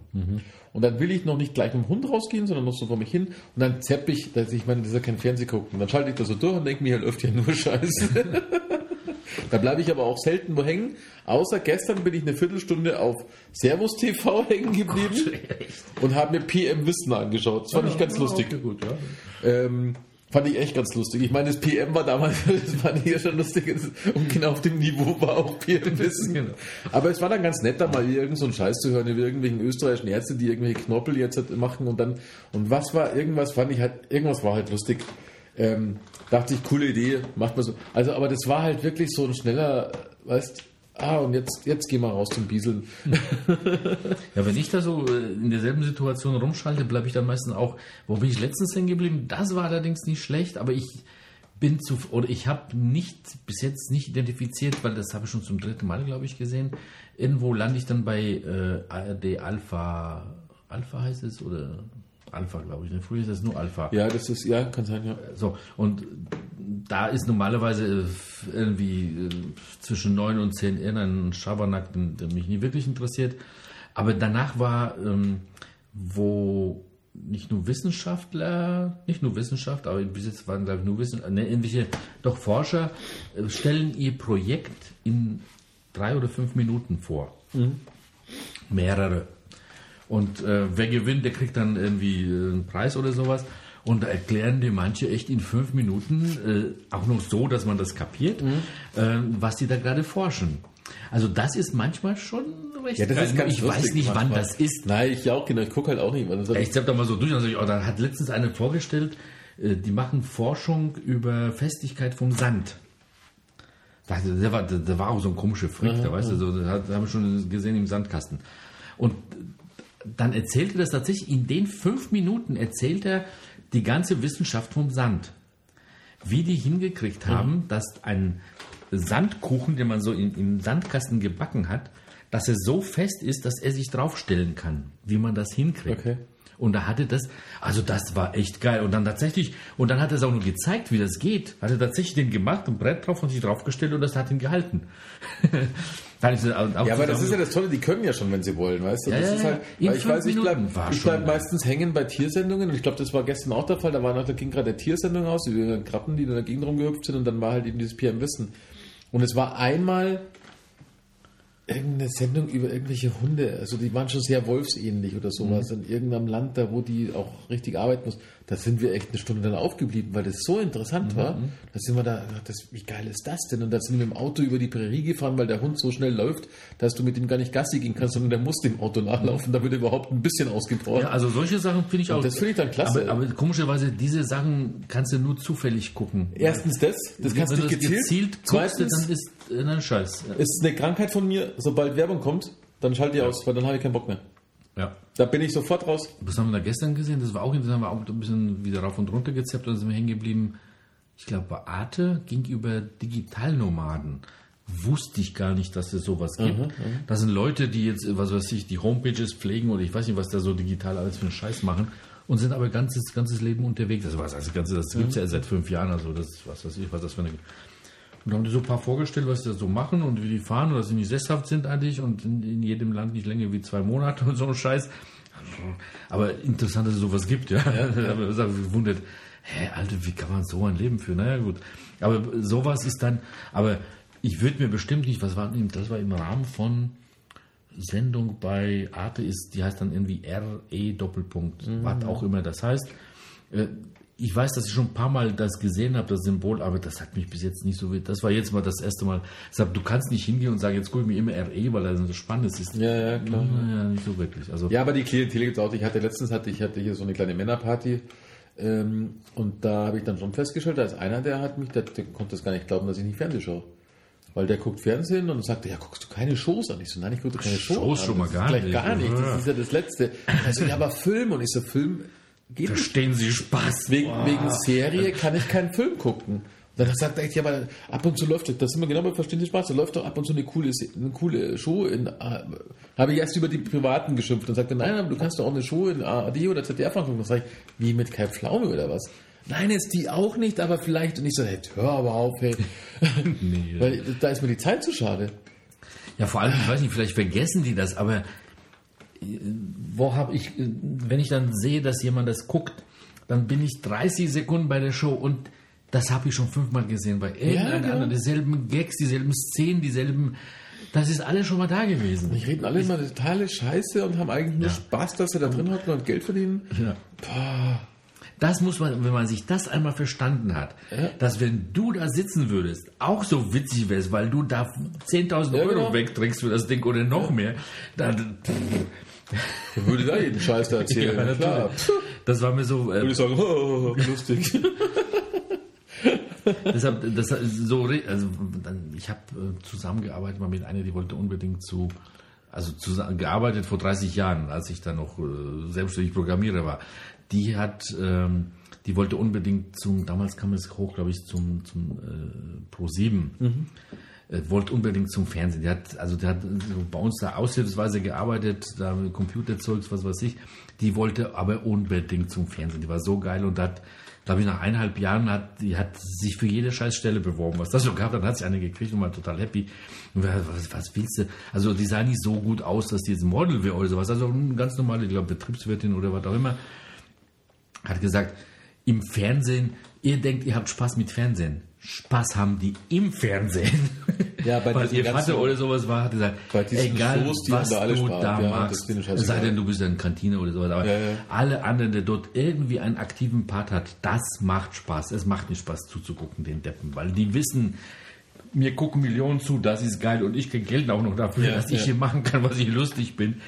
[0.73, 2.97] Und dann will ich noch nicht gleich mit dem Hund rausgehen, sondern noch so vor
[2.97, 5.79] mich hin und dann zapp ich, dass ich meine, das ist ja kein Fernseh gucken.
[5.79, 8.09] Dann schalte ich das so durch und denke mir, hier läuft ja nur Scheiße.
[9.49, 10.95] Da bleibe ich aber auch selten wo hängen.
[11.25, 15.39] Außer gestern bin ich eine Viertelstunde auf Servus TV hängen geblieben
[16.01, 17.65] und habe mir PM Wissen angeschaut.
[17.65, 18.47] Das fand ich ganz lustig.
[18.47, 19.47] Okay, gut, ja.
[19.49, 19.95] Ähm,
[20.31, 21.23] fand ich echt ganz lustig.
[21.23, 22.37] Ich meine, das PM war damals,
[22.83, 23.75] das ich ja schon lustig.
[24.13, 26.33] Und genau auf dem Niveau war auch PM Wissen.
[26.33, 26.53] Genau.
[26.91, 29.21] Aber es war dann ganz nett, da mal irgend so einen Scheiß zu hören über
[29.21, 32.19] irgendwelchen österreichischen Ärzte, die irgendwelche Knorpel jetzt halt machen und dann,
[32.53, 34.99] und was war, irgendwas fand ich halt, irgendwas war halt lustig.
[35.61, 35.99] Ähm,
[36.31, 37.75] dachte ich, coole Idee, macht man so.
[37.93, 39.91] Also, aber das war halt wirklich so ein schneller,
[40.23, 40.63] weißt,
[40.95, 42.87] ah, und jetzt, jetzt geh mal raus zum Bieseln.
[44.33, 47.77] Ja, wenn ich da so äh, in derselben Situation rumschalte, bleibe ich dann meistens auch,
[48.07, 49.25] wo bin ich letztens hängen geblieben?
[49.27, 51.03] Das war allerdings nicht schlecht, aber ich
[51.59, 55.43] bin zu, oder ich habe nicht, bis jetzt nicht identifiziert, weil das habe ich schon
[55.43, 56.71] zum dritten Mal, glaube ich, gesehen.
[57.17, 60.25] Irgendwo lande ich dann bei äh, ARD Alpha,
[60.69, 61.83] Alpha heißt es, oder
[62.31, 62.91] Alpha, glaube ich.
[62.91, 63.01] Ne?
[63.01, 63.89] Früher ist das nur Alpha.
[63.93, 65.17] Ja, das ist, ja, kann sein, ja.
[65.35, 66.05] So, und
[66.87, 69.29] da ist normalerweise äh, irgendwie äh,
[69.81, 73.35] zwischen 9 und 10 irgendein Schabernack, den- der mich nie wirklich interessiert.
[73.93, 75.41] Aber danach war, ähm,
[75.93, 81.33] wo nicht nur Wissenschaftler, nicht nur Wissenschaft, aber bis jetzt waren, glaube ich, nur Wissenschaftler,
[81.33, 81.87] ne, irgendwelche,
[82.21, 82.91] doch Forscher
[83.35, 85.41] äh, stellen ihr Projekt in
[85.91, 87.35] drei oder fünf Minuten vor.
[88.69, 89.27] Mehrere.
[90.11, 93.45] Und äh, wer gewinnt, der kriegt dann irgendwie äh, einen Preis oder sowas.
[93.85, 97.77] Und da erklären dir manche echt in fünf Minuten, äh, auch noch so, dass man
[97.77, 98.49] das kapiert, Mhm.
[99.01, 100.57] äh, was die da gerade forschen.
[101.11, 102.43] Also das ist manchmal schon
[102.85, 104.39] recht Ja, das ist ganz Ich weiß nicht, wann manchmal.
[104.41, 104.85] das ist.
[104.85, 105.61] Nein, ich auch, genau.
[105.61, 106.29] Ich gucke halt auch nicht.
[106.29, 107.31] Das Ich zapp da mal so durch.
[107.33, 109.15] Also, oh, da hat letztens eine vorgestellt,
[109.61, 112.75] äh, die machen Forschung über Festigkeit vom Sand.
[114.07, 114.17] Da,
[114.51, 114.67] war,
[114.99, 117.07] war auch so ein komischer Freak, da weißt du, so, das hat- das haben wir
[117.09, 118.39] schon gesehen im Sandkasten.
[118.97, 119.13] Und
[120.05, 123.25] dann erzählt er das tatsächlich, in den fünf Minuten erzählt er
[123.73, 125.31] die ganze Wissenschaft vom Sand.
[126.23, 128.41] Wie die hingekriegt haben, dass ein
[128.91, 131.89] Sandkuchen, den man so in, im Sandkasten gebacken hat,
[132.29, 135.99] dass er so fest ist, dass er sich draufstellen kann, wie man das hinkriegt.
[135.99, 136.17] Okay.
[136.61, 137.27] Und da hatte das,
[137.59, 138.81] also das war echt geil.
[138.81, 141.55] Und dann tatsächlich, und dann hat er es auch nur gezeigt, wie das geht.
[141.59, 144.37] Hat er tatsächlich den gemacht, ein Brett drauf und sich draufgestellt und das hat ihn
[144.39, 144.83] gehalten.
[146.21, 146.29] Ja,
[146.93, 149.09] aber das ist ja das Tolle, die können ja schon, wenn sie wollen, weißt du?
[149.09, 150.67] Ja, das ist halt, weil ich weiß, ich bleibe
[151.01, 153.91] bleib meistens hängen bei Tiersendungen und ich glaube, das war gestern auch der Fall.
[153.91, 156.63] Da war noch, da ging gerade der Tiersendung aus, die Krabben, die in der Gegend
[156.63, 158.53] rumgehüpft sind und dann war halt eben dieses PM Wissen.
[159.11, 160.21] Und es war einmal
[161.75, 165.83] irgendeine Sendung über irgendwelche Hunde, also die waren schon sehr wolfsähnlich oder sowas Mhm.
[165.83, 168.17] in irgendeinem Land, da wo die auch richtig arbeiten muss.
[168.47, 171.37] da sind wir echt eine Stunde dann aufgeblieben, weil das so interessant war.
[171.37, 171.49] Mhm.
[171.71, 173.63] Da sind wir da, das, wie geil ist das denn?
[173.63, 176.13] Und da sind wir im Auto über die Prärie gefahren, weil der Hund so schnell
[176.13, 178.99] läuft, dass du mit ihm gar nicht Gassi gehen kannst, sondern der muss dem Auto
[178.99, 182.21] nachlaufen, damit er überhaupt ein bisschen ausgebrochen Ja, also solche Sachen finde ich auch.
[182.21, 183.03] das finde ich dann klasse.
[183.09, 186.27] Aber, aber komischerweise, diese Sachen kannst du nur zufällig gucken.
[186.35, 187.81] Erstens das, das kannst du gezielt.
[187.81, 190.25] gezielt guckst, Zweitens dann ist dann Scheiß.
[190.29, 190.35] Ja.
[190.35, 193.77] ist eine Krankheit von mir, sobald Werbung kommt, dann schalte ich aus, weil dann habe
[193.77, 194.19] ich keinen Bock mehr.
[194.75, 194.95] ja.
[195.17, 196.07] Da bin ich sofort raus.
[196.21, 197.19] Was haben wir da gestern gesehen?
[197.19, 199.89] Das war auch interessant, war auch ein bisschen wieder rauf und runter gezappt und sind
[199.89, 200.55] wir hängen geblieben.
[201.17, 204.21] Ich glaube, bei Arte ging über Digitalnomaden.
[204.67, 206.73] Wusste ich gar nicht, dass es sowas gibt.
[207.07, 210.15] Das sind Leute, die jetzt, was weiß ich, die Homepages pflegen oder ich weiß nicht,
[210.15, 211.89] was da so digital alles für einen Scheiß machen
[212.27, 214.05] und sind aber ganzes, ganzes Leben unterwegs.
[214.05, 216.91] Also was, also ganze, das gibt's ja seit fünf Jahren, also das, was weiß ich,
[216.91, 217.31] was das für eine.
[218.25, 220.39] Und haben die so ein paar vorgestellt, was sie da so machen und wie die
[220.39, 223.51] fahren und dass sie nicht sesshaft sind eigentlich und in, in jedem Land nicht länger
[223.51, 224.89] wie zwei Monate und so ein Scheiß.
[226.09, 227.63] Aber interessant, dass es sowas gibt, ja.
[227.63, 228.97] da haben wir uns auch gewundert,
[229.41, 231.17] hä, Alter, wie kann man so ein Leben führen?
[231.17, 231.57] Naja, gut.
[231.99, 233.19] Aber sowas ist dann,
[233.51, 233.79] aber
[234.21, 236.91] ich würde mir bestimmt nicht, was war das war im Rahmen von
[237.77, 242.87] Sendung bei Arte ist, die heißt dann irgendwie RE Doppelpunkt, was auch immer das heißt.
[244.21, 247.01] Ich weiß, dass ich schon ein paar Mal das gesehen habe, das Symbol, aber das
[247.01, 249.21] hat mich bis jetzt nicht so, das war jetzt mal das erste Mal.
[249.49, 251.99] Deshalb, du kannst nicht hingehen und sagen, jetzt gucke ich mir immer RE, weil das
[252.07, 252.75] so spannend ist.
[252.75, 253.43] Ja, ja, klar.
[253.43, 254.51] Naja, nicht so wirklich.
[254.51, 255.73] Also, Ja, aber die Klientel gibt es auch.
[255.73, 258.01] Ich hatte letztens hatte ich hatte hier so eine kleine Männerparty
[258.57, 261.83] ähm, und da habe ich dann schon festgestellt, da ist einer, der hat mich, der,
[261.83, 263.63] der konnte das gar nicht glauben, dass ich nicht Fernsehen schaue.
[264.33, 266.79] Weil der guckt Fernsehen und sagte, ja, guckst du keine Shows an?
[266.79, 268.05] Ich so, nein, ich gucke keine Shows, Shows an.
[268.05, 268.71] schon mal gar nicht.
[268.71, 269.11] gar nicht.
[269.11, 269.19] Ja.
[269.19, 270.11] Das ist ja das Letzte.
[270.45, 271.33] Also, ja, aber Film.
[271.33, 272.05] Und ich so, Film
[272.55, 272.79] geht nicht.
[272.79, 273.89] verstehen Sie Spaß.
[273.89, 274.25] Wegen, Wow.
[274.25, 276.35] wegen Serie kann ich keinen Film gucken.
[276.77, 278.87] Und dann sagt er echt, ja, aber ab und zu läuft das, das sind wir
[278.87, 281.57] genau bei Verstehen Sie Spaß, da läuft doch ab und zu eine coole, eine coole
[281.57, 282.45] Show in, A-
[282.97, 285.51] habe ich erst über die Privaten geschimpft und sagte, nein, aber du kannst doch auch
[285.51, 287.17] eine Show in ARD oder ZDF angucken.
[287.19, 287.43] Das sag ich,
[287.77, 289.09] wie mit Kai Pflaume oder was?
[289.47, 291.19] Nein, jetzt die auch nicht, aber vielleicht.
[291.19, 292.55] Und ich so, hey, hör aber auf, hey.
[293.41, 293.75] Nee.
[293.79, 295.27] Weil da ist mir die Zeit zu schade.
[296.17, 298.23] Ja, vor allem, ich weiß nicht, vielleicht vergessen die das, aber äh,
[299.21, 302.83] wo habe ich, wenn ich dann sehe, dass jemand das guckt,
[303.27, 305.49] dann bin ich 30 Sekunden bei der Show und
[305.91, 307.93] das habe ich schon fünfmal gesehen bei irgendeinem genau.
[307.93, 308.09] anderen.
[308.09, 310.35] Dieselben Gags, dieselben Szenen, dieselben.
[310.93, 312.31] Das ist alles schon mal da gewesen.
[312.31, 315.71] Die reden alle immer totale Scheiße und haben eigentlich nur Spaß, dass sie da drin
[315.71, 316.61] hocken und Geld verdienen.
[316.81, 316.95] Ja.
[318.39, 320.75] Das muss man, wenn man sich das einmal verstanden hat,
[321.19, 324.63] dass wenn du da sitzen würdest, auch so witzig wärst, weil du da
[325.07, 325.93] 10.000 Ja, Euro genau.
[325.93, 327.53] wegträgst für das Ding oder noch mehr,
[327.95, 328.39] dann,
[329.75, 331.15] Wer würde da jeden Scheiß da erzählen?
[331.15, 331.69] Ja, klar.
[332.25, 334.59] das war mir so, äh, Würde ich sagen, oh, lustig.
[336.65, 338.27] Deshalb, das so, also
[338.63, 341.89] dann, ich habe äh, zusammengearbeitet mal mit einer, die wollte unbedingt zu,
[342.51, 346.79] also zusammen, gearbeitet vor 30 Jahren, als ich dann noch äh, selbstständig Programmierer war.
[347.31, 348.47] Die hat, ähm,
[348.85, 353.67] die wollte unbedingt zum, damals kam es hoch, glaube ich, zum, zum äh, Pro 7.
[354.31, 355.61] Äh, wollte unbedingt zum Fernsehen.
[355.61, 356.37] Die hat, also die hat
[356.89, 360.37] bei uns da aushilfsweise gearbeitet, da Computerzeugs, was weiß ich.
[360.79, 362.81] Die wollte aber unbedingt zum Fernsehen.
[362.81, 363.81] Die war so geil und hat,
[364.23, 367.83] glaube ich, nach eineinhalb Jahren hat, die hat sich für jede Scheißstelle beworben, was das
[367.83, 368.13] so gab.
[368.13, 369.67] Dann hat sie eine gekriegt und war total happy.
[370.13, 371.25] Und wir, was, was willst du?
[371.51, 374.09] Also die sah nicht so gut aus, dass die jetzt Model wäre oder sowas.
[374.09, 376.55] Also eine ganz normale, ich glaube, Betriebswirtin oder was auch immer
[377.83, 378.37] hat gesagt,
[378.85, 381.63] im Fernsehen, ihr denkt, ihr habt Spaß mit Fernsehen.
[381.83, 383.89] Spaß haben die im Fernsehen.
[384.43, 386.35] Ja, bei Weil ihr Vater oder sowas war, hat gesagt,
[386.71, 388.21] egal Shows, die was haben da du Spaß.
[388.23, 389.17] da Ja, es scheißegal.
[389.19, 391.15] sei denn, du bist in Kantine oder sowas, aber Ja, ja.
[391.29, 395.11] alle anderen, der dort irgendwie einen aktiven Part hat, das macht Spaß.
[395.11, 397.75] Es macht nicht Spaß zuzugucken, den Deppen, weil die wissen,
[398.51, 401.51] mir gucken Millionen zu, das ist geil und ich krieg Geld auch noch dafür, Ja,
[401.57, 403.41] dass ich hier machen kann, was ich lustig bin.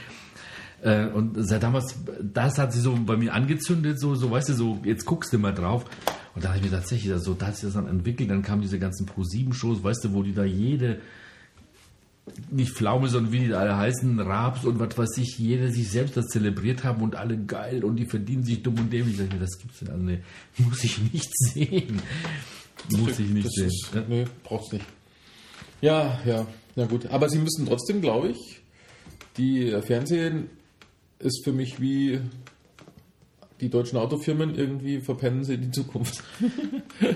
[0.84, 4.54] Äh, Und seit damals, das hat sie so bei mir angezündet, so, so weißt du,
[4.54, 5.86] so, jetzt guckst du mal drauf.
[6.36, 8.62] Und da habe ich mir tatsächlich, also da hat sich das dann entwickelt, dann kamen
[8.62, 11.00] diese ganzen Pro-7-Shows, weißt du, wo die da jede,
[12.52, 15.90] nicht Pflaume, sondern wie die da alle heißen, Raps und was weiß ich, jeder sich
[15.90, 19.14] selbst das zelebriert haben und alle geil und die verdienen sich dumm und dämlich.
[19.14, 20.20] Ich sag mir, das gibt's denn also, nee,
[20.58, 22.02] muss ich nicht sehen.
[22.98, 23.68] Muss ich nicht das sehen.
[23.68, 24.86] Ist, nee, braucht's nicht.
[25.82, 27.06] Ja, ja, na gut.
[27.08, 28.62] Aber sie müssen trotzdem, glaube ich,
[29.38, 30.50] die Fernsehen
[31.24, 32.20] ist für mich wie
[33.62, 36.24] die deutschen Autofirmen irgendwie verpennen sie die Zukunft.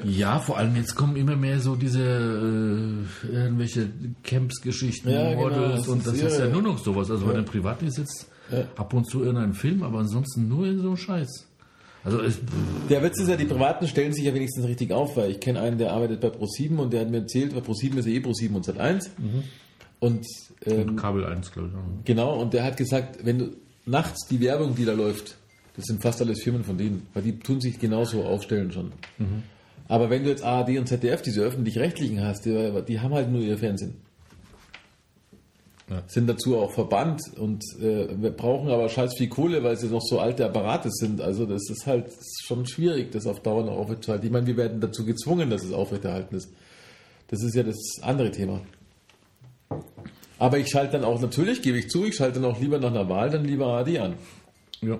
[0.03, 3.89] Ja, vor allem jetzt kommen immer mehr so diese äh, irgendwelche
[4.23, 7.09] Camps-Geschichten, Ja, genau, Models das und das ist ja nur noch sowas.
[7.11, 8.27] Also bei den Privaten ist jetzt
[8.75, 11.47] ab und zu irgendein Film, aber ansonsten nur in so einem Scheiß.
[12.03, 12.39] Also es,
[12.89, 15.59] Der Witz ist ja, die Privaten stellen sich ja wenigstens richtig auf, weil ich kenne
[15.59, 18.19] einen, der arbeitet bei Pro7 und der hat mir erzählt, weil Pro7 ist ja eh
[18.19, 19.09] Pro7 und Sat1.
[19.99, 20.25] Und
[20.65, 22.05] ähm, Kabel 1, glaube ich.
[22.05, 23.51] Genau, und der hat gesagt, wenn du
[23.87, 25.37] nachts die Werbung, die da läuft,
[25.75, 28.91] Das sind fast alles Firmen von denen, weil die tun sich genauso aufstellen schon.
[29.87, 33.41] Aber wenn du jetzt ARD und ZDF, diese öffentlich-rechtlichen hast, die, die haben halt nur
[33.41, 33.95] ihr Fernsehen.
[35.89, 36.03] Ja.
[36.07, 40.01] Sind dazu auch verbannt und äh, wir brauchen aber scheiß viel Kohle, weil sie noch
[40.01, 41.21] so alte Apparate sind.
[41.21, 42.07] Also das ist halt
[42.43, 44.25] schon schwierig, das auf Dauer noch aufrechtzuerhalten.
[44.25, 46.49] Ich meine, wir werden dazu gezwungen, dass es aufrechterhalten ist.
[47.29, 48.59] Das ist ja das andere Thema.
[50.39, 52.89] Aber ich schalte dann auch, natürlich gebe ich zu, ich schalte dann auch lieber nach
[52.91, 54.13] einer Wahl dann lieber ARD an.
[54.81, 54.99] Ja.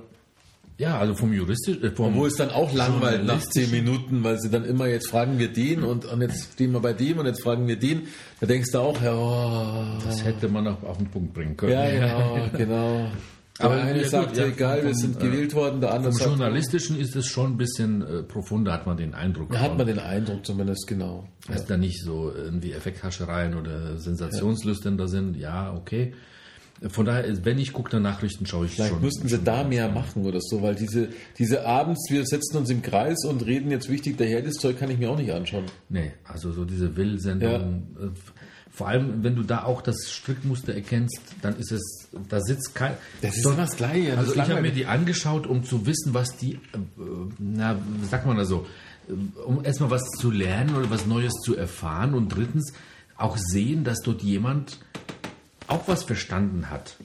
[0.80, 4.40] Ja, also vom juristisch, äh, vom, Wo es dann auch langweilt nach zehn Minuten, weil
[4.40, 7.26] sie dann immer, jetzt fragen wir den und, und jetzt stehen wir bei dem und
[7.26, 8.08] jetzt fragen wir den.
[8.40, 11.72] Da denkst du auch, ja, oh, das hätte man auch auf den Punkt bringen können.
[11.72, 13.10] ja, ja, genau.
[13.60, 16.12] Aber Der eine ja, sagt, gut, ja, egal, wir sind äh, gewählt worden, der andere
[16.12, 19.52] Vom sagt, Journalistischen ist es schon ein bisschen äh, profunder, hat man den Eindruck.
[19.52, 21.28] da hat man den Eindruck zumindest, genau.
[21.48, 26.14] Dass da nicht so irgendwie Effekthaschereien oder Sensationslüstern da sind, ja, okay.
[26.90, 29.02] Von daher, wenn ich gucke, dann Nachrichten schaue ich Vielleicht schon.
[29.02, 32.84] müssten sie da mehr machen oder so, weil diese, diese abends, wir setzen uns im
[32.84, 35.64] Kreis und reden jetzt wichtig daher, das Zeug kann ich mir auch nicht anschauen.
[35.90, 37.88] Nee, also so diese Will-Sendung.
[38.00, 38.10] äh,
[38.78, 42.94] Vor allem, wenn du da auch das Strickmuster erkennst, dann ist es, da sitzt kein.
[43.24, 46.14] Das ist Doch- das Gleiche, das Also ich habe mir die angeschaut, um zu wissen,
[46.14, 46.60] was die, äh,
[47.40, 48.68] na, sagt man da so,
[49.10, 52.72] äh, um erstmal was zu lernen oder was Neues zu erfahren und drittens
[53.18, 54.78] auch sehen, dass dort jemand
[55.66, 56.98] auch was verstanden hat.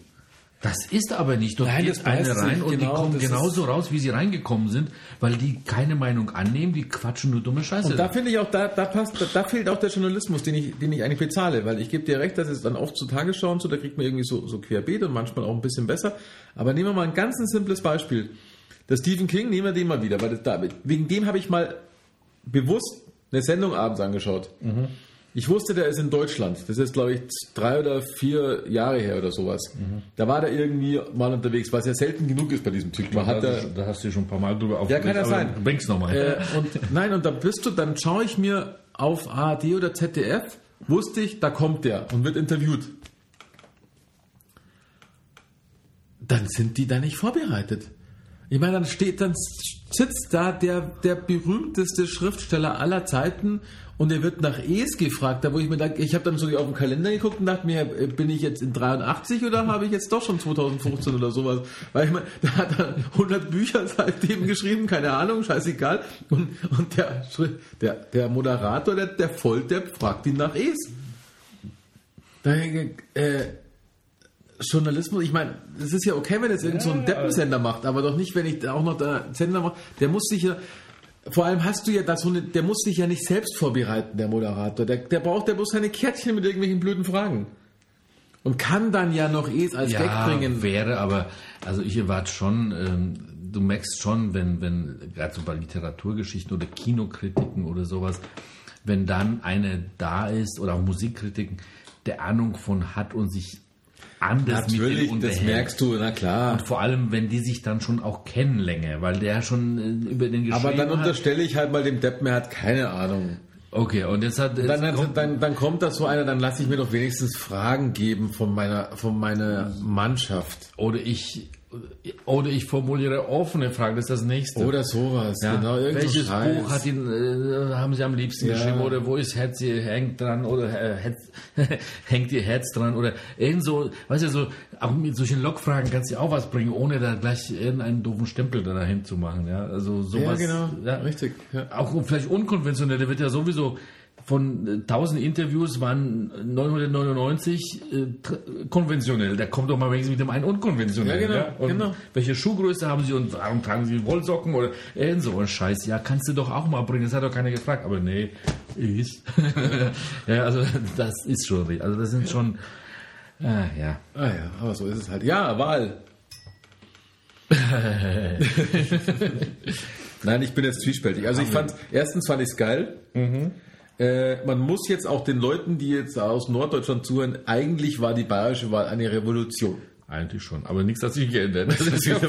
[0.62, 1.58] Das ist aber nicht.
[1.58, 3.98] Dort Nein, geht das eine rein und genau, die kommen das ist- genauso raus, wie
[3.98, 7.88] sie reingekommen sind, weil die keine Meinung annehmen, die quatschen nur dumme Scheiße.
[7.88, 10.54] Und da finde ich auch, da, da passt, da, da fehlt auch der Journalismus, den
[10.54, 13.06] ich, den ich eigentlich bezahle, weil ich gebe dir recht, dass es dann oft zu
[13.06, 15.88] Tagesschau und so, da kriegt man irgendwie so, so querbeet und manchmal auch ein bisschen
[15.88, 16.16] besser.
[16.54, 18.30] Aber nehmen wir mal ein ganz ein simples Beispiel.
[18.88, 21.50] Der Stephen King, nehmen wir den mal wieder, weil das da, wegen dem habe ich
[21.50, 21.76] mal
[22.44, 23.02] bewusst
[23.32, 24.50] eine Sendung abends angeschaut.
[25.34, 26.58] Ich wusste, der ist in Deutschland.
[26.66, 27.20] Das ist, glaube ich,
[27.54, 29.62] drei oder vier Jahre her oder sowas.
[30.16, 33.14] Da war der irgendwie mal unterwegs, was ja selten genug ist bei diesem Typ.
[33.14, 35.04] Man hat da, da, da hast du schon ein paar Mal drüber aufgeregt.
[35.06, 35.54] kann ja aber sein.
[35.64, 36.14] Bring's nochmal.
[36.14, 40.58] äh, und nein, und dann bist du, dann schaue ich mir auf ARD oder ZDF,
[40.86, 42.84] wusste ich, da kommt der und wird interviewt.
[46.20, 47.90] Dann sind die da nicht vorbereitet.
[48.50, 49.32] Ich meine, dann steht, dann
[49.90, 53.62] sitzt da der, der berühmteste Schriftsteller aller Zeiten
[54.02, 56.48] und er wird nach Es gefragt, da wo ich mir dachte, ich habe dann so
[56.58, 59.92] auf den Kalender geguckt und dachte mir, bin ich jetzt in 83 oder habe ich
[59.92, 61.60] jetzt doch schon 2015 oder sowas?
[61.92, 66.02] Weil ich meine, der hat dann 100 Bücher seitdem geschrieben, keine Ahnung, scheißegal.
[66.30, 67.24] Und, und der,
[67.80, 70.78] der, der Moderator, der, der Volldepp, fragt ihn nach Es.
[72.42, 73.52] Da denke ich, äh,
[74.68, 78.02] Journalismus, ich meine, es ist ja okay, wenn jetzt irgend so ein Deppensender macht, aber
[78.02, 79.76] doch nicht, wenn ich auch noch der Sender mache.
[80.00, 80.56] Der muss sich ja,
[81.30, 84.16] vor allem hast du ja das so eine, der muss sich ja nicht selbst vorbereiten,
[84.16, 84.84] der Moderator.
[84.84, 87.46] Der, der braucht der bloß seine Kärtchen mit irgendwelchen blöden Fragen.
[88.42, 90.62] Und kann dann ja noch eh als Gag bringen.
[90.62, 91.30] wäre, aber
[91.64, 93.14] also ich erwarte schon, ähm,
[93.52, 98.20] du merkst schon, wenn, wenn, gerade so bei Literaturgeschichten oder Kinokritiken oder sowas,
[98.84, 101.58] wenn dann eine da ist oder auch Musikkritiken,
[102.06, 103.60] der Ahnung von hat und sich
[104.22, 106.52] anders mit Natürlich, denen das merkst du, na klar.
[106.52, 110.10] Und vor allem, wenn die sich dann schon auch kennen länger, weil der schon äh,
[110.10, 110.98] über den geschrieben Aber dann hat.
[110.98, 113.36] unterstelle ich halt mal dem Deppen, er hat keine Ahnung.
[113.70, 116.38] Okay, und jetzt hat jetzt Dann, dann, kommt- dann, dann kommt das so einer, dann
[116.40, 120.68] lasse ich mir doch wenigstens Fragen geben von meiner, von meiner Mannschaft.
[120.76, 121.48] oder ich
[122.26, 124.64] oder ich formuliere offene Fragen, das ist das nächste.
[124.64, 125.56] Oder sowas, Ja.
[125.56, 125.76] genau.
[125.76, 126.56] Welches Scheiß.
[126.62, 128.54] Buch hat ihn, äh, haben Sie am liebsten Ja.
[128.54, 128.80] geschrieben?
[128.80, 130.44] Oder wo ist Herz ihr hängt dran?
[130.44, 131.18] Oder äh, Herz,
[132.06, 132.94] hängt ihr Herz dran?
[132.96, 134.46] Oder irgend so, weißt du, so,
[134.80, 138.62] auch mit solchen Lokfragen kannst du auch was bringen, ohne da gleich irgendeinen doofen Stempel
[138.62, 139.46] da dahin zu machen.
[139.46, 140.38] Ja, also Ja, sowas.
[140.38, 140.68] genau.
[140.84, 141.34] Ja, Richtig.
[141.52, 141.66] Ja.
[141.76, 143.78] auch vielleicht unkonventionell, der wird ja sowieso
[144.24, 148.06] von äh, 1000 Interviews waren 999 äh,
[148.68, 149.36] konventionell.
[149.36, 151.20] Da kommt doch mal wenigstens mit dem einen unkonventionell.
[151.22, 151.94] Ja, genau, Und genau.
[152.14, 154.70] welche Schuhgröße haben Sie und warum tragen Sie Wollsocken oder
[155.18, 155.86] so ein Scheiß?
[155.86, 157.04] Ja, kannst du doch auch mal bringen.
[157.04, 157.84] Das hat doch keiner gefragt.
[157.84, 158.30] Aber nee,
[158.76, 159.22] ist.
[160.26, 160.64] ja, also
[160.96, 161.84] das ist schon, richtig.
[161.84, 162.58] also das sind schon,
[163.42, 163.98] ah, ja.
[164.14, 165.22] Ah ja, aber so ist es halt.
[165.22, 165.98] Ja, Wahl.
[170.22, 171.26] Nein, ich bin jetzt zwiespältig.
[171.26, 172.96] Also ich fand, erstens fand ich es geil.
[174.02, 178.24] Äh, man muss jetzt auch den Leuten, die jetzt aus Norddeutschland zuhören, eigentlich war die
[178.24, 179.80] bayerische Wahl eine Revolution.
[180.08, 180.66] Eigentlich schon.
[180.66, 181.70] Aber nichts hat sich geändert.
[181.70, 182.16] Das ist ja.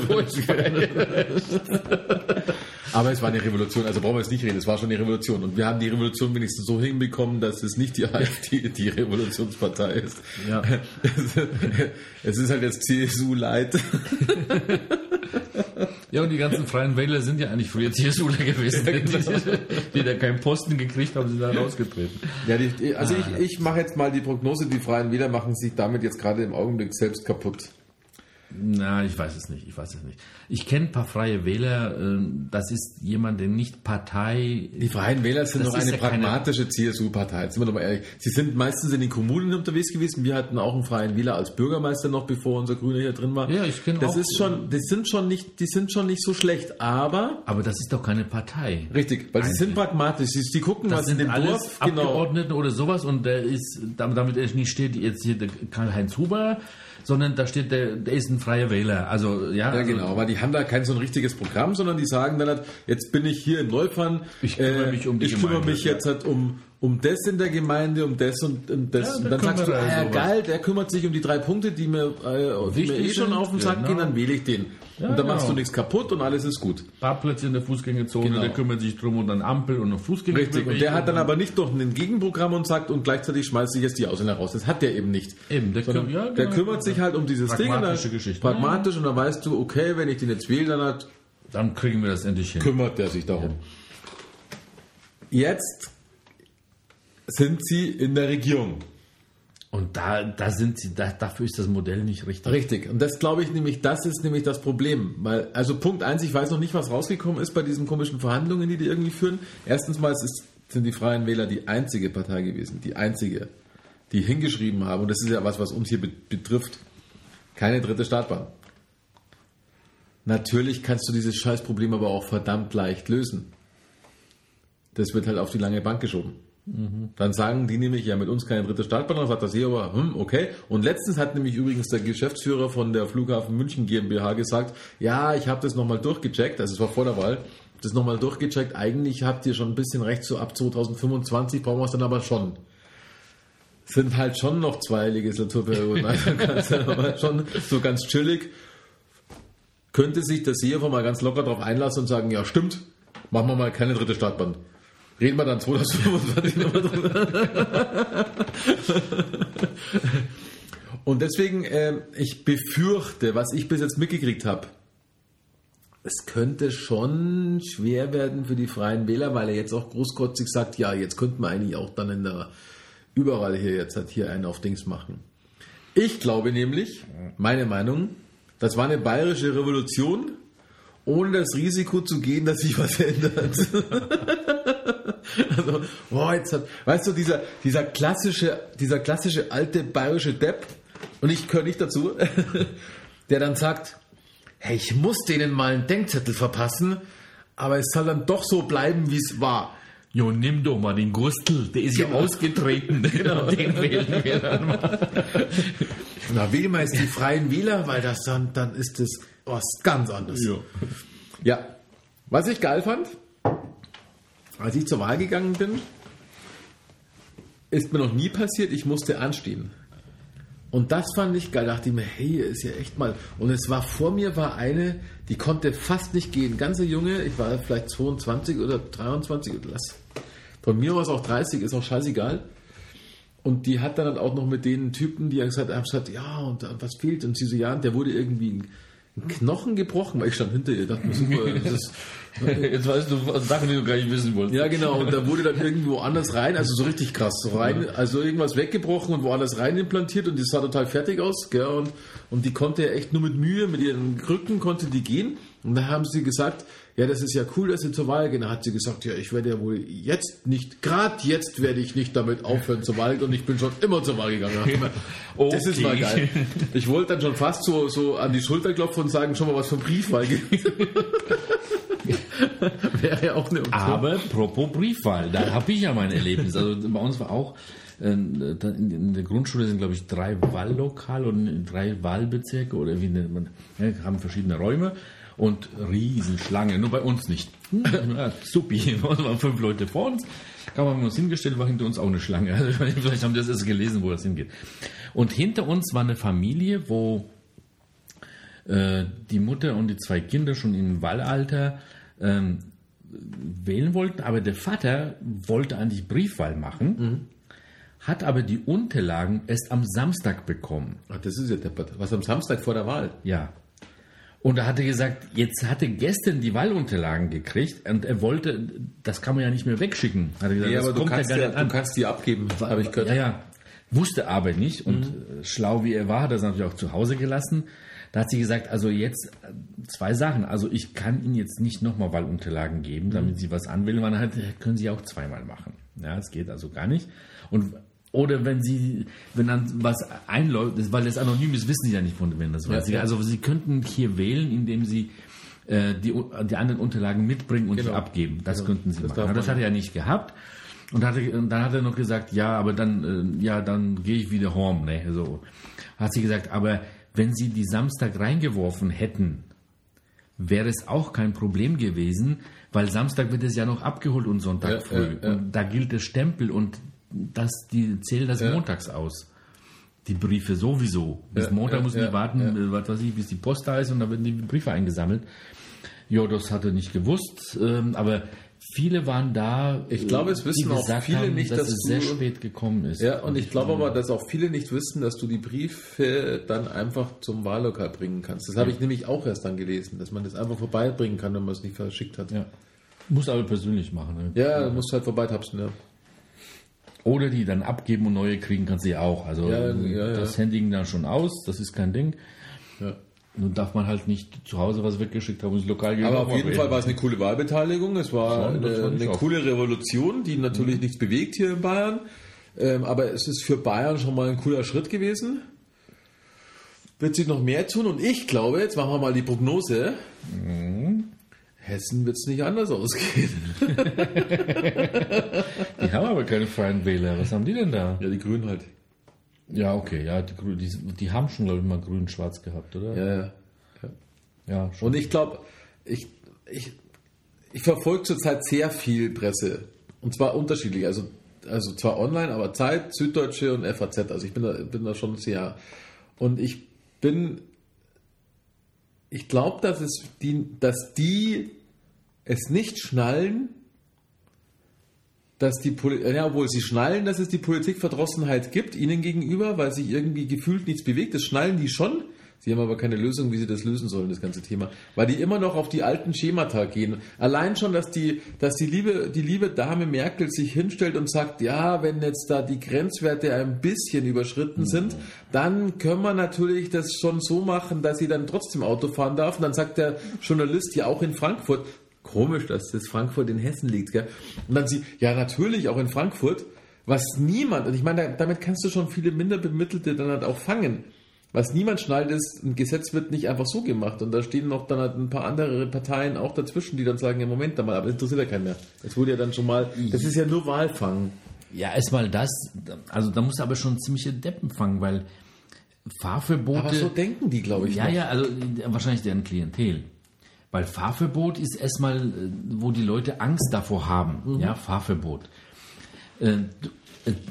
[2.94, 5.00] Aber es war eine Revolution, also brauchen wir jetzt nicht reden, es war schon eine
[5.00, 5.44] Revolution.
[5.44, 9.94] Und wir haben die Revolution wenigstens so hinbekommen, dass es nicht die AfD die Revolutionspartei
[9.94, 10.20] ist.
[10.48, 10.62] Ja.
[12.24, 13.78] Es ist halt jetzt CSU Light.
[16.12, 18.86] Ja, und die ganzen Freien Wähler sind ja eigentlich früher CSUler gewesen.
[18.86, 22.20] die, die da keinen Posten gekriegt haben, sind da rausgetreten.
[22.48, 25.74] Ja, die, also ich, ich mache jetzt mal die Prognose, die Freien Wähler machen sich
[25.76, 27.70] damit jetzt gerade im Augenblick selbst kaputt.
[28.62, 29.68] Na, ich weiß es nicht.
[29.68, 30.20] Ich weiß es nicht.
[30.50, 31.98] Ich kenne ein paar freie Wähler.
[31.98, 32.20] äh,
[32.52, 34.70] Das ist jemand, der nicht Partei.
[34.80, 37.50] Die Freien Wähler sind Das doch eine ja pragmatische CSU-Partei.
[37.50, 38.04] Sind wir doch mal ehrlich.
[38.20, 40.24] Sie sind meistens in den Kommunen unterwegs gewesen.
[40.24, 43.50] Wir hatten auch einen Freien Wähler als Bürgermeister noch, bevor unser Grüner hier drin war.
[43.50, 46.22] Ja, ich kenn Das auch- ist schon, die sind schon nicht, die sind schon nicht
[46.24, 48.88] so schlecht, aber Aber das ist doch keine Partei.
[48.94, 50.30] richtig, weil sie sind pragmatisch.
[50.30, 52.02] Sie, sie gucken, Das was in sind dem alles Dorf genau.
[52.04, 55.38] Abgeordnete oder sowas und der ist, damit er nicht steht jetzt hier
[55.72, 56.60] Karl-Heinz Huber,
[57.04, 59.10] sondern da steht der, der ist ein freier Wähler.
[59.10, 61.98] Also ja, Ja, also, genau, aber die haben da kein so ein richtiges Programm, sondern
[61.98, 65.28] die sagen dann halt, jetzt bin ich hier in Neupern, Ich kümmere mich um die
[65.28, 68.94] ich kümmere mich jetzt halt um, um das in der Gemeinde, um das und, und
[68.94, 69.08] das.
[69.08, 70.14] Ja, und der dann sagst du, ah, ja, sowas.
[70.14, 73.32] geil, der kümmert sich um die drei Punkte, die mir, äh, die mir eh schon
[73.32, 73.88] auf den Sack genau.
[73.88, 74.66] gehen, dann wähle ich den.
[75.00, 75.54] Ja, und dann machst genau.
[75.54, 76.84] du nichts kaputt und alles ist gut.
[77.00, 78.42] Parkplätze in der Fußgängerzone, Genau.
[78.42, 80.40] der kümmert sich drum und dann Ampel und noch Fußgänger.
[80.40, 80.68] Richtig.
[80.68, 83.82] Und der hat dann aber nicht noch ein Gegenprogramm und sagt, und gleichzeitig schmeißt sich
[83.82, 84.52] jetzt die Ausländer raus.
[84.52, 85.38] Das hat der eben nicht.
[85.50, 86.58] Eben, der Sondern ja, der genau.
[86.58, 87.70] kümmert sich halt um dieses Ding.
[87.70, 88.42] Pragmatische Geschichte.
[88.42, 91.08] Pragmatisch und dann weißt du, okay, wenn ich den jetzt wähle, dann hat
[91.50, 92.62] dann kriegen wir das endlich hin.
[92.62, 93.52] kümmert der sich darum.
[95.30, 95.93] Jetzt
[97.28, 98.80] sind sie in der Regierung.
[99.72, 102.52] Und da, da sind sie, da, dafür ist das Modell nicht richtig.
[102.54, 102.90] Richtig.
[102.90, 105.16] Und das glaube ich nämlich, das ist nämlich das Problem.
[105.18, 108.70] Weil, also Punkt eins, ich weiß noch nicht, was rausgekommen ist bei diesen komischen Verhandlungen,
[108.70, 109.40] die die irgendwie führen.
[109.66, 113.48] Erstens mal ist, sind die Freien Wähler die einzige Partei gewesen, die einzige,
[114.12, 116.78] die hingeschrieben haben, und das ist ja was, was uns hier be- betrifft,
[117.56, 118.48] keine dritte Startbahn.
[120.26, 123.54] Natürlich kannst du dieses Scheißproblem aber auch verdammt leicht lösen.
[124.94, 126.36] Das wird halt auf die lange Bank geschoben.
[126.66, 129.92] Dann sagen die nämlich, ja, mit uns keine dritte Startbahn, dann sagt das hier aber,
[129.94, 130.50] hm, okay.
[130.70, 135.50] Und letztens hat nämlich übrigens der Geschäftsführer von der Flughafen München GmbH gesagt, ja, ich
[135.50, 137.40] habe das nochmal durchgecheckt, also es war vor der Wahl,
[137.82, 141.86] das nochmal durchgecheckt, eigentlich habt ihr schon ein bisschen recht, so ab 2025 brauchen wir
[141.86, 142.54] es dann aber schon.
[143.84, 146.32] Sind halt schon noch zwei Legislaturperioden, also
[146.78, 148.52] du aber schon so ganz chillig,
[149.92, 152.80] könnte sich der CFO mal ganz locker darauf einlassen und sagen, ja stimmt,
[153.32, 154.56] machen wir mal keine dritte Startbahn.
[155.20, 158.26] Reden wir dann 2025 nochmal drüber.
[161.06, 164.68] Und deswegen, ähm, ich befürchte, was ich bis jetzt mitgekriegt habe,
[166.04, 170.78] es könnte schon schwer werden für die Freien Wähler, weil er jetzt auch großkotzig sagt,
[170.78, 172.50] ja, jetzt könnten wir eigentlich auch dann in der,
[173.16, 175.20] überall hier jetzt halt hier einen auf Dings machen.
[175.96, 177.06] Ich glaube nämlich,
[177.38, 178.10] meine Meinung,
[178.60, 180.32] das war eine bayerische Revolution,
[181.06, 183.34] ohne das Risiko zu gehen, dass sich was ändert.
[185.58, 190.66] also, boah, jetzt hat, weißt du, dieser, dieser klassische, dieser klassische alte bayerische Depp,
[191.22, 192.14] und ich gehöre nicht dazu,
[193.30, 193.98] der dann sagt,
[194.60, 196.98] hey, ich muss denen mal einen Denkzettel verpassen,
[197.56, 199.76] aber es soll dann doch so bleiben, wie es war.
[200.16, 202.20] Jo, nimm doch mal den Gustl, der ist ja Genau.
[202.20, 203.02] ausgetreten.
[203.12, 203.50] Genau.
[203.50, 205.10] Den wählen wir dann mal.
[206.34, 209.10] Na, wähl mal jetzt die Freien Wähler, weil das dann, dann ist das
[209.46, 210.46] was ganz anderes.
[211.44, 211.78] Ja,
[212.28, 213.08] was ich geil fand,
[214.60, 215.82] als ich zur Wahl gegangen bin,
[217.70, 219.72] ist mir noch nie passiert, ich musste anstehen.
[220.74, 221.68] Und das fand ich geil.
[221.68, 223.14] Dachte ich mir, hey, ist ja echt mal.
[223.38, 225.00] Und es war vor mir war eine,
[225.30, 226.58] die konnte fast nicht gehen.
[226.58, 230.00] Ganze Junge, ich war vielleicht 22 oder 23 oder lass.
[230.64, 232.44] Von mir aus auch 30, ist auch scheißegal.
[233.44, 236.66] Und die hat dann auch noch mit den Typen, die gesagt haben, gesagt, ja, und
[236.80, 237.24] was fehlt?
[237.24, 238.64] Und sie so, ja, und der wurde irgendwie
[239.16, 241.94] ein, Knochen gebrochen, weil ich stand hinter ihr, dachte mir, super, das ist,
[242.62, 244.56] Jetzt weißt du was Sachen, die du gar nicht wissen wolltest.
[244.56, 245.00] ja, genau.
[245.00, 248.56] Und da wurde dann irgendwo anders rein, also so richtig krass, so rein, also irgendwas
[248.56, 251.92] weggebrochen und woanders rein implantiert und die sah total fertig aus, gell, und,
[252.32, 255.38] und die konnte echt nur mit Mühe, mit ihren Krücken konnte die gehen.
[255.64, 256.66] Und da haben sie gesagt,
[256.96, 258.42] ja, das ist ja cool, dass sie zur Wahl gehen.
[258.42, 261.96] Da hat sie gesagt, ja, ich werde ja wohl jetzt nicht, gerade jetzt werde ich
[261.96, 264.56] nicht damit aufhören zur Wahl gehen und ich bin schon immer zur Wahl gegangen.
[265.38, 266.02] Das ist mal Okay.
[266.02, 266.30] geil.
[266.74, 269.56] Ich wollte dann schon fast so, so an die Schulter klopfen und sagen, schon mal
[269.56, 270.28] was vom Briefwahl.
[273.02, 273.74] Wäre ja auch eine Option.
[273.82, 276.56] Aber propos Briefwahl, da habe ich ja mein Erlebnis.
[276.56, 277.56] Also bei uns war auch,
[278.02, 283.34] äh, in der Grundschule sind, glaube ich, drei Wahllokale und drei Wahlbezirke oder wie nennt
[283.34, 283.48] man,
[283.80, 284.94] ja, haben verschiedene Räume
[285.38, 287.50] und Riesenschlange, nur bei uns nicht.
[287.72, 290.26] Ja, supi, waren fünf Leute vor uns,
[290.76, 292.54] haben wir uns hingestellt, war hinter uns auch eine Schlange.
[292.54, 294.50] Also vielleicht haben das erst gelesen, wo das hingeht.
[295.14, 297.30] Und hinter uns war eine Familie, wo
[298.66, 301.80] äh, die Mutter und die zwei Kinder schon im Wahlalter
[302.22, 302.60] ähm,
[303.10, 307.28] wählen wollten, aber der Vater wollte eigentlich Briefwahl machen,
[308.00, 310.98] hat aber die Unterlagen erst am Samstag bekommen.
[311.10, 311.94] Ach, das ist ja deppert.
[311.98, 313.12] Was am Samstag vor der Wahl?
[313.24, 313.54] Ja.
[314.44, 318.68] Und da hat er gesagt, jetzt hat er gestern die Wahlunterlagen gekriegt und er wollte,
[319.02, 320.32] das kann man ja nicht mehr wegschicken.
[320.42, 321.68] Hat er gesagt, Ja, aber du kannst, ja du an.
[321.70, 323.08] kannst die abgeben, habe ich gehört.
[323.10, 323.44] Ja, ja.
[323.90, 326.92] wusste aber nicht und äh, schlau wie er war, hat er es natürlich auch zu
[326.92, 327.64] Hause gelassen.
[328.12, 330.44] Da hat sie gesagt, also jetzt äh, zwei Sachen.
[330.44, 334.20] Also ich kann Ihnen jetzt nicht nochmal Wahlunterlagen geben, damit Sie was anwählen, weil dann
[334.20, 335.74] hat, können Sie auch zweimal machen.
[335.96, 337.08] Ja, es geht also gar nicht.
[337.50, 337.74] Und
[338.14, 342.16] oder wenn Sie, wenn dann was einläuft, weil das anonym ist, wissen Sie ja nicht,
[342.16, 342.76] von wem das war.
[342.76, 343.02] Ja, Sie, ja.
[343.02, 345.10] Also Sie könnten hier wählen, indem Sie
[345.68, 346.14] äh, die,
[346.50, 347.94] die anderen Unterlagen mitbringen und Genau.
[347.94, 348.40] abgeben.
[348.44, 348.68] Das Genau.
[348.68, 349.34] könnten Sie Das machen.
[349.36, 350.34] das hat er ja nicht gehabt.
[350.92, 354.16] Und, hatte, und dann hat er noch gesagt, ja, aber dann, äh, ja, dann gehe
[354.18, 354.86] ich wieder home.
[354.86, 355.12] Ne?
[355.12, 355.42] So.
[355.98, 356.82] Hat sie gesagt, aber
[357.16, 359.44] wenn Sie die Samstag reingeworfen hätten,
[360.38, 362.38] wäre es auch kein Problem gewesen,
[362.72, 365.18] weil Samstag wird es ja noch abgeholt und Sonntag Ja, früh.
[365.22, 365.34] ja, ja.
[365.36, 366.80] Und da gilt der Stempel und
[367.14, 368.52] das, die zählen das Ja.
[368.52, 369.30] montags aus.
[370.08, 371.24] Die Briefe sowieso.
[371.34, 372.50] Bis Ja, Montag ja, müssen ja, die warten, ja.
[372.50, 375.24] äh, was weiß ich, bis die Post da ist und dann werden die Briefe eingesammelt.
[376.10, 378.24] Ja, das hat er nicht gewusst, ähm, aber
[378.76, 379.86] viele waren da.
[379.88, 382.42] Ich glaube, es äh, wissen auch viele haben, nicht, dass, dass es du- sehr spät
[382.42, 383.02] gekommen ist.
[383.02, 386.68] Ja, und ich glaube aber, dass auch viele nicht wissen, dass du die Briefe dann
[386.68, 388.50] einfach zum Wahllokal bringen kannst.
[388.50, 391.44] Das habe ich nämlich auch erst dann gelesen, dass man das einfach vorbeibringen kann, wenn
[391.46, 392.32] man es nicht verschickt hat.
[392.32, 392.46] Ja.
[393.10, 394.16] Muss aber persönlich machen.
[394.18, 394.32] Ne?
[394.36, 395.70] Ja, du musst halt vorbeitapsen, ja.
[397.04, 399.26] Oder die dann abgeben und neue kriegen kannst du ja auch.
[399.26, 400.14] Also Ja, ja, ja.
[400.14, 402.16] das händigen dann schon aus, das ist kein Ding.
[402.80, 402.96] ja.
[403.36, 406.06] Nun darf man halt nicht zu Hause was weggeschickt haben und ins Lokal gehen.
[406.06, 406.56] Aber auf jeden wählen.
[406.56, 407.98] Fall war es eine coole Wahlbeteiligung.
[407.98, 412.02] Es war Schon, eine, eine coole Revolution, die natürlich nichts bewegt hier in Bayern.
[412.60, 415.42] Ähm, aber es ist für Bayern schon mal ein cooler Schritt gewesen.
[417.00, 419.94] Wird sich noch mehr tun und ich glaube, jetzt machen wir mal die Prognose.
[420.32, 421.06] Mhm.
[421.66, 423.30] Hessen wird es nicht anders ausgehen.
[425.82, 427.18] Die haben aber keine freien Wähler.
[427.20, 427.98] Was haben die denn da?
[428.02, 428.62] Ja, die Grünen halt.
[429.48, 432.96] Ja, okay, ja, die, Grü- die, die haben schon, glaube ich, mal grün-schwarz gehabt, oder?
[432.96, 433.34] Ja, ja.
[434.48, 434.88] ja schon.
[434.88, 435.40] Und ich glaube,
[435.86, 436.08] ich,
[436.50, 436.72] ich,
[437.52, 439.66] ich verfolge zurzeit sehr viel Presse.
[440.02, 440.86] Und zwar unterschiedlich.
[440.86, 441.08] Also,
[441.48, 444.12] also zwar online, aber Zeit, Süddeutsche und FAZ.
[444.12, 445.56] Also ich bin da, bin da schon sehr.
[446.18, 446.68] Und ich
[447.00, 447.42] bin.
[449.14, 451.52] Ich glaube, dass, es die, dass die
[452.26, 453.50] es nicht schnallen,
[455.38, 459.72] dass die Poli ja, obwohl sie schnallen, dass es die Politikverdrossenheit gibt ihnen gegenüber, weil
[459.72, 461.14] sich irgendwie gefühlt nichts bewegt.
[461.14, 462.06] Das schnallen die schon.
[462.44, 464.70] Sie haben aber keine Lösung, wie sie das lösen sollen, das ganze Thema.
[464.96, 466.98] Weil die immer noch auf die alten Schemata gehen.
[467.18, 471.40] Allein schon, dass die, dass die liebe, die liebe Dame Merkel sich hinstellt und sagt,
[471.40, 474.94] ja, wenn jetzt da die Grenzwerte ein bisschen überschritten sind,
[475.32, 479.38] dann können wir natürlich das schon so machen, dass sie dann trotzdem Auto fahren darf.
[479.38, 481.66] Und dann sagt der Journalist ja auch in Frankfurt,
[482.04, 484.08] komisch, dass das Frankfurt in Hessen liegt, gell?
[484.50, 486.46] Und dann sie, ja, natürlich auch in Frankfurt,
[486.86, 490.38] was niemand, und ich meine, da- damit kannst du schon viele Minderbemittelte dann halt auch
[490.38, 490.84] fangen.
[491.34, 494.04] Was niemand schnallt ist, ein Gesetz wird nicht einfach so gemacht.
[494.04, 497.20] Und da stehen noch dann halt ein paar andere Parteien auch dazwischen, die dann sagen,
[497.20, 498.56] ja, Moment mal, aber das interessiert ja keinen mehr.
[498.84, 501.12] Es wurde ja dann schon mal, das ist ja nur Wahlfang.
[501.52, 502.30] Ja, erstmal das,
[502.90, 505.06] also da musst du aber schon ziemliche Deppen fangen, weil
[506.02, 506.60] Fahrverbote.
[506.60, 507.76] Aber so denken die, glaube ich.
[507.76, 507.94] ja, noch.
[507.94, 509.84] ja, also äh, wahrscheinlich deren Klientel.
[510.52, 514.22] Weil Fahrverbot ist erstmal, äh, wo die Leute Angst davor haben.
[514.24, 514.40] Mhm.
[514.40, 515.30] Ja, Fahrverbot.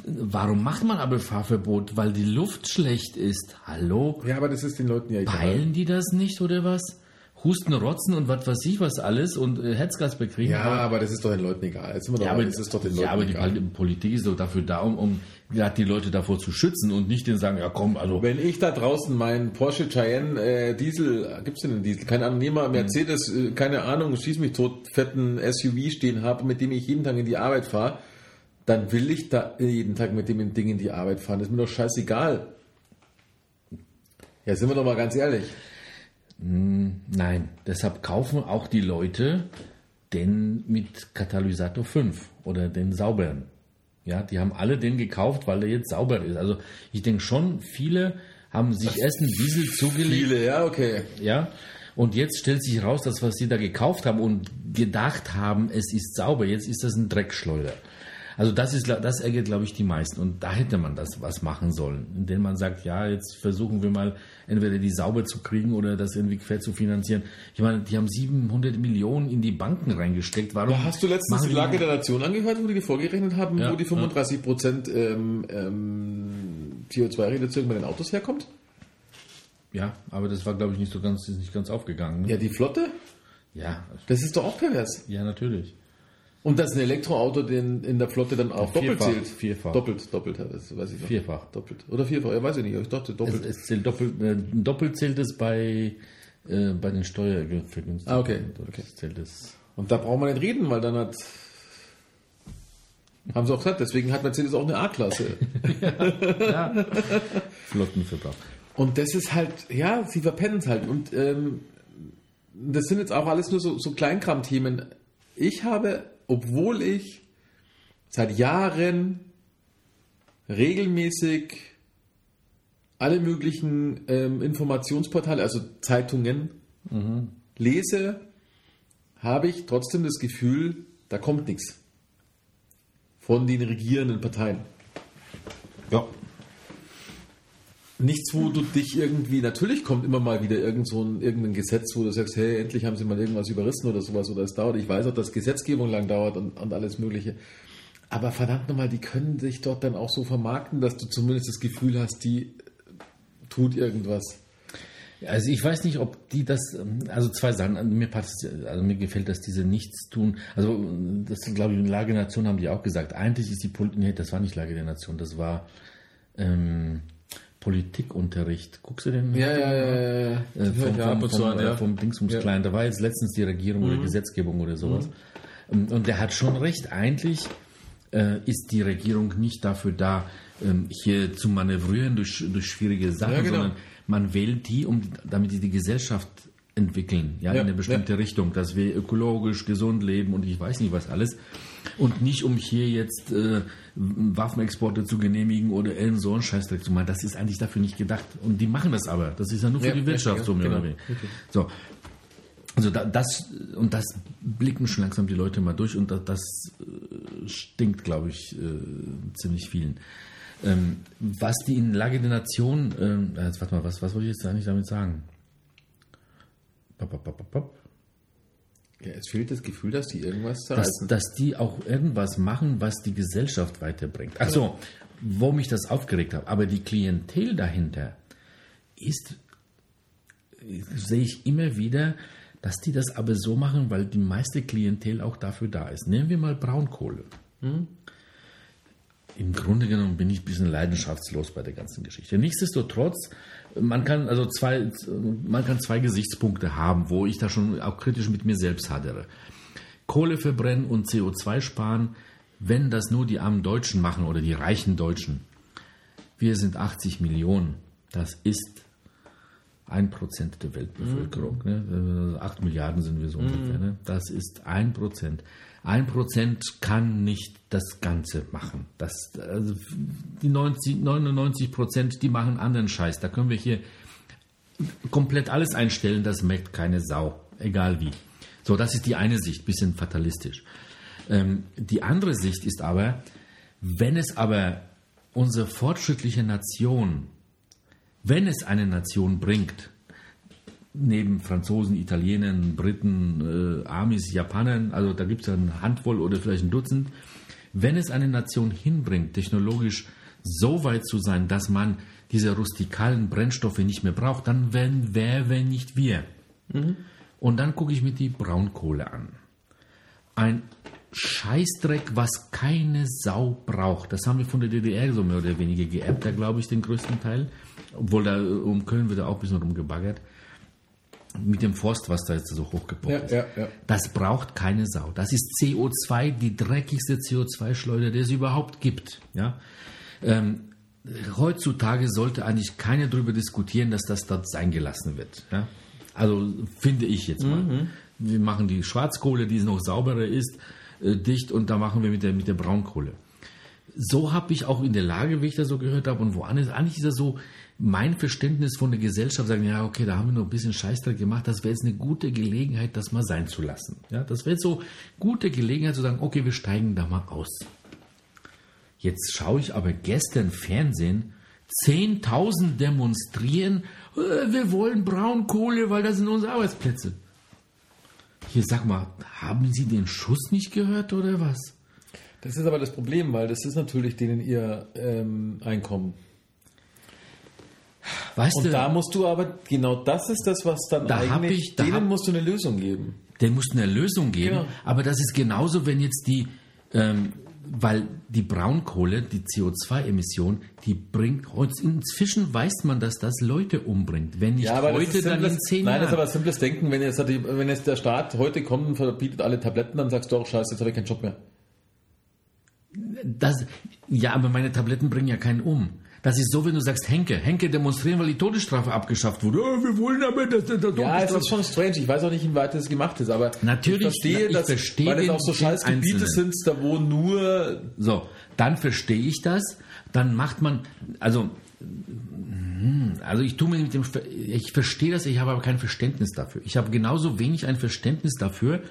[0.04, 1.96] Warum macht man aber Fahrverbot?
[1.96, 3.56] Weil die Luft schlecht ist.
[3.64, 4.22] Hallo?
[4.26, 5.34] Ja, aber das ist den Leuten ja egal.
[5.36, 6.98] Peilen die das nicht oder was?
[7.44, 10.52] Husten, Rotzen und was weiß ich was alles und äh, Herzgas bekriegen.
[10.52, 11.92] Ja, aber das ist doch den Leuten egal.
[11.94, 13.32] Jetzt sind wir doch Ja, mal, aber, das ist doch den Leuten ja, aber die
[13.32, 13.50] egal.
[13.50, 15.20] Pol- Politik ist doch dafür da, um, um
[15.52, 18.60] gerade die Leute davor zu schützen und nicht denen sagen, ja komm, also Wenn ich
[18.60, 22.04] da draußen meinen Porsche Cayenne äh, Diesel, gibt's denn einen Diesel?
[22.06, 26.60] Keine Ahnung, nehme Mercedes, äh, keine Ahnung, schieß mich tot, fetten SUV stehen habe, mit
[26.60, 27.98] dem ich jeden Tag in die Arbeit fahre,
[28.66, 31.38] dann will ich da jeden Tag mit dem Ding in die Arbeit fahren.
[31.38, 32.46] Das ist mir doch scheißegal.
[34.44, 35.44] Ja, sind wir doch mal ganz ehrlich.
[36.38, 37.48] nein.
[37.66, 39.44] Deshalb kaufen auch die Leute
[40.12, 43.44] den mit Katalysator 5 oder den sauberen.
[44.04, 46.36] Ja, die haben alle den gekauft, weil der jetzt sauber ist.
[46.36, 46.58] Also
[46.92, 48.14] ich denke schon, viele
[48.50, 50.12] haben sich erst einen Diesel zugelegt.
[50.12, 51.02] Viele, ja, okay.
[51.20, 51.48] Ja.
[51.94, 55.92] Und jetzt stellt sich raus, dass was sie da gekauft haben und gedacht haben, es
[55.92, 57.74] ist sauber, jetzt ist das ein Dreckschleuder.
[58.36, 60.20] Also das ist, das ärgert, glaube ich, die meisten.
[60.20, 63.90] Und da hätte man das was machen sollen, indem man sagt, ja, jetzt versuchen wir
[63.90, 67.22] mal entweder die sauber zu kriegen oder das irgendwie quer zu finanzieren.
[67.54, 70.54] Ich meine, die haben 700 Millionen in die Banken reingesteckt.
[70.54, 73.72] Warum Hast du letztens die die- Lage der Nation angehört, wo die vorgerechnet haben, Ja,
[73.72, 76.30] wo die 35 Prozent ähm, ähm,
[76.90, 78.46] CO2-Reduzierung bei den Autos herkommt?
[79.72, 82.22] Ja, aber das war, glaube ich, nicht so ganz, ist nicht ganz aufgegangen.
[82.22, 82.28] Ne?
[82.28, 82.88] Ja, die Flotte?
[83.54, 85.04] Ja, Das ist doch auch pervers.
[85.08, 85.74] ja, natürlich.
[86.42, 89.26] Und dass ein Elektroauto den in der Flotte dann auch doppelt Vierfach, zählt.
[89.28, 89.72] vierfach.
[89.72, 91.06] Doppelt, doppelt, ja, das weiß ich noch.
[91.06, 91.44] Vierfach.
[91.52, 91.84] Doppelt.
[91.88, 92.74] Oder vierfach, ja, weiß ich nicht.
[92.74, 93.44] Ich dachte Es, doppelt.
[93.46, 95.94] es zählt doppelt, äh, doppelt zählt es bei,
[96.48, 98.02] äh, bei den Steuervergünstigungen.
[98.06, 98.82] Ah, okay, okay.
[98.96, 99.54] Zählt es.
[99.76, 101.14] Und da braucht man nicht reden, weil dann hat
[103.34, 105.36] Haben sie auch gesagt, deswegen hat Mercedes auch eine A-Klasse.
[107.66, 108.34] Flottenverbrauch.
[108.74, 110.88] Und das ist halt, ja, sie verpennen es halt.
[110.88, 111.60] Und ähm,
[112.54, 114.86] das sind jetzt auch alles nur so, so Kleinkram-Themen.
[115.36, 117.22] Ich habe, obwohl ich
[118.08, 119.20] seit Jahren
[120.48, 121.56] regelmäßig
[122.98, 126.50] alle möglichen ähm, Informationsportale, also Zeitungen,
[127.56, 128.20] lese,
[129.18, 131.80] habe ich trotzdem das Gefühl, da kommt nichts
[133.20, 134.58] von den regierenden Parteien.
[135.90, 136.06] Ja.
[138.02, 141.94] Nichts, wo du dich irgendwie, natürlich kommt immer mal wieder irgend so ein, irgendein Gesetz,
[141.94, 144.76] wo du sagst, hey, endlich haben sie mal irgendwas überrissen oder sowas oder es dauert.
[144.76, 147.36] Ich weiß auch, dass Gesetzgebung lang dauert und, und alles Mögliche.
[148.10, 151.60] Aber verdammt nochmal, die können sich dort dann auch so vermarkten, dass du zumindest das
[151.60, 152.54] Gefühl hast, die
[153.48, 154.38] tut irgendwas.
[155.26, 156.76] Also ich weiß nicht, ob die das,
[157.08, 160.38] also zwei Sachen, Also mir passt, also mir gefällt, dass diese nichts tun.
[160.56, 160.84] Also
[161.24, 163.12] das glaube ich, in Lage der Nation haben die auch gesagt.
[163.12, 165.68] Eigentlich ist die Politik, nee, das war nicht Lage der Nation, das war
[166.36, 167.02] ähm,
[167.62, 168.80] Politikunterricht.
[168.82, 169.34] Guckst du den?
[169.34, 170.30] Ja, ja, ja, ja.
[170.30, 171.76] Äh, Ja, vom, ja, ab vom, zu vom, an, äh, ja.
[171.76, 171.90] vom.
[171.94, 172.28] Mhm.
[172.28, 172.62] Klein.
[172.62, 175.08] Da war jetzt letztens die Regierung oder Gesetzgebung oder sowas.
[175.68, 176.92] Und, und der hat schon recht.
[176.92, 177.48] Eigentlich
[178.12, 180.26] äh, ist die Regierung nicht dafür da,
[180.62, 183.54] ähm, hier zu manövrieren durch, durch schwierige Sachen, Ja, genau.
[183.62, 183.76] sondern
[184.06, 186.28] man wählt die, um, damit die die Gesellschaft
[186.74, 190.80] entwickeln, ja, Ja, in eine bestimmte Richtung, dass wir ökologisch gesund leben und ich weiß
[190.80, 191.36] nicht was alles.
[191.98, 193.60] Und nicht um hier jetzt äh,
[193.94, 197.06] Waffenexporte zu genehmigen oder irgend so einen Scheißdreck zu machen.
[197.06, 198.24] Das ist eigentlich dafür nicht gedacht.
[198.42, 199.32] Und die machen das aber.
[199.36, 200.76] Das ist ja nur für Ja, die Wirtschaft ja, so mehr genau.
[200.76, 201.00] oder weniger.
[201.50, 201.68] So.
[202.74, 204.04] Also da, das und das
[204.40, 206.40] blicken schon langsam die Leute mal durch und das, das
[206.80, 209.98] äh, stinkt, glaube ich, äh, ziemlich vielen.
[210.64, 212.92] Ähm, was die in Lage der Nation,
[213.36, 215.22] äh, jetzt warte mal, was, was wollte ich jetzt eigentlich damit sagen?
[217.10, 217.78] Pop, pop, pop.
[219.04, 221.08] Ja, es fehlt das Gefühl, dass die irgendwas Dass, zerreißen.
[221.08, 224.34] dass die auch irgendwas machen, was die Gesellschaft weiterbringt.
[224.38, 224.78] Ach so,
[225.20, 226.46] wo mich das aufgeregt hat.
[226.46, 228.16] Aber die Klientel dahinter
[228.96, 229.36] ist,
[230.94, 232.14] sehe ich immer wieder,
[232.60, 236.06] dass die das aber so machen, weil die meiste Klientel auch dafür da ist.
[236.06, 237.24] Nehmen wir mal Braunkohle.
[239.36, 242.38] Im Grunde genommen bin ich ein bisschen leidenschaftslos bei der ganzen Geschichte.
[242.38, 243.30] Nichtsdestotrotz,
[243.80, 244.90] man kann also zwei,
[245.44, 249.26] man kann zwei Gesichtspunkte haben, wo ich da schon auch kritisch mit mir selbst hadere.
[250.06, 252.16] Kohle verbrennen und CO2 sparen,
[252.58, 255.40] wenn das nur die armen Deutschen machen oder die reichen Deutschen.
[256.38, 257.76] Wir sind 80 Millionen.
[258.10, 258.84] Das ist
[259.86, 261.62] ein Prozent der Weltbevölkerung.
[261.64, 262.34] Ne?
[262.36, 263.78] Äh, Acht Milliarden sind wir so ungefähr.
[263.78, 263.96] Ne?
[264.04, 265.42] Das ist ein Prozent.
[265.84, 268.86] Ein Prozent kann nicht das Ganze machen.
[268.98, 269.74] Das, also
[270.40, 273.18] die 90, 99 Prozent, die machen anderen Scheiß.
[273.18, 273.80] Da können wir hier
[275.10, 278.10] komplett alles einstellen, das merkt keine Sau, egal wie.
[278.62, 280.62] So, das ist die eine Sicht, bisschen fatalistisch.
[281.28, 283.22] Ähm, die andere Sicht ist aber,
[283.80, 284.82] wenn es aber
[285.34, 287.26] unsere fortschrittliche Nation,
[288.22, 289.90] wenn es eine Nation bringt,
[290.94, 296.38] neben Franzosen, Italienern, Briten, äh, Amis, Japanern, also da gibt es ja eine Handvoll oder
[296.38, 297.08] vielleicht ein Dutzend,
[297.72, 300.06] wenn es eine Nation hinbringt, technologisch
[300.42, 301.98] so weit zu sein, dass man
[302.30, 306.24] diese rustikalen Brennstoffe nicht mehr braucht, dann wären, wer, wenn nicht wir.
[307.38, 309.28] Und dann gucke ich mir die Braunkohle an.
[310.34, 310.62] Ein
[311.12, 314.12] Scheißdreck, was keine Sau braucht.
[314.12, 316.80] Das haben wir von der DDR so mehr oder weniger geerbt, da glaube ich, den
[316.80, 317.50] größten Teil.
[317.94, 320.22] Obwohl da um Köln wird da auch ein bisschen rumgebaggert.
[321.42, 323.32] Mit dem Forst, was da jetzt so hochgepoppt Ja, ist.
[323.32, 323.68] ja, ja.
[323.86, 325.10] Das braucht keine Sau.
[325.14, 329.20] Das ist CO2, die dreckigste CO2-Schleuder, die es überhaupt gibt.
[329.34, 329.58] Ja?
[330.22, 330.72] Ähm,
[331.36, 335.44] heutzutage sollte eigentlich keiner darüber diskutieren, dass das dort sein gelassen wird.
[335.50, 335.66] Ja?
[336.14, 337.88] Also finde ich jetzt mal.
[338.18, 340.58] Wir machen die Schwarzkohle, die noch sauberer ist,
[341.02, 343.12] äh, dicht und da machen wir mit der, mit der Braunkohle.
[343.96, 346.68] So habe ich auch in der Lage, wie ich das so gehört habe, und woanders,
[346.68, 347.38] eigentlich ist das so,
[347.84, 351.18] mein Verständnis von der Gesellschaft sagen, ja, okay, da haben wir noch ein bisschen Scheißdreck
[351.18, 353.96] gemacht, das wäre jetzt eine gute Gelegenheit, das mal sein zu lassen.
[354.08, 354.82] Ja, das wäre jetzt so
[355.18, 357.48] gute Gelegenheit zu sagen, okay, wir steigen da mal aus.
[358.98, 361.32] Jetzt schaue ich aber gestern Fernsehen,
[361.84, 363.82] 10.000 demonstrieren,
[364.16, 367.14] äh, wir wollen Braunkohle, weil das sind unsere Arbeitsplätze.
[368.50, 369.08] Hier, sag mal,
[369.40, 371.58] haben Sie den Schuss nicht gehört oder was?
[372.42, 376.14] Das ist aber das Problem, weil das ist natürlich denen ihr ähm, Einkommen.
[378.36, 381.58] Weißt Und du, da musst du aber, genau das ist das, was dann Da eigentlich,
[381.70, 383.14] ich- da denen hab- musst du eine Lösung geben.
[383.40, 384.56] der muss eine Lösung geben.
[384.56, 384.68] Genau.
[384.84, 386.46] Aber das ist genauso, wenn jetzt die,
[386.94, 387.32] ähm,
[387.74, 391.46] weil die Braunkohle, die CO2-Emission, die bringt,
[391.82, 394.40] inzwischen weiß man, dass das Leute umbringt.
[394.40, 396.00] Wenn nicht das heute, dann in simples- zehn Nein, Jahren.
[396.02, 396.90] das ist aber simples Denken.
[396.90, 400.36] Wenn jetzt, wenn jetzt der Staat heute kommt und verbietet alle Tabletten, dann sagst du
[400.36, 401.36] auch, scheiße, jetzt habe ich keinen Job mehr.
[403.24, 403.64] Das,
[404.08, 405.90] ja, aber meine Tabletten bringen ja keinen um.
[406.22, 407.36] Das ist so, wenn du sagst, Henke.
[407.36, 409.58] Henke demonstrieren, weil die Todesstrafe abgeschafft wurde.
[409.60, 411.00] Oh, wir wollen aber, dass der Todesstrafe...
[411.00, 411.98] Ja, es ist schon strange.
[411.98, 415.06] Ich weiß auch nicht, inwieweit das gemacht ist, aber Natürlich, ich verstehe, ich dass, verstehe
[415.08, 419.78] weil das auch so scheiß Gebiete sind, da wo nur So, dann verstehe ich das.
[420.12, 420.82] Dann macht man,
[421.18, 421.50] also,
[421.80, 424.04] hm, also ich tue mir mit dem,
[424.46, 426.62] ich verstehe das, ich habe aber kein Verständnis dafür.
[426.64, 428.82] Ich habe genauso wenig ein Verständnis dafür.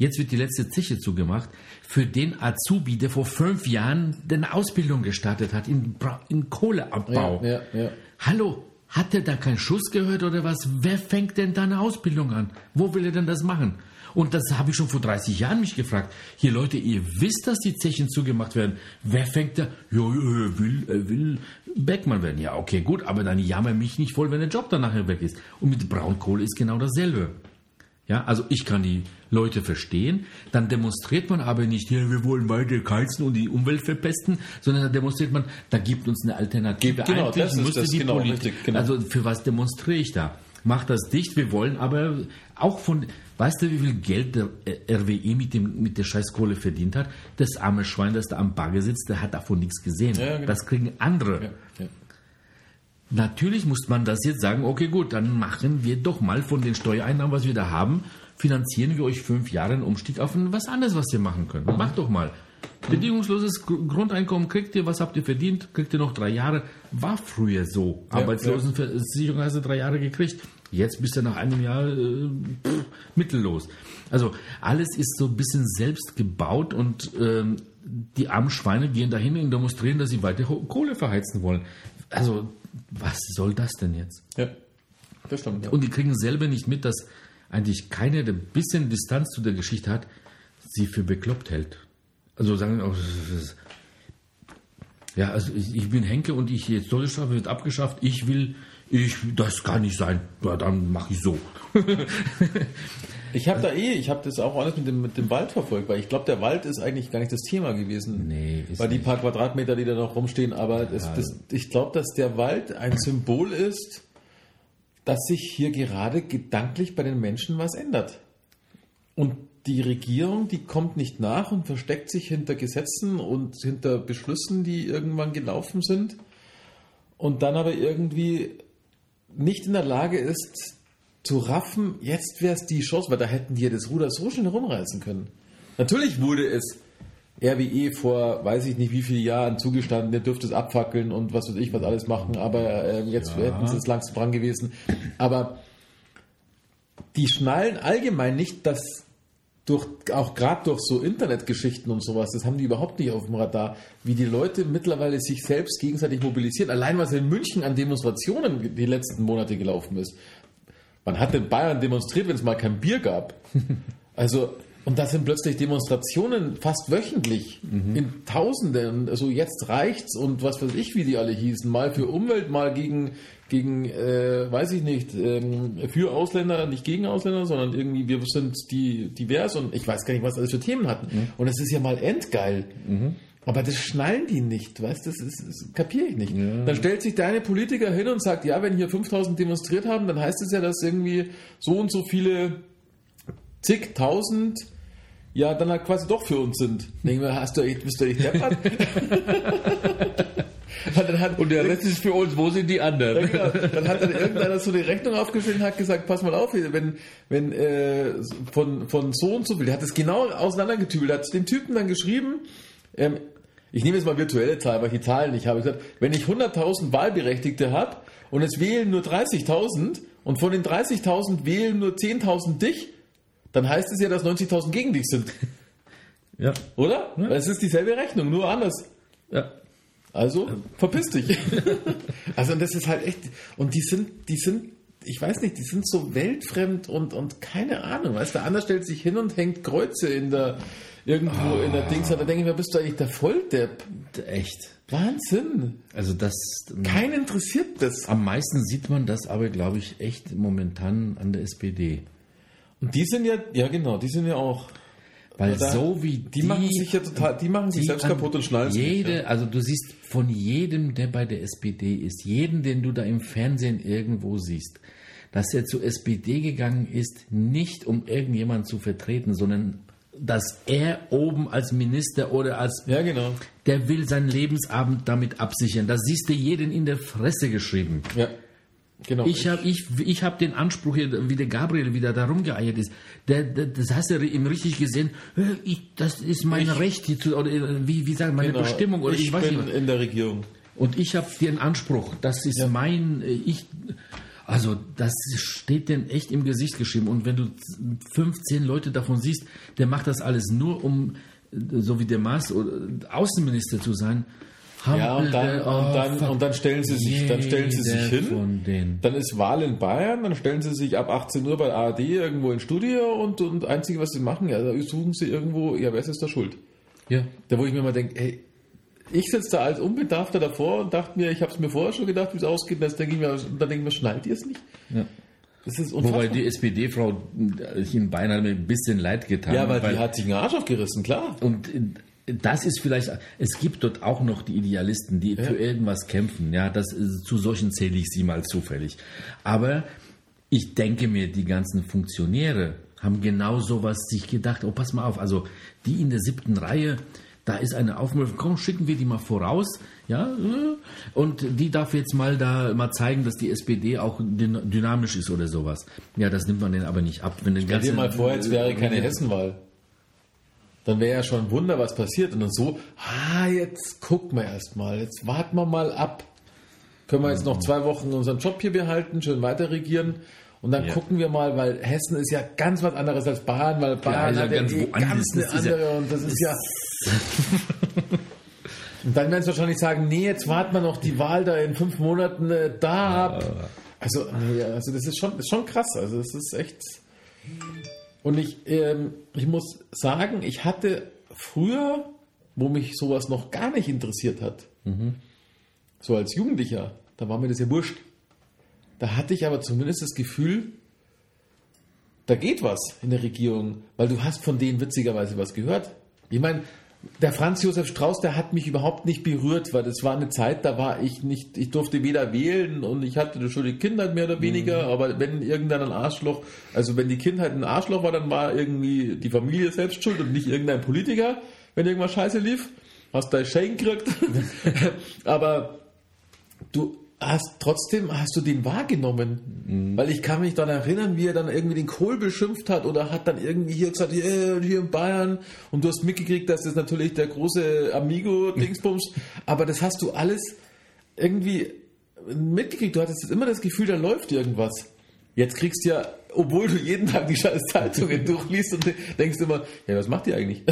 [0.00, 1.50] Jetzt wird die letzte Zeche zugemacht
[1.86, 7.42] für den Azubi, der vor fünf Jahren eine Ausbildung gestartet hat in, Bra- in Kohleabbau.
[7.44, 7.90] Ja, ja, ja.
[8.18, 10.56] Hallo, hat der da keinen Schuss gehört oder was?
[10.80, 12.50] Wer fängt denn da eine Ausbildung an?
[12.72, 13.74] Wo will er denn das machen?
[14.14, 16.12] Und das habe ich schon vor 30 Jahren mich gefragt.
[16.36, 18.78] Hier Leute, ihr wisst, dass die Zechen zugemacht werden.
[19.02, 19.64] Wer fängt da?
[19.90, 21.38] Ja, ja, er will, er will
[21.76, 22.40] Beckmann werden.
[22.40, 25.20] Ja, okay, gut, aber dann jammer mich nicht voll, wenn der Job dann nachher weg
[25.20, 25.36] ist.
[25.60, 27.30] Und mit Braunkohle ist genau dasselbe.
[28.10, 32.48] Ja, also ich kann die Leute verstehen, dann demonstriert man aber nicht, ja, wir wollen
[32.48, 37.04] weiter heizen und die Umwelt verpesten, sondern dann demonstriert man, da gibt uns eine Alternative.
[37.04, 38.80] Genau, Eigentlich das ist das, die genau, Politik, richtig, genau.
[38.80, 40.36] also für was demonstriere ich da?
[40.64, 42.18] Mach das dicht, wir wollen aber
[42.56, 43.06] auch von,
[43.38, 47.08] weißt du, wie viel Geld der äh, RWE mit, dem, mit der Scheißkohle verdient hat?
[47.36, 50.16] Das arme Schwein, das da am Bagger sitzt, der hat davon nichts gesehen.
[50.16, 50.46] Ja, genau.
[50.46, 51.44] Das kriegen andere.
[51.44, 51.86] Ja, ja.
[53.10, 56.74] Natürlich muss man das jetzt sagen, okay gut, dann machen wir doch mal von den
[56.74, 58.04] Steuereinnahmen, was wir da haben,
[58.36, 61.66] finanzieren wir euch fünf Jahre einen Umstieg auf was anderes, was ihr machen könnt.
[61.66, 62.30] Macht doch mal.
[62.88, 66.62] Bedingungsloses Gr- Grundeinkommen kriegt ihr, was habt ihr verdient, kriegt ihr noch drei Jahre.
[66.92, 68.06] War früher so.
[68.12, 70.40] Ja, Arbeitslosenversicherung hast du drei Jahre gekriegt.
[70.70, 72.28] Jetzt bist du nach einem Jahr äh,
[72.64, 72.84] pff,
[73.16, 73.68] mittellos.
[74.10, 77.56] Also alles ist so ein bisschen selbst gebaut und ähm,
[78.16, 81.62] die armen Schweine gehen dahin und demonstrieren, dass sie weiter Kohle verheizen wollen.
[82.08, 82.48] Also
[82.90, 84.22] was soll das denn jetzt?
[84.36, 84.48] ja.
[85.28, 85.64] Das stimmt.
[85.66, 85.70] Ja.
[85.70, 87.06] Und die kriegen selber nicht mit, dass
[87.50, 90.06] eigentlich keiner, der ein bisschen Distanz zu der Geschichte hat,
[90.66, 91.76] sie für bekloppt hält.
[92.36, 93.56] Also sagen, oh, das ist-
[95.14, 97.98] ja, also ich, ich bin Henke und ich jetzt Todesstrafe wird abgeschafft.
[98.00, 98.54] Ich will,
[98.88, 100.20] ich, das kann nicht sein.
[100.42, 101.38] Ja, dann mache ich so.
[103.32, 105.88] Ich habe da eh, ich habe das auch alles mit dem, mit dem Wald verfolgt,
[105.88, 108.26] weil ich glaube, der Wald ist eigentlich gar nicht das Thema gewesen.
[108.28, 109.04] Nee, ist Weil die nicht.
[109.04, 112.96] paar Quadratmeter, die da noch rumstehen, aber das, das, ich glaube, dass der Wald ein
[112.98, 114.02] Symbol ist,
[115.04, 118.20] dass sich hier gerade gedanklich bei den Menschen was ändert.
[119.14, 119.36] Und
[119.66, 124.86] die Regierung, die kommt nicht nach und versteckt sich hinter Gesetzen und hinter Beschlüssen, die
[124.86, 126.16] irgendwann gelaufen sind
[127.18, 128.58] und dann aber irgendwie
[129.36, 130.79] nicht in der Lage ist
[131.22, 134.30] zu raffen, jetzt wäre es die Chance, weil da hätten die ja das Ruder so
[134.30, 135.28] schnell rumreißen können.
[135.76, 136.78] Natürlich wurde es
[137.42, 141.48] RWE vor, weiß ich nicht wie viele Jahren zugestanden, der dürfte es abfackeln und was
[141.48, 144.72] weiß ich, was alles machen, aber äh, jetzt hätten sie es langsam dran gewesen.
[145.16, 145.58] Aber
[147.16, 149.04] die schnallen allgemein nicht, dass
[149.64, 153.36] durch, auch gerade durch so Internetgeschichten und sowas, das haben die überhaupt nicht auf dem
[153.36, 156.70] Radar, wie die Leute mittlerweile sich selbst gegenseitig mobilisieren.
[156.70, 160.14] Allein was in München an Demonstrationen die letzten Monate gelaufen ist.
[161.04, 163.34] Man hat in Bayern demonstriert, wenn es mal kein Bier gab.
[164.16, 167.60] Also, und da sind plötzlich Demonstrationen fast wöchentlich
[167.94, 169.08] in Tausenden.
[169.08, 171.70] Also jetzt reicht's und was weiß ich, wie die alle hießen.
[171.70, 173.12] Mal für Umwelt, mal gegen,
[173.48, 178.56] gegen äh, weiß ich nicht, ähm, für Ausländer, nicht gegen Ausländer, sondern irgendwie wir sind
[178.70, 181.32] die divers und ich weiß gar nicht, was alles für Themen hatten.
[181.38, 182.64] Und es ist ja mal endgeil.
[183.46, 186.34] Aber das schnallen die nicht, weißt du, das, ist- das kapiere ich nicht.
[186.36, 190.06] Dann stellt sich der eine Politiker hin und sagt, ja, wenn hier 5000 demonstriert haben,
[190.06, 192.60] dann heißt es ja, dass irgendwie so und so viele
[193.62, 194.58] zigtausend
[195.32, 196.88] ja dann halt quasi doch für uns sind.
[197.02, 198.56] Denken wir, hast du echt, bist du echt deppert?
[200.96, 203.30] Hat, Und der Rest ist für uns, wo sind die ja, anderen?
[203.30, 203.50] genau.
[203.74, 206.94] Dann hat dann irgendeiner so eine Rechnung aufgestellt und hat gesagt, pass mal auf, wenn,
[207.28, 208.14] wenn äh,
[208.52, 211.86] von, von so und so viel, der hat es genau auseinandergetübelt, hat den Typen dann
[211.86, 212.36] geschrieben,
[212.96, 213.18] ähm,
[213.72, 215.60] ich nehme jetzt mal virtuelle Zahlen, weil ich die Zahlen nicht habe.
[215.60, 217.96] Ich gesagt, wenn ich 100.000 Wahlberechtigte habe
[218.30, 222.88] und es wählen nur 30.000 und von den 30.000 wählen nur 10.000 dich,
[223.52, 225.32] dann heißt es ja, dass 90.000 gegen dich sind,
[226.38, 227.12] Ja, oder?
[227.16, 228.72] Weil Es ist dieselbe Rechnung, nur anders.
[229.30, 229.52] ja.
[230.12, 231.38] Also, verpiss dich.
[232.36, 233.18] also, und das ist halt echt,
[233.56, 234.70] und die sind, die sind,
[235.04, 238.62] ich weiß nicht, die sind so weltfremd und, und keine Ahnung, weißt du, der andere
[238.64, 240.58] stellt sich hin und hängt Kreuze in der,
[241.10, 243.82] irgendwo in der Dings, da denke ich mir, bist du eigentlich der Volldepp?
[244.26, 244.70] Echt.
[244.88, 245.80] Wahnsinn.
[245.94, 246.32] Also das.
[246.82, 248.08] Keinen interessiert das.
[248.08, 252.02] Am meisten sieht man das aber, glaube ich, echt momentan an der SPD.
[252.80, 254.70] Und die sind ja, ja genau, die sind ja auch,
[255.36, 258.34] Weil Da- so wie die, machen sich ja total, die machen sich die selbst kaputt
[258.34, 259.24] und schnallen sich Jede, ja.
[259.24, 263.20] also du siehst von jedem, der bei der SPD ist, jeden, den du da im
[263.20, 264.80] Fernsehen irgendwo siehst,
[265.32, 269.78] dass er zur SPD gegangen ist, nicht um irgendjemanden zu vertreten, sondern
[270.22, 273.34] dass er oben als Minister oder als Ja, genau.
[273.66, 275.86] der will seinen Lebensabend damit absichern.
[275.86, 278.02] Das siehst du jeden in der Fresse geschrieben.
[278.16, 278.28] Ja,
[279.06, 279.26] genau.
[279.26, 282.92] Ich habe ich, ich hab den Anspruch, hier, wie der Gabriel wieder da rumgeeiert ist.
[283.28, 285.10] Der, der, das hast du ihm richtig gesehen.
[285.36, 288.52] Äh, Ich, das ist mein Ich- Recht, hier zu, oder äh, wie, wie sagen, meine
[288.52, 288.62] Genau.
[288.64, 289.02] Bestimmung.
[289.02, 289.74] Oder ich, ich bin nicht.
[289.74, 290.44] in der Regierung.
[290.76, 293.64] Und ich habe den Anspruch, das ist mein, äh, ich,
[294.50, 297.06] also das steht denn echt im Gesicht geschrieben.
[297.06, 297.50] Und wenn du
[298.14, 299.44] 15 Leute davon siehst,
[299.78, 301.14] der macht das alles nur, um,
[301.52, 302.72] äh, so wie der Maas, oder
[303.12, 304.24] Außenminister zu sein.
[304.86, 306.30] Ja, und dann, oh, und dann, fuck.
[306.30, 308.98] und dann stellen sie sich, dann stellen sie sich hin.
[309.02, 312.50] Dann ist Wahl in Bayern, dann stellen sie sich ab 18 Uhr bei ARD irgendwo
[312.50, 316.00] in Studio und, und einzige, was sie machen, ja, da suchen sie irgendwo, ja, wer
[316.00, 316.56] ist jetzt da schuld?
[317.10, 317.24] Ja.
[317.48, 318.40] Da wo ich mir mal denke, ey,
[319.12, 322.06] ich sitze da als Unbedarfter davor und dachte mir, ich habe es mir vorher schon
[322.06, 324.44] gedacht, wie es ausgeht, und denke ich mir, dann denke ich mir, schnallt ihr es
[324.44, 324.60] nicht?
[324.90, 325.06] Ja.
[325.92, 329.54] Wobei die SPD-Frau Bayern hat mir ein bisschen leid getan.
[329.54, 331.36] ja, weil, die hat sich einen Arsch aufgerissen, klar.
[331.42, 331.80] und äh,
[332.26, 336.52] das ist vielleicht, es gibt dort auch noch die Idealisten, die für irgendwas kämpfen.
[336.52, 338.98] Ja, das ist, zu solchen zähle ich sie mal zufällig.
[339.42, 339.84] Aber
[340.48, 344.64] ich denke mir, die ganzen Funktionäre haben genau sowas sich gedacht.
[344.64, 345.46] Oh, pass mal auf, also
[345.86, 346.98] die in der siebten Reihe,
[347.52, 349.78] da ist eine Aufmerksamkeit, komm, schicken wir die mal voraus,
[350.08, 350.76] ja, äh,
[351.14, 355.30] und die darf jetzt mal da mal zeigen, dass die SPD auch dyn- dynamisch ist
[355.30, 355.86] oder sowas.
[356.16, 357.36] Ja, das nimmt man denen aber nicht ab.
[357.44, 359.02] Wenn den Stell dir mal vor, jetzt wäre keine Ja.
[359.02, 359.56] Hessenwahl.
[360.84, 362.32] Dann wäre ja schon ein Wunder, was passiert.
[362.32, 366.24] Und dann so, ah, jetzt gucken wir erst mal, jetzt warten wir mal ab.
[367.06, 370.16] Können wir jetzt noch zwei Wochen unseren Job hier behalten, schön weiter regieren.
[370.62, 370.92] Und dann Ja.
[370.94, 374.36] gucken wir mal, weil Hessen ist ja ganz was anderes als Bayern, weil Bayern ist
[374.38, 376.54] ja hat ja ganz eh ganz eine ist ja- andere und das ist ja...
[379.04, 381.74] und dann werden sie wahrscheinlich sagen, nee, jetzt warten wir noch die Wahl da in
[381.74, 383.70] fünf Monaten äh, da ab.
[383.98, 385.88] Also, nee, also das ist schon, ist schon krass.
[385.96, 386.82] Also das ist echt...
[388.22, 392.10] Und ich, ähm, ich muss sagen, ich hatte früher,
[392.54, 394.66] wo mich sowas noch gar nicht interessiert hat,
[396.00, 397.98] so als Jugendlicher, da war mir das ja wurscht.
[398.98, 400.72] Da hatte ich aber zumindest das Gefühl,
[402.26, 405.90] da geht was in der Regierung, weil du hast von denen witzigerweise was gehört.
[406.28, 406.62] Ich meine,
[407.22, 410.64] der Franz Josef Strauß, der hat mich überhaupt nicht berührt, weil das war eine Zeit,
[410.64, 414.24] da war ich nicht, ich durfte weder wählen und ich hatte schon die Kindheit mehr
[414.24, 416.42] oder weniger, aber wenn irgendein ein Arschloch,
[416.74, 420.32] also wenn die Kindheit ein Arschloch war, dann war irgendwie die Familie selbst schuld und
[420.32, 421.40] nicht irgendein Politiker,
[421.74, 422.68] wenn irgendwas scheiße lief.
[423.12, 424.08] Hast dein Shane gekriegt.
[425.24, 425.80] aber
[426.70, 431.34] du hast trotzdem hast du den wahrgenommen, weil ich kann mich dann erinnern, wie er
[431.34, 434.90] dann irgendwie den Kohl beschimpft hat oder hat dann irgendwie hier gesagt, yeah, hier in
[434.90, 435.38] Bayern
[435.70, 439.12] und du hast mitgekriegt, dass das natürlich der große Amigo Dingsbums,
[439.44, 440.40] aber das hast du alles
[441.16, 441.72] irgendwie
[442.26, 442.96] mitgekriegt.
[442.96, 444.72] Du hattest immer das Gefühl, da läuft irgendwas.
[445.36, 449.64] Jetzt kriegst du ja, obwohl du jeden Tag die scheiß Zeitungen durchliest und denkst immer,
[449.86, 450.62] ja, was macht die eigentlich?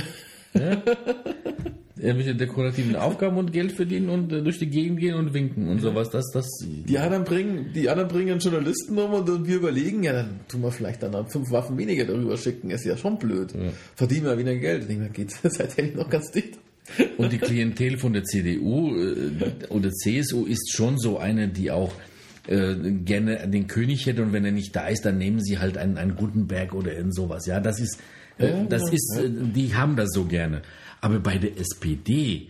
[2.01, 5.81] irgendwelche dekorativen Aufgaben und Geld verdienen und äh, durch die Gegend gehen und winken und
[5.81, 6.11] sowas.
[6.11, 10.13] Das, das, Die anderen bringen, die anderen bringen Journalisten um und dann wir überlegen, ja,
[10.13, 12.71] dann tun wir vielleicht dann fünf Waffen weniger darüber schicken.
[12.71, 13.53] Ist ja schon blöd.
[13.97, 14.83] Verdienen wir wieder Geld.
[14.83, 16.59] Ich denke, mir, geht seitdem noch ganz dicht.
[17.19, 21.93] und die Klientel von der CDU äh, oder CSU ist schon so eine, die auch
[22.47, 25.77] äh, gerne den König hätte und wenn er nicht da ist, dann nehmen sie halt
[25.77, 27.45] einen, einen Gutenberg oder irgend sowas.
[27.47, 27.99] Ja, das ist,
[28.39, 30.63] Ja, das ist, äh, die haben das so gerne.
[31.01, 32.49] Aber bei der SPD,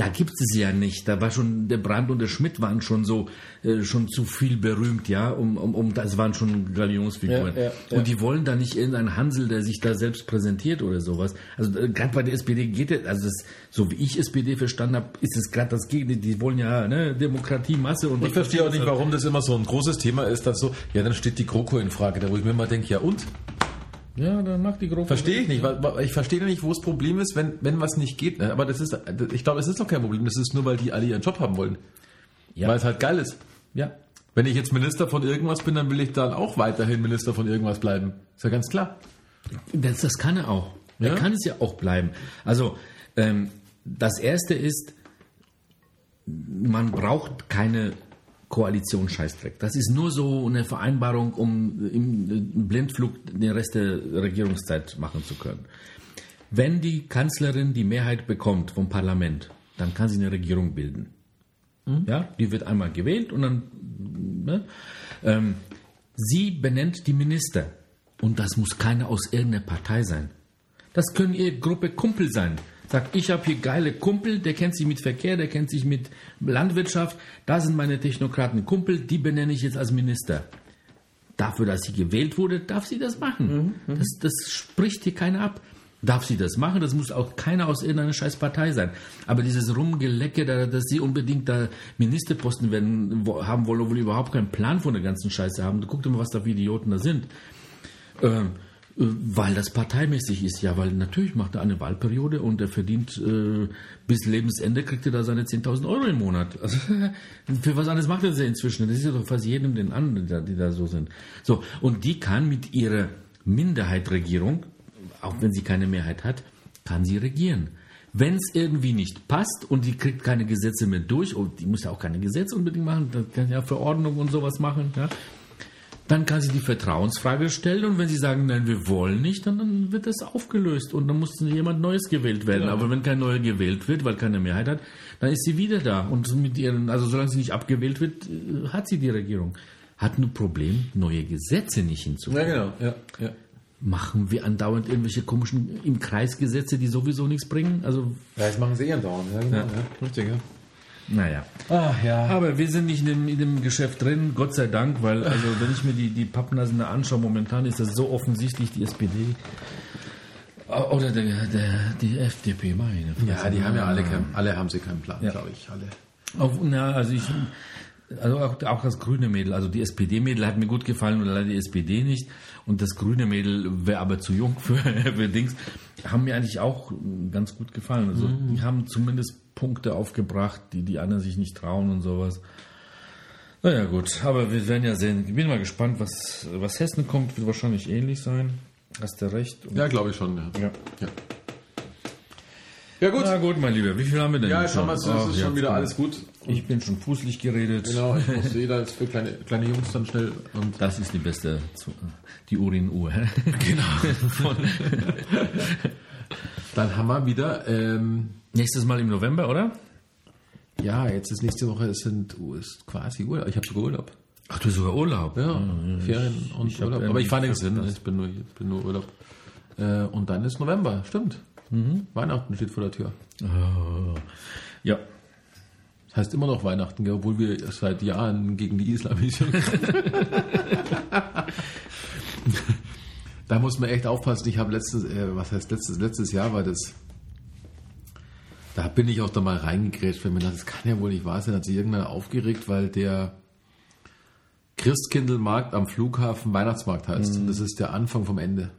[0.00, 1.06] da gibt es ja nicht.
[1.08, 3.28] Da war schon der Brandt und der Schmidt waren schon so
[3.62, 7.54] äh, schon zu viel berühmt, ja, um, um, um das waren schon Galionsfiguren.
[7.54, 7.98] Ja, ja, ja.
[7.98, 11.34] Und die wollen da nicht irgendeinen Hansel, der sich da selbst präsentiert oder sowas.
[11.58, 14.96] Also äh, gerade bei der SPD geht es, also das, so wie ich SPD verstanden
[14.96, 16.16] habe, ist es gerade das Gegenteil.
[16.16, 19.54] Die wollen ja ne, Demokratie, Masse und Ich verstehe auch nicht, warum das immer so
[19.54, 22.38] ein großes Thema ist, dass so, ja, dann steht die GroKo in Frage, da wo
[22.38, 23.26] ich mir immer denke, ja und?
[24.16, 25.06] Ja, dann macht die Gruppe.
[25.06, 25.62] Verstehe ich nicht.
[25.62, 28.38] weil- weil Ich verstehe nicht, wo das Problem ist, wenn, wenn was nicht geht.
[28.38, 28.52] ne?
[28.52, 28.96] Aber das ist,
[29.32, 30.24] ich glaube, es ist doch kein Problem.
[30.24, 31.78] Das ist nur, weil die alle ihren Job haben wollen.
[32.54, 32.68] Ja.
[32.68, 33.36] Weil es halt geil ist.
[33.74, 33.92] Ja.
[34.34, 37.46] Wenn ich jetzt Minister von irgendwas bin, dann will ich dann auch weiterhin Minister von
[37.46, 38.12] irgendwas bleiben.
[38.36, 38.96] Ist ja ganz klar.
[39.72, 40.74] Das, das kann er auch.
[40.98, 41.14] Er Ja?
[41.14, 42.10] kann es ja auch bleiben.
[42.44, 42.76] Also,
[43.16, 43.50] ähm,
[43.84, 44.92] das Erste ist,
[46.26, 47.92] man braucht keine
[48.50, 49.58] Koalition Scheißdreck.
[49.60, 55.36] Das ist nur so eine Vereinbarung, um im Blindflug den Rest der Regierungszeit machen zu
[55.36, 55.64] können.
[56.50, 61.14] Wenn die Kanzlerin die Mehrheit bekommt vom Parlament, dann kann sie eine Regierung bilden.
[62.06, 63.62] Ja, die wird einmal gewählt und dann.
[64.44, 64.64] Ne?
[65.22, 65.54] Ähm,
[66.14, 67.70] sie benennt die Minister.
[68.20, 70.30] Und das muss keiner aus irgendeiner Partei sein.
[70.92, 72.56] Das können ihr Gruppe Kumpel sein.
[72.90, 76.10] Sagt, ich habe hier geile Kumpel, der kennt sich mit Verkehr, der kennt sich mit
[76.40, 77.16] Landwirtschaft.
[77.46, 80.48] Da sind meine Technokraten Kumpel, die benenne ich jetzt als Minister.
[81.36, 83.76] Dafür, dass sie gewählt wurde, darf sie das machen.
[83.86, 85.60] Das, das spricht hier keiner ab.
[86.02, 86.80] darf sie das machen.
[86.80, 88.90] Das muss auch keiner aus irgendeiner scheiß Partei sein.
[89.26, 91.68] Aber dieses Rumgelecke, da, dass sie unbedingt da
[91.98, 95.86] Ministerposten werden, wo, haben wollen, obwohl die überhaupt keinen Plan von der ganzen Scheiße haben.
[95.86, 97.26] Guck dir mal, was da für Idioten da sind.
[98.22, 98.69] Ähm, äh,
[99.02, 103.66] weil das parteimäßig ist, ja, weil natürlich macht er eine Wahlperiode und er verdient äh,
[104.06, 106.60] bis Lebensende, kriegt er da seine 10.000 Euro im Monat.
[106.60, 106.76] Also,
[107.62, 108.88] für was anderes macht er das ja inzwischen?
[108.88, 111.08] Das ist ja doch fast jedem den anderen, die da, die da so sind.
[111.42, 113.08] So, und die kann mit ihrer
[113.46, 114.66] Minderheitregierung,
[115.22, 116.42] auch wenn sie keine Mehrheit hat,
[116.84, 117.70] kann sie regieren.
[118.12, 121.84] Wenn es irgendwie nicht passt und die kriegt keine Gesetze mehr durch, und die muss
[121.84, 125.08] ja auch keine Gesetze unbedingt machen, da kann ja Verordnungen und sowas machen, ja,
[126.10, 129.58] dann kann sie die Vertrauensfrage stellen und wenn sie sagen, nein, wir wollen nicht, dann,
[129.58, 132.62] dann wird das aufgelöst und dann muss jemand Neues gewählt werden.
[132.62, 132.72] Genau.
[132.72, 134.80] Aber wenn kein neuer gewählt wird, weil keine Mehrheit hat,
[135.20, 138.68] dann ist sie wieder da und mit ihren, also solange sie nicht abgewählt wird, äh,
[138.68, 139.56] hat sie die Regierung.
[139.98, 142.48] Hat nur Problem, neue Gesetze nicht hinzufügen.
[142.48, 142.72] Ja, genau.
[142.80, 143.30] Ja, ja.
[143.80, 147.82] Machen wir andauernd irgendwelche komischen im Kreis Gesetze, die sowieso nichts bringen?
[147.84, 149.28] Also, Ja, das machen sie eh andauernd.
[149.32, 149.56] Ja, genau.
[149.58, 149.62] Ja.
[149.62, 150.06] Ja.
[150.06, 150.34] Richtig, ja.
[151.10, 151.44] Naja.
[151.68, 152.26] Ach ja.
[152.26, 155.46] Aber wir sind nicht in dem, in dem Geschäft drin, Gott sei Dank, weil, also,
[155.60, 159.34] wenn ich mir die, die Pappnasen da anschaue, momentan ist das so offensichtlich, die SPD.
[160.68, 163.44] Oder der, der, die FDP, meine Fresse.
[163.44, 165.32] Ja, die haben ja alle, kein, alle haben sie keinen Plan, Ja.
[165.32, 165.68] glaube ich.
[165.68, 165.82] Alle.
[166.38, 167.22] Auf, na, also ich,
[168.22, 171.44] also auch, auch das grüne Mädel, also die SPD-Mädel hat mir gut gefallen und leider
[171.44, 172.28] die SPD nicht.
[172.66, 175.56] Und das grüne Mädel wäre aber zu jung für, für Dings.
[176.06, 176.92] Haben mir eigentlich auch
[177.32, 178.08] ganz gut gefallen.
[178.10, 182.40] Also die haben zumindest Punkte aufgebracht, die die anderen sich nicht trauen und sowas.
[183.62, 185.24] Naja gut, aber wir werden ja sehen.
[185.28, 188.54] Ich bin mal gespannt, was, was Hessen kommt, wird wahrscheinlich ähnlich sein.
[189.02, 189.66] Hast du recht.
[189.66, 190.38] Und Ja, glaube ich schon.
[190.38, 190.50] Ja.
[190.62, 190.70] ja.
[191.00, 191.08] Ja,
[193.00, 193.22] ja gut.
[193.26, 195.40] Na gut, mein Lieber, wie viel haben wir denn Ja, jetzt schon mal, es ist
[195.40, 196.16] schon wieder alles gut.
[196.46, 197.84] Ich bin schon fußlich geredet.
[197.84, 200.32] Genau, ich muss jeder ist für kleine, kleine Jungs dann schnell.
[200.54, 201.60] Und Das ist die beste,
[202.48, 203.12] die Urin-Uhr.
[203.58, 203.82] genau.
[206.74, 209.72] dann haben wir wieder, ähm, Nächstes Mal im November, oder?
[210.82, 213.48] ja, jetzt ist nächste Woche, es sind oh, ist quasi Urlaub.
[213.48, 214.12] Ich habe sogar Urlaub.
[214.48, 215.36] Ach, du hast sogar Urlaub.
[215.36, 215.60] Ja,
[216.00, 217.02] Ferien und ich Urlaub.
[217.02, 217.80] Aber ich fahre nirgends hin.
[217.88, 219.06] Ich bin nur, ich bin nur Urlaub.
[219.78, 221.38] Äh, und dann ist November, stimmt.
[222.14, 223.12] Weihnachten steht vor der Tür.
[223.42, 224.16] Oh.
[224.82, 224.98] Ja.
[226.08, 229.54] Das heißt immer noch Weihnachten, gell, obwohl wir seit Jahren gegen die Islamisierung.
[233.46, 234.48] da muss man echt aufpassen.
[234.48, 236.92] Ich habe letztes, äh, was heißt letztes, letztes Jahr war das.
[238.76, 241.24] Da bin ich auch da mal reingegrätscht, weil mir dachte, das kann ja wohl nicht
[241.24, 241.54] wahr sein.
[241.54, 243.34] Hat sich irgendeiner aufgeregt, weil der
[244.76, 247.36] Christkindlmarkt am Flughafen Weihnachtsmarkt heißt.
[247.36, 248.70] Und das ist der Anfang vom Ende.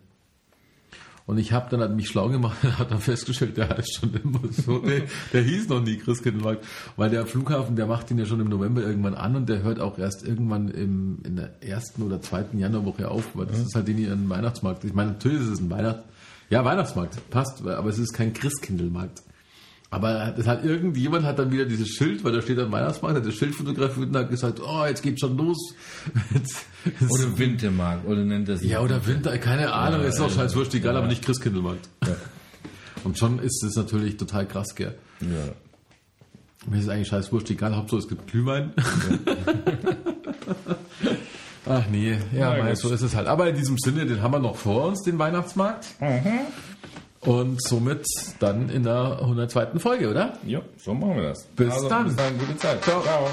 [1.28, 4.14] Und ich habe dann halt mich schlau gemacht und habe dann festgestellt, der heißt schon
[4.16, 6.66] immer so, der, der hieß noch nie Christkindlmarkt,
[6.98, 9.80] weil der Flughafen, der macht ihn ja schon im November irgendwann an und der hört
[9.80, 13.88] auch erst irgendwann im, in der ersten oder zweiten Januarwoche auf, weil das ist halt
[13.88, 14.84] in ihren Weihnachtsmarkt.
[14.84, 16.04] Ich meine, natürlich ist es ein Weihnacht,
[16.50, 19.22] ja Weihnachtsmarkt, passt, aber es ist kein Christkindlmarkt.
[19.94, 23.26] Aber das hat irgendjemand hat dann wieder dieses Schild, weil da steht am Weihnachtsmarkt, hat
[23.26, 25.76] das Schild fotografiert und hat gesagt, oh, jetzt geht's schon los.
[27.10, 30.74] Oder Wintermarkt, oder nennt das ja, oder Winter, keine Ahnung, Ja, ist doch ja, scheiß
[30.74, 31.00] egal, ja.
[31.00, 31.90] aber nicht Christkindlmarkt.
[32.08, 32.16] Ja.
[33.04, 34.96] Und schon ist es natürlich total krass, gell.
[35.20, 35.28] Ja.
[36.68, 38.74] Mir ist es eigentlich scheiß wurscht, egal, Hauptsache es gibt Glühwein.
[41.68, 42.78] Ach nee, ja, gut.
[42.78, 43.28] so ist es halt.
[43.28, 45.86] Aber in diesem Sinne, den haben wir noch vor uns, den Weihnachtsmarkt.
[47.22, 48.06] Und somit
[48.40, 49.80] dann in der 102.
[49.80, 50.34] Folge, oder?
[50.46, 51.48] ja, so machen wir das.
[51.56, 52.06] Bis also, dann.
[52.06, 52.84] Bis dann, gute Zeit.
[52.84, 53.02] Ciao.
[53.02, 53.28] Ciao.